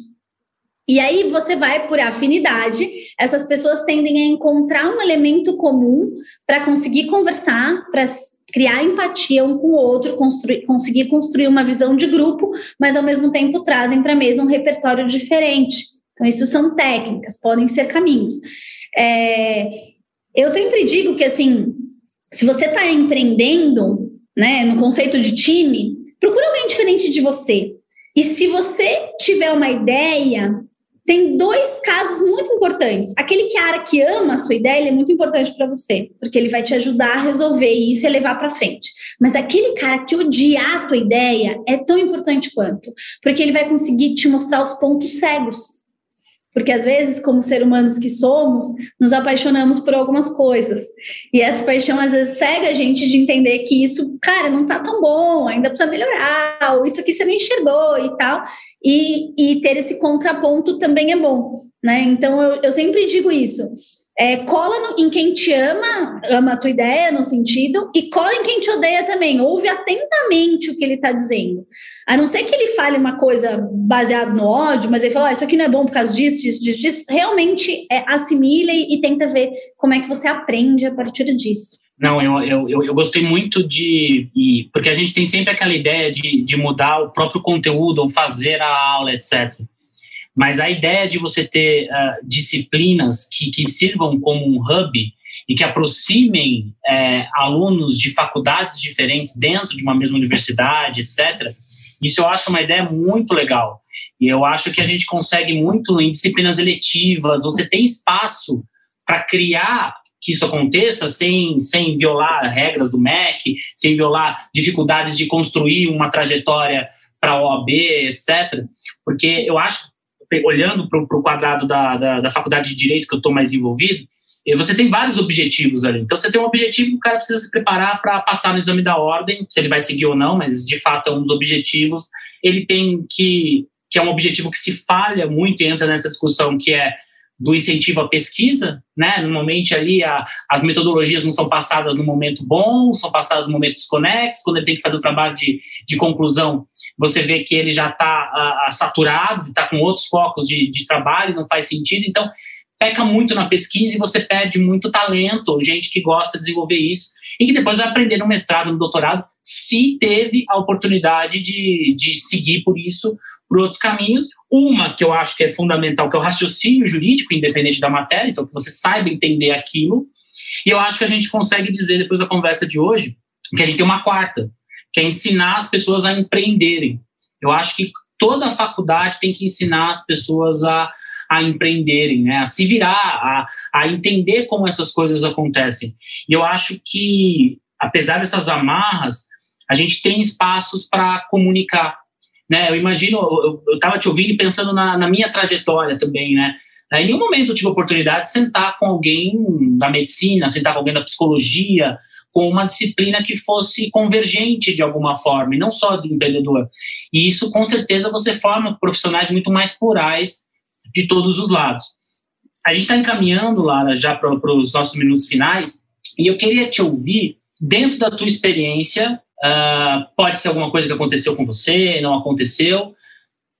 [0.88, 2.88] E aí você vai por afinidade,
[3.18, 6.12] essas pessoas tendem a encontrar um elemento comum
[6.44, 8.04] para conseguir conversar, para
[8.52, 13.02] criar empatia um com o outro, construir, conseguir construir uma visão de grupo, mas ao
[13.02, 15.86] mesmo tempo trazem para a mesa um repertório diferente.
[16.12, 18.34] Então, isso são técnicas, podem ser caminhos.
[18.96, 19.70] É,
[20.34, 21.74] eu sempre digo que, assim,
[22.30, 27.74] se você está empreendendo, né, no conceito de time, Procura alguém diferente de você.
[28.14, 30.54] E se você tiver uma ideia,
[31.04, 33.12] tem dois casos muito importantes.
[33.16, 36.62] Aquele cara que ama a sua ideia, é muito importante para você, porque ele vai
[36.62, 38.92] te ajudar a resolver isso e levar para frente.
[39.20, 43.68] Mas aquele cara que odiar a tua ideia é tão importante quanto, porque ele vai
[43.68, 45.81] conseguir te mostrar os pontos cegos.
[46.52, 48.64] Porque às vezes, como ser humanos que somos,
[49.00, 50.82] nos apaixonamos por algumas coisas.
[51.32, 54.78] E essa paixão às vezes cega a gente de entender que isso, cara, não tá
[54.80, 58.44] tão bom, ainda precisa melhorar, ou isso aqui você não enxergou e tal.
[58.84, 62.02] E, e ter esse contraponto também é bom, né?
[62.02, 63.62] Então eu, eu sempre digo isso.
[64.18, 68.34] É, cola no, em quem te ama, ama a tua ideia no sentido, e cola
[68.34, 69.40] em quem te odeia também.
[69.40, 71.66] Ouve atentamente o que ele está dizendo.
[72.06, 75.32] A não ser que ele fale uma coisa baseada no ódio, mas ele fala, ah,
[75.32, 77.04] isso aqui não é bom por causa disso, disso, disso, disso.
[77.08, 81.82] Realmente é, e, e, tenta ver como é que você aprende a partir disso.
[81.98, 84.28] Não, eu, eu, eu, gostei muito de.
[84.72, 88.60] Porque a gente tem sempre aquela ideia de, de mudar o próprio conteúdo ou fazer
[88.60, 89.54] a aula, etc.
[90.34, 94.92] Mas a ideia de você ter uh, disciplinas que, que sirvam como um hub
[95.48, 101.54] e que aproximem é, alunos de faculdades diferentes dentro de uma mesma universidade, etc.,
[102.02, 103.80] isso eu acho uma ideia muito legal.
[104.20, 108.64] E eu acho que a gente consegue muito em disciplinas eletivas, você tem espaço
[109.06, 115.26] para criar que isso aconteça sem, sem violar regras do MEC, sem violar dificuldades de
[115.26, 116.88] construir uma trajetória
[117.20, 118.64] para a OAB, etc.
[119.04, 119.91] Porque eu acho
[120.44, 124.06] olhando para o quadrado da, da, da, faculdade de Direito que eu estou mais envolvido,
[124.56, 126.00] você tem vários objetivos ali.
[126.00, 128.82] Então, você tem um objetivo que o cara precisa se preparar para passar no exame
[128.82, 132.08] da ordem, se ele vai seguir ou não, mas de fato é um dos objetivos.
[132.42, 136.58] Ele tem que, que é um objetivo que se falha muito e entra nessa discussão,
[136.58, 136.92] que é
[137.42, 139.20] do incentivo à pesquisa, né?
[139.20, 143.74] Normalmente ali a, as metodologias não são passadas no momento bom, são passadas no momento
[143.74, 144.42] desconexo.
[144.44, 146.66] Quando ele tem que fazer o trabalho de, de conclusão,
[146.96, 151.46] você vê que ele já está saturado, está com outros focos de, de trabalho, não
[151.48, 152.04] faz sentido.
[152.06, 152.30] Então,
[152.78, 157.10] peca muito na pesquisa e você perde muito talento, gente que gosta de desenvolver isso
[157.40, 162.14] e que depois vai aprender no mestrado, no doutorado, se teve a oportunidade de, de
[162.14, 163.16] seguir por isso
[163.52, 164.28] por outros caminhos.
[164.50, 168.30] Uma que eu acho que é fundamental, que é o raciocínio jurídico, independente da matéria,
[168.30, 170.06] então que você saiba entender aquilo.
[170.64, 173.14] E eu acho que a gente consegue dizer, depois da conversa de hoje,
[173.54, 174.50] que a gente tem uma quarta,
[174.90, 176.98] que é ensinar as pessoas a empreenderem.
[177.42, 180.90] Eu acho que toda faculdade tem que ensinar as pessoas a,
[181.30, 182.38] a empreenderem, né?
[182.38, 185.94] a se virar, a, a entender como essas coisas acontecem.
[186.26, 189.26] E eu acho que, apesar dessas amarras,
[189.70, 192.01] a gente tem espaços para comunicar.
[192.50, 192.70] Né?
[192.70, 193.18] Eu imagino,
[193.66, 196.56] eu estava te ouvindo e pensando na, na, minha trajetória também, né?
[196.94, 199.32] Em nenhum momento eu tive oportunidade de sentar com alguém
[199.78, 201.98] da medicina, sentar com alguém da psicologia,
[202.30, 206.68] com uma disciplina que fosse convergente de alguma forma, e não só do empreendedor.
[207.12, 210.44] E isso, com certeza, você forma profissionais muito mais plurais
[210.94, 211.84] de todos os lados.
[212.66, 215.84] A gente está encaminhando, Lara, já para os nossos minutos finais,
[216.18, 220.92] e eu queria te ouvir, dentro da tua experiência, Uh, pode ser alguma coisa que
[220.92, 222.94] aconteceu com você, não aconteceu.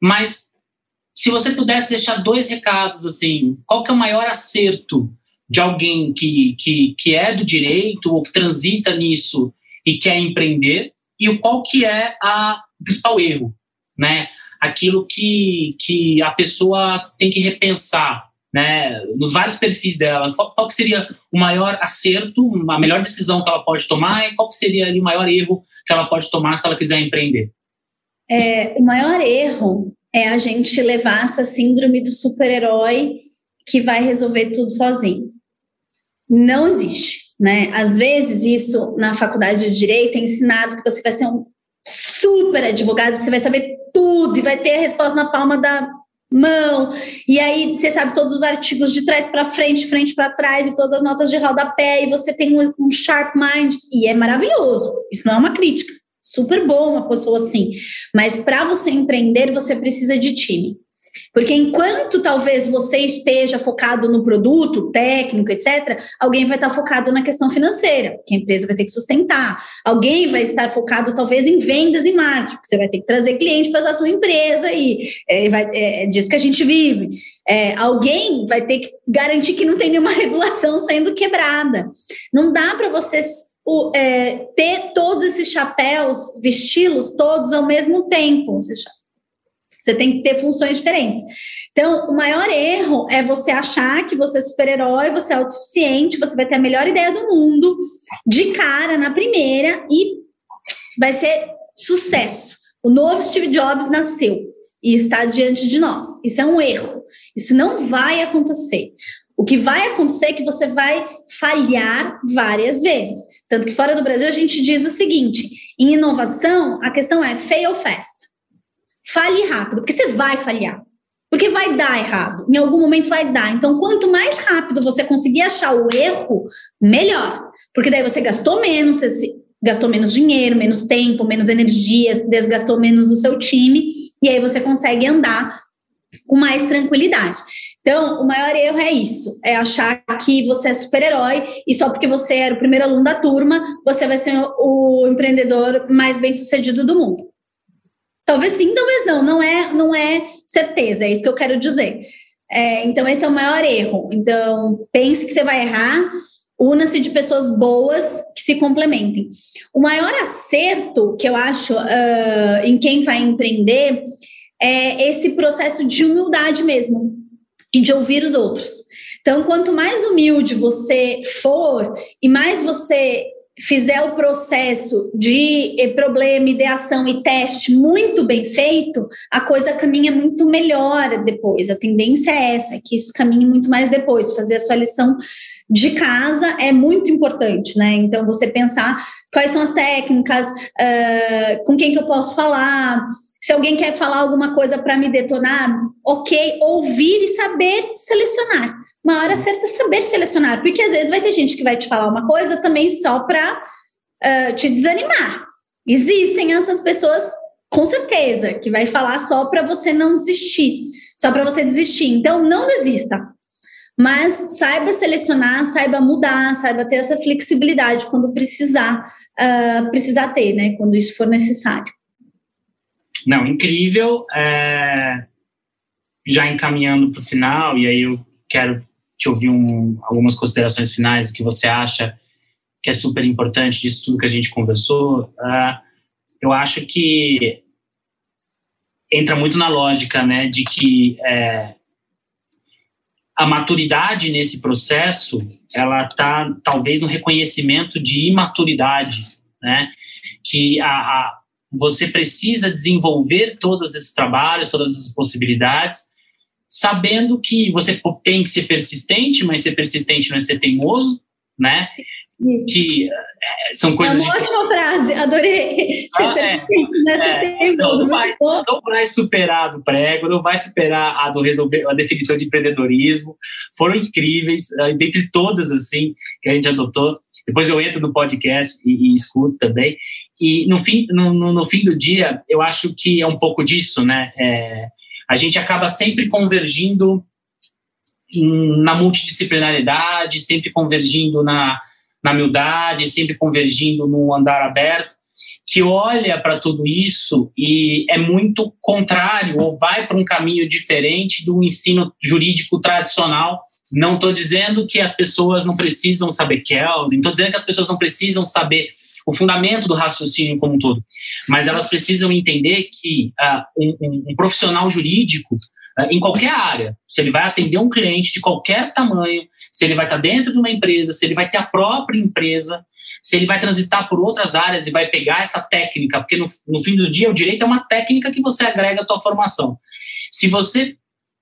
[0.01, 0.51] Mas
[1.15, 5.13] se você pudesse deixar dois recados, assim, qual que é o maior acerto
[5.49, 9.53] de alguém que, que, que é do direito ou que transita nisso
[9.85, 10.93] e quer empreender?
[11.21, 13.55] E qual que é a, o principal erro,
[13.99, 14.29] né?
[14.61, 20.69] Aquilo que, que a pessoa tem que repensar né, nos vários perfis dela, qual, qual
[20.69, 25.01] seria o maior acerto, a melhor decisão que ela pode tomar e qual seria ali,
[25.01, 27.51] o maior erro que ela pode tomar se ela quiser empreender?
[28.31, 33.23] É, o maior erro é a gente levar essa síndrome do super-herói
[33.67, 35.31] que vai resolver tudo sozinho.
[36.29, 37.71] Não existe, né?
[37.73, 41.47] Às vezes isso na faculdade de direito é ensinado que você vai ser um
[41.87, 45.91] super advogado, que você vai saber tudo e vai ter a resposta na palma da
[46.33, 46.93] mão,
[47.29, 50.77] e aí você sabe todos os artigos de trás para frente, frente para trás, e
[50.77, 54.93] todas as notas de rodapé, e você tem um, um sharp mind, e é maravilhoso.
[55.13, 55.93] Isso não é uma crítica.
[56.23, 57.73] Super bom uma pessoa assim.
[58.15, 60.77] Mas para você empreender, você precisa de time.
[61.33, 67.23] Porque enquanto talvez você esteja focado no produto técnico, etc., alguém vai estar focado na
[67.23, 69.65] questão financeira, que a empresa vai ter que sustentar.
[69.85, 73.35] Alguém vai estar focado talvez em vendas e marketing, porque você vai ter que trazer
[73.35, 77.09] cliente para a sua empresa e é, vai, é, é disso que a gente vive.
[77.49, 81.91] É, alguém vai ter que garantir que não tem nenhuma regulação sendo quebrada.
[82.33, 83.23] Não dá para você
[83.65, 88.59] o, é, ter todos esses chapéus, vesti-los todos ao mesmo tempo.
[89.83, 91.21] Você tem que ter funções diferentes.
[91.73, 96.37] Então, o maior erro é você achar que você é super-herói, você é autossuficiente, você
[96.37, 97.77] vai ter a melhor ideia do mundo
[98.25, 100.19] de cara na primeira e
[101.01, 102.59] vai ser sucesso.
[102.81, 104.39] O novo Steve Jobs nasceu
[104.81, 106.07] e está diante de nós.
[106.25, 107.03] Isso é um erro.
[107.37, 108.93] Isso não vai acontecer.
[109.37, 111.09] O que vai acontecer é que você vai
[111.41, 113.21] falhar várias vezes.
[113.49, 117.35] Tanto que fora do Brasil a gente diz o seguinte: em inovação, a questão é
[117.35, 118.32] fail fast.
[119.13, 120.83] Fale rápido, porque você vai falhar.
[121.31, 123.55] Porque vai dar errado, em algum momento vai dar.
[123.55, 126.47] Então, quanto mais rápido você conseguir achar o erro,
[126.81, 127.51] melhor.
[127.75, 129.29] Porque daí você gastou menos, você
[129.63, 133.91] gastou menos dinheiro, menos tempo, menos energia, desgastou menos o seu time,
[134.23, 135.63] e aí você consegue andar
[136.27, 137.41] com mais tranquilidade.
[137.81, 142.07] Então, o maior erro é isso: é achar que você é super-herói e só porque
[142.07, 146.85] você era o primeiro aluno da turma, você vai ser o empreendedor mais bem sucedido
[146.85, 147.32] do mundo.
[148.25, 149.23] Talvez sim, talvez não.
[149.23, 152.03] Não é, não é certeza, é isso que eu quero dizer.
[152.51, 154.11] É, então, esse é o maior erro.
[154.13, 156.13] Então, pense que você vai errar,
[156.59, 159.29] una-se de pessoas boas que se complementem.
[159.75, 164.05] O maior acerto que eu acho uh, em quem vai empreender
[164.61, 167.17] é esse processo de humildade mesmo
[167.75, 168.83] e de ouvir os outros.
[169.23, 173.25] Então, quanto mais humilde você for e mais você
[173.63, 180.11] fizer o processo de eh, problema, ideação e teste muito bem feito, a coisa caminha
[180.11, 181.71] muito melhor depois.
[181.71, 184.35] A tendência é essa, que isso caminhe muito mais depois.
[184.35, 185.17] Fazer a sua lição
[185.71, 187.95] de casa é muito importante, né?
[187.95, 193.07] Então, você pensar quais são as técnicas, uh, com quem que eu posso falar,
[193.41, 198.82] se alguém quer falar alguma coisa para me detonar, ok, ouvir e saber selecionar.
[199.05, 201.89] Uma hora certa é saber selecionar, porque às vezes vai ter gente que vai te
[201.89, 203.65] falar uma coisa também só para
[204.25, 205.47] uh, te desanimar.
[205.87, 207.33] Existem essas pessoas,
[207.69, 210.85] com certeza, que vai falar só para você não desistir,
[211.17, 212.07] só para você desistir.
[212.07, 213.19] Então, não desista.
[213.99, 220.77] Mas saiba selecionar, saiba mudar, saiba ter essa flexibilidade quando precisar, uh, precisar ter, né?
[220.77, 221.93] Quando isso for necessário.
[223.27, 224.25] Não, incrível.
[224.35, 225.27] É...
[226.27, 228.87] Já encaminhando para o final, e aí eu quero
[229.23, 232.19] te ouvir um, algumas considerações finais do que você acha
[232.83, 235.33] que é super importante disso tudo que a gente conversou.
[235.39, 235.79] Uh,
[236.41, 237.63] eu acho que
[239.13, 241.77] entra muito na lógica, né, de que é,
[243.39, 249.93] a maturidade nesse processo ela está talvez no reconhecimento de imaturidade, né,
[250.43, 251.39] que a, a
[251.71, 256.12] você precisa desenvolver todos esses trabalhos, todas as possibilidades,
[256.73, 261.21] sabendo que você tem que ser persistente, mas ser persistente não é ser teimoso,
[261.59, 261.85] né?
[262.41, 262.67] Isso.
[262.67, 264.19] Que é, são coisas.
[264.19, 266.09] É uma ótima frase, adorei.
[266.11, 266.59] Ser ah, é.
[266.59, 267.19] persistente, é, né?
[267.19, 267.99] Ser é, teimoso.
[267.99, 272.39] Não vai, não vai superar do prego, não vai superar a do resolver a definição
[272.39, 273.37] de empreendedorismo.
[273.77, 277.19] Foram incríveis, eh, dentre todas assim que a gente adotou.
[277.47, 279.99] Depois eu entro no podcast e, e escuto também.
[280.41, 283.63] E no fim, no, no, no, fim do dia, eu acho que é um pouco
[283.63, 284.33] disso, né?
[284.39, 284.87] É,
[285.33, 287.25] a gente acaba sempre convergindo
[288.83, 291.81] na multidisciplinaridade, sempre convergindo na,
[292.23, 295.15] na humildade, sempre convergindo no andar aberto,
[295.67, 301.47] que olha para tudo isso e é muito contrário ou vai para um caminho diferente
[301.47, 303.63] do ensino jurídico tradicional.
[303.91, 307.89] Não estou dizendo que as pessoas não precisam saber Kelvin, estou dizendo que as pessoas
[307.89, 308.91] não precisam saber
[309.27, 311.03] o fundamento do raciocínio como um todo,
[311.49, 315.57] mas elas precisam entender que uh, um, um, profissional jurídico,
[315.99, 319.95] uh, em qualquer área, se ele vai atender um cliente de qualquer tamanho, se ele
[319.95, 322.85] vai estar dentro de uma empresa, se ele vai ter a própria empresa,
[323.23, 326.83] se ele vai transitar por outras áreas e vai pegar essa técnica, porque no, no
[326.83, 329.79] fim do dia o direito é uma técnica que você agrega à tua formação.
[330.31, 330.97] Se você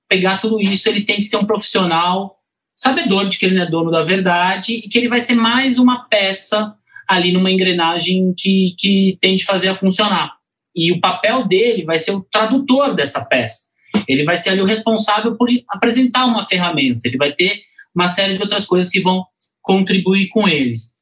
[0.09, 2.37] pegar tudo isso, ele tem que ser um profissional
[2.75, 5.79] sabedor de que ele não é dono da verdade e que ele vai ser mais
[5.79, 6.75] uma peça
[7.11, 10.33] ali numa engrenagem que, que tem de fazer a funcionar.
[10.75, 13.69] E o papel dele vai ser o tradutor dessa peça.
[14.07, 17.09] Ele vai ser ali o responsável por apresentar uma ferramenta.
[17.09, 17.61] Ele vai ter
[17.93, 19.25] uma série de outras coisas que vão
[19.61, 20.95] contribuir com eles.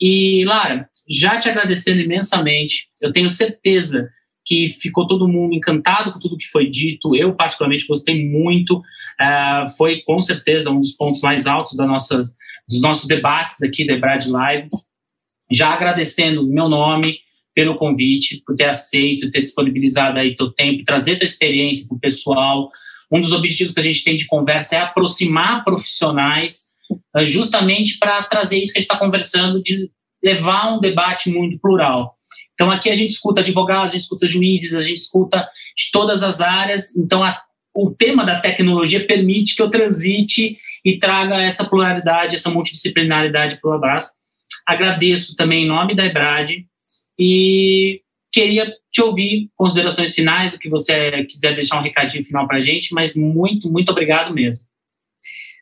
[0.00, 4.08] E, Lara, já te agradecendo imensamente, eu tenho certeza
[4.46, 7.16] que ficou todo mundo encantado com tudo que foi dito.
[7.16, 8.78] Eu, particularmente, gostei muito.
[8.78, 12.22] Uh, foi, com certeza, um dos pontos mais altos da nossa,
[12.68, 14.68] dos nossos debates aqui da Brad Live.
[15.50, 17.20] Já agradecendo meu nome
[17.54, 22.00] pelo convite, por ter aceito, ter disponibilizado aí teu tempo, trazer tua experiência para o
[22.00, 22.70] pessoal.
[23.10, 28.22] Um dos objetivos que a gente tem de conversa é aproximar profissionais, uh, justamente para
[28.22, 29.90] trazer isso que a gente está conversando, de
[30.22, 32.14] levar um debate muito plural.
[32.54, 36.22] Então, aqui a gente escuta advogados, a gente escuta juízes, a gente escuta de todas
[36.22, 36.96] as áreas.
[36.96, 37.40] Então, a,
[37.74, 43.70] o tema da tecnologia permite que eu transite e traga essa pluralidade, essa multidisciplinaridade para
[43.70, 44.10] o abraço.
[44.68, 46.66] Agradeço também em nome da EBRAD
[47.18, 52.58] e queria te ouvir considerações finais, do que você quiser deixar um recadinho final para
[52.58, 54.64] a gente, mas muito, muito obrigado mesmo.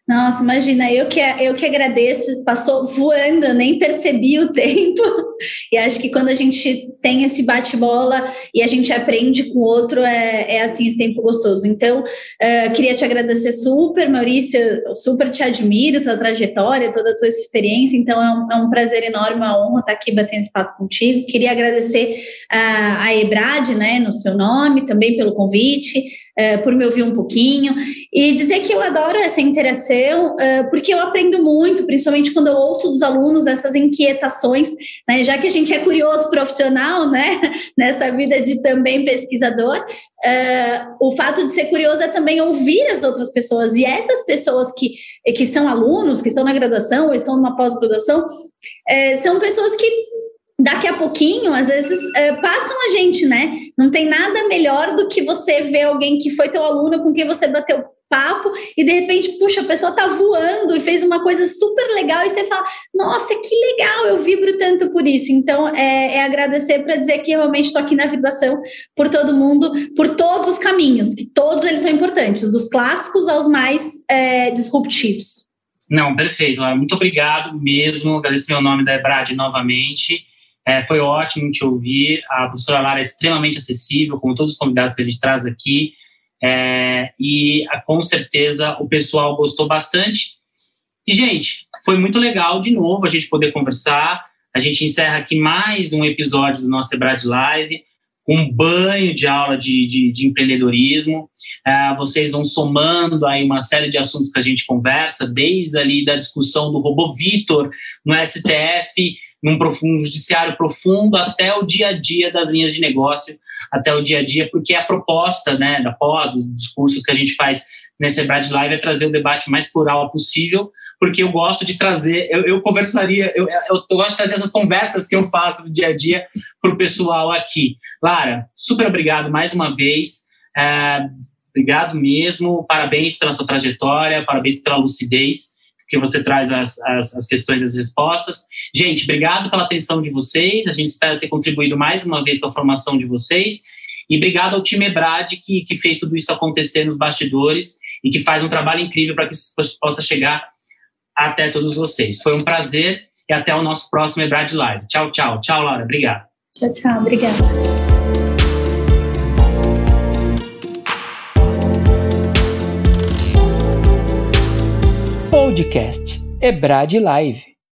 [0.09, 5.03] Nossa, imagina, eu que, eu que agradeço, passou voando, nem percebi o tempo.
[5.73, 8.25] E acho que quando a gente tem esse bate-bola
[8.55, 11.67] e a gente aprende com o outro, é, é assim esse tempo gostoso.
[11.67, 14.61] Então, uh, queria te agradecer super, Maurício,
[14.95, 17.97] super te admiro, tua trajetória, toda a tua experiência.
[17.97, 21.27] Então, é um, é um prazer enorme, uma honra estar aqui batendo esse papo contigo.
[21.27, 22.13] Queria agradecer
[22.53, 27.15] uh, a Ebrad, né, no seu nome, também pelo convite uh, por me ouvir um
[27.15, 27.75] pouquinho
[28.13, 32.55] e dizer que eu adoro essa interação, uh, porque eu aprendo muito, principalmente quando eu
[32.55, 34.71] ouço dos alunos essas inquietações,
[35.09, 35.25] né?
[35.25, 37.41] Já que a gente é curioso profissional, né?
[37.77, 43.03] Nessa vida de também pesquisador, uh, o fato de ser curioso é também ouvir as
[43.03, 44.95] outras pessoas e essas pessoas que,
[45.35, 48.27] que são alunos, que estão na graduação ou estão numa pós-graduação,
[49.23, 50.16] são pessoas que
[50.59, 53.57] daqui a pouquinho, às vezes, é, passam a gente, né?
[53.77, 57.27] Não tem nada melhor do que você ver alguém que foi teu aluno, com quem
[57.27, 61.45] você bateu papo, e de repente, puxa, a pessoa tá voando e fez uma coisa
[61.45, 62.65] super legal, e você fala,
[62.95, 65.33] nossa, que legal, eu vibro tanto por isso.
[65.33, 68.63] Então, é, é agradecer para dizer que realmente estou aqui na vibração
[68.95, 73.49] por todo mundo, por todos os caminhos, que todos eles são importantes, dos clássicos aos
[73.49, 75.47] mais é, disruptivos.
[75.91, 76.61] Não, perfeito.
[76.77, 78.17] Muito obrigado mesmo.
[78.17, 80.26] Agradeço meu nome da Ebrad novamente.
[80.67, 82.23] É, foi ótimo te ouvir.
[82.29, 85.93] A professora Lara é extremamente acessível, como todos os convidados que a gente traz aqui.
[86.43, 90.37] É, e com certeza o pessoal gostou bastante.
[91.07, 94.25] E, gente, foi muito legal de novo a gente poder conversar.
[94.55, 97.85] A gente encerra aqui mais um episódio do nosso Ebrad Live,
[98.29, 101.31] um banho de aula de, de, de empreendedorismo.
[101.65, 106.05] É, vocês vão somando aí uma série de assuntos que a gente conversa, desde ali
[106.05, 107.71] da discussão do robô Vitor
[108.05, 109.17] no STF
[109.47, 113.39] num profundo, judiciário profundo até o dia a dia das linhas de negócio,
[113.71, 117.15] até o dia a dia, porque a proposta né, da pós, dos discursos que a
[117.15, 117.65] gente faz
[117.99, 122.27] nesse Ebrad Live é trazer o debate mais plural possível, porque eu gosto de trazer,
[122.29, 125.89] eu, eu conversaria, eu, eu, gosto de trazer essas conversas que eu faço no dia
[125.89, 126.27] a dia
[126.61, 127.77] para o pessoal aqui.
[128.03, 130.27] Lara, super obrigado mais uma vez.
[130.59, 131.07] É,
[131.51, 135.56] obrigado mesmo, parabéns pela sua trajetória, parabéns pela lucidez
[135.89, 138.43] que você traz as, as, as questões e as respostas.
[138.75, 140.67] Gente, obrigado pela atenção de vocês.
[140.67, 143.63] A gente espera ter contribuído mais uma vez com a formação de vocês.
[144.09, 148.21] E obrigado ao time Ebrad que, que fez tudo isso acontecer nos bastidores e que
[148.21, 150.49] faz um trabalho incrível para que isso possa chegar
[151.17, 152.23] até todos vocês.
[152.23, 154.87] Foi um prazer e até o nosso próximo Ebrad Live.
[154.87, 155.41] Tchau, tchau.
[155.41, 155.83] Tchau, Laura.
[155.83, 156.27] Obrigado.
[156.53, 157.01] Tchau, tchau.
[157.01, 157.96] Obrigada.
[165.57, 167.56] Podcast Ebrad Live.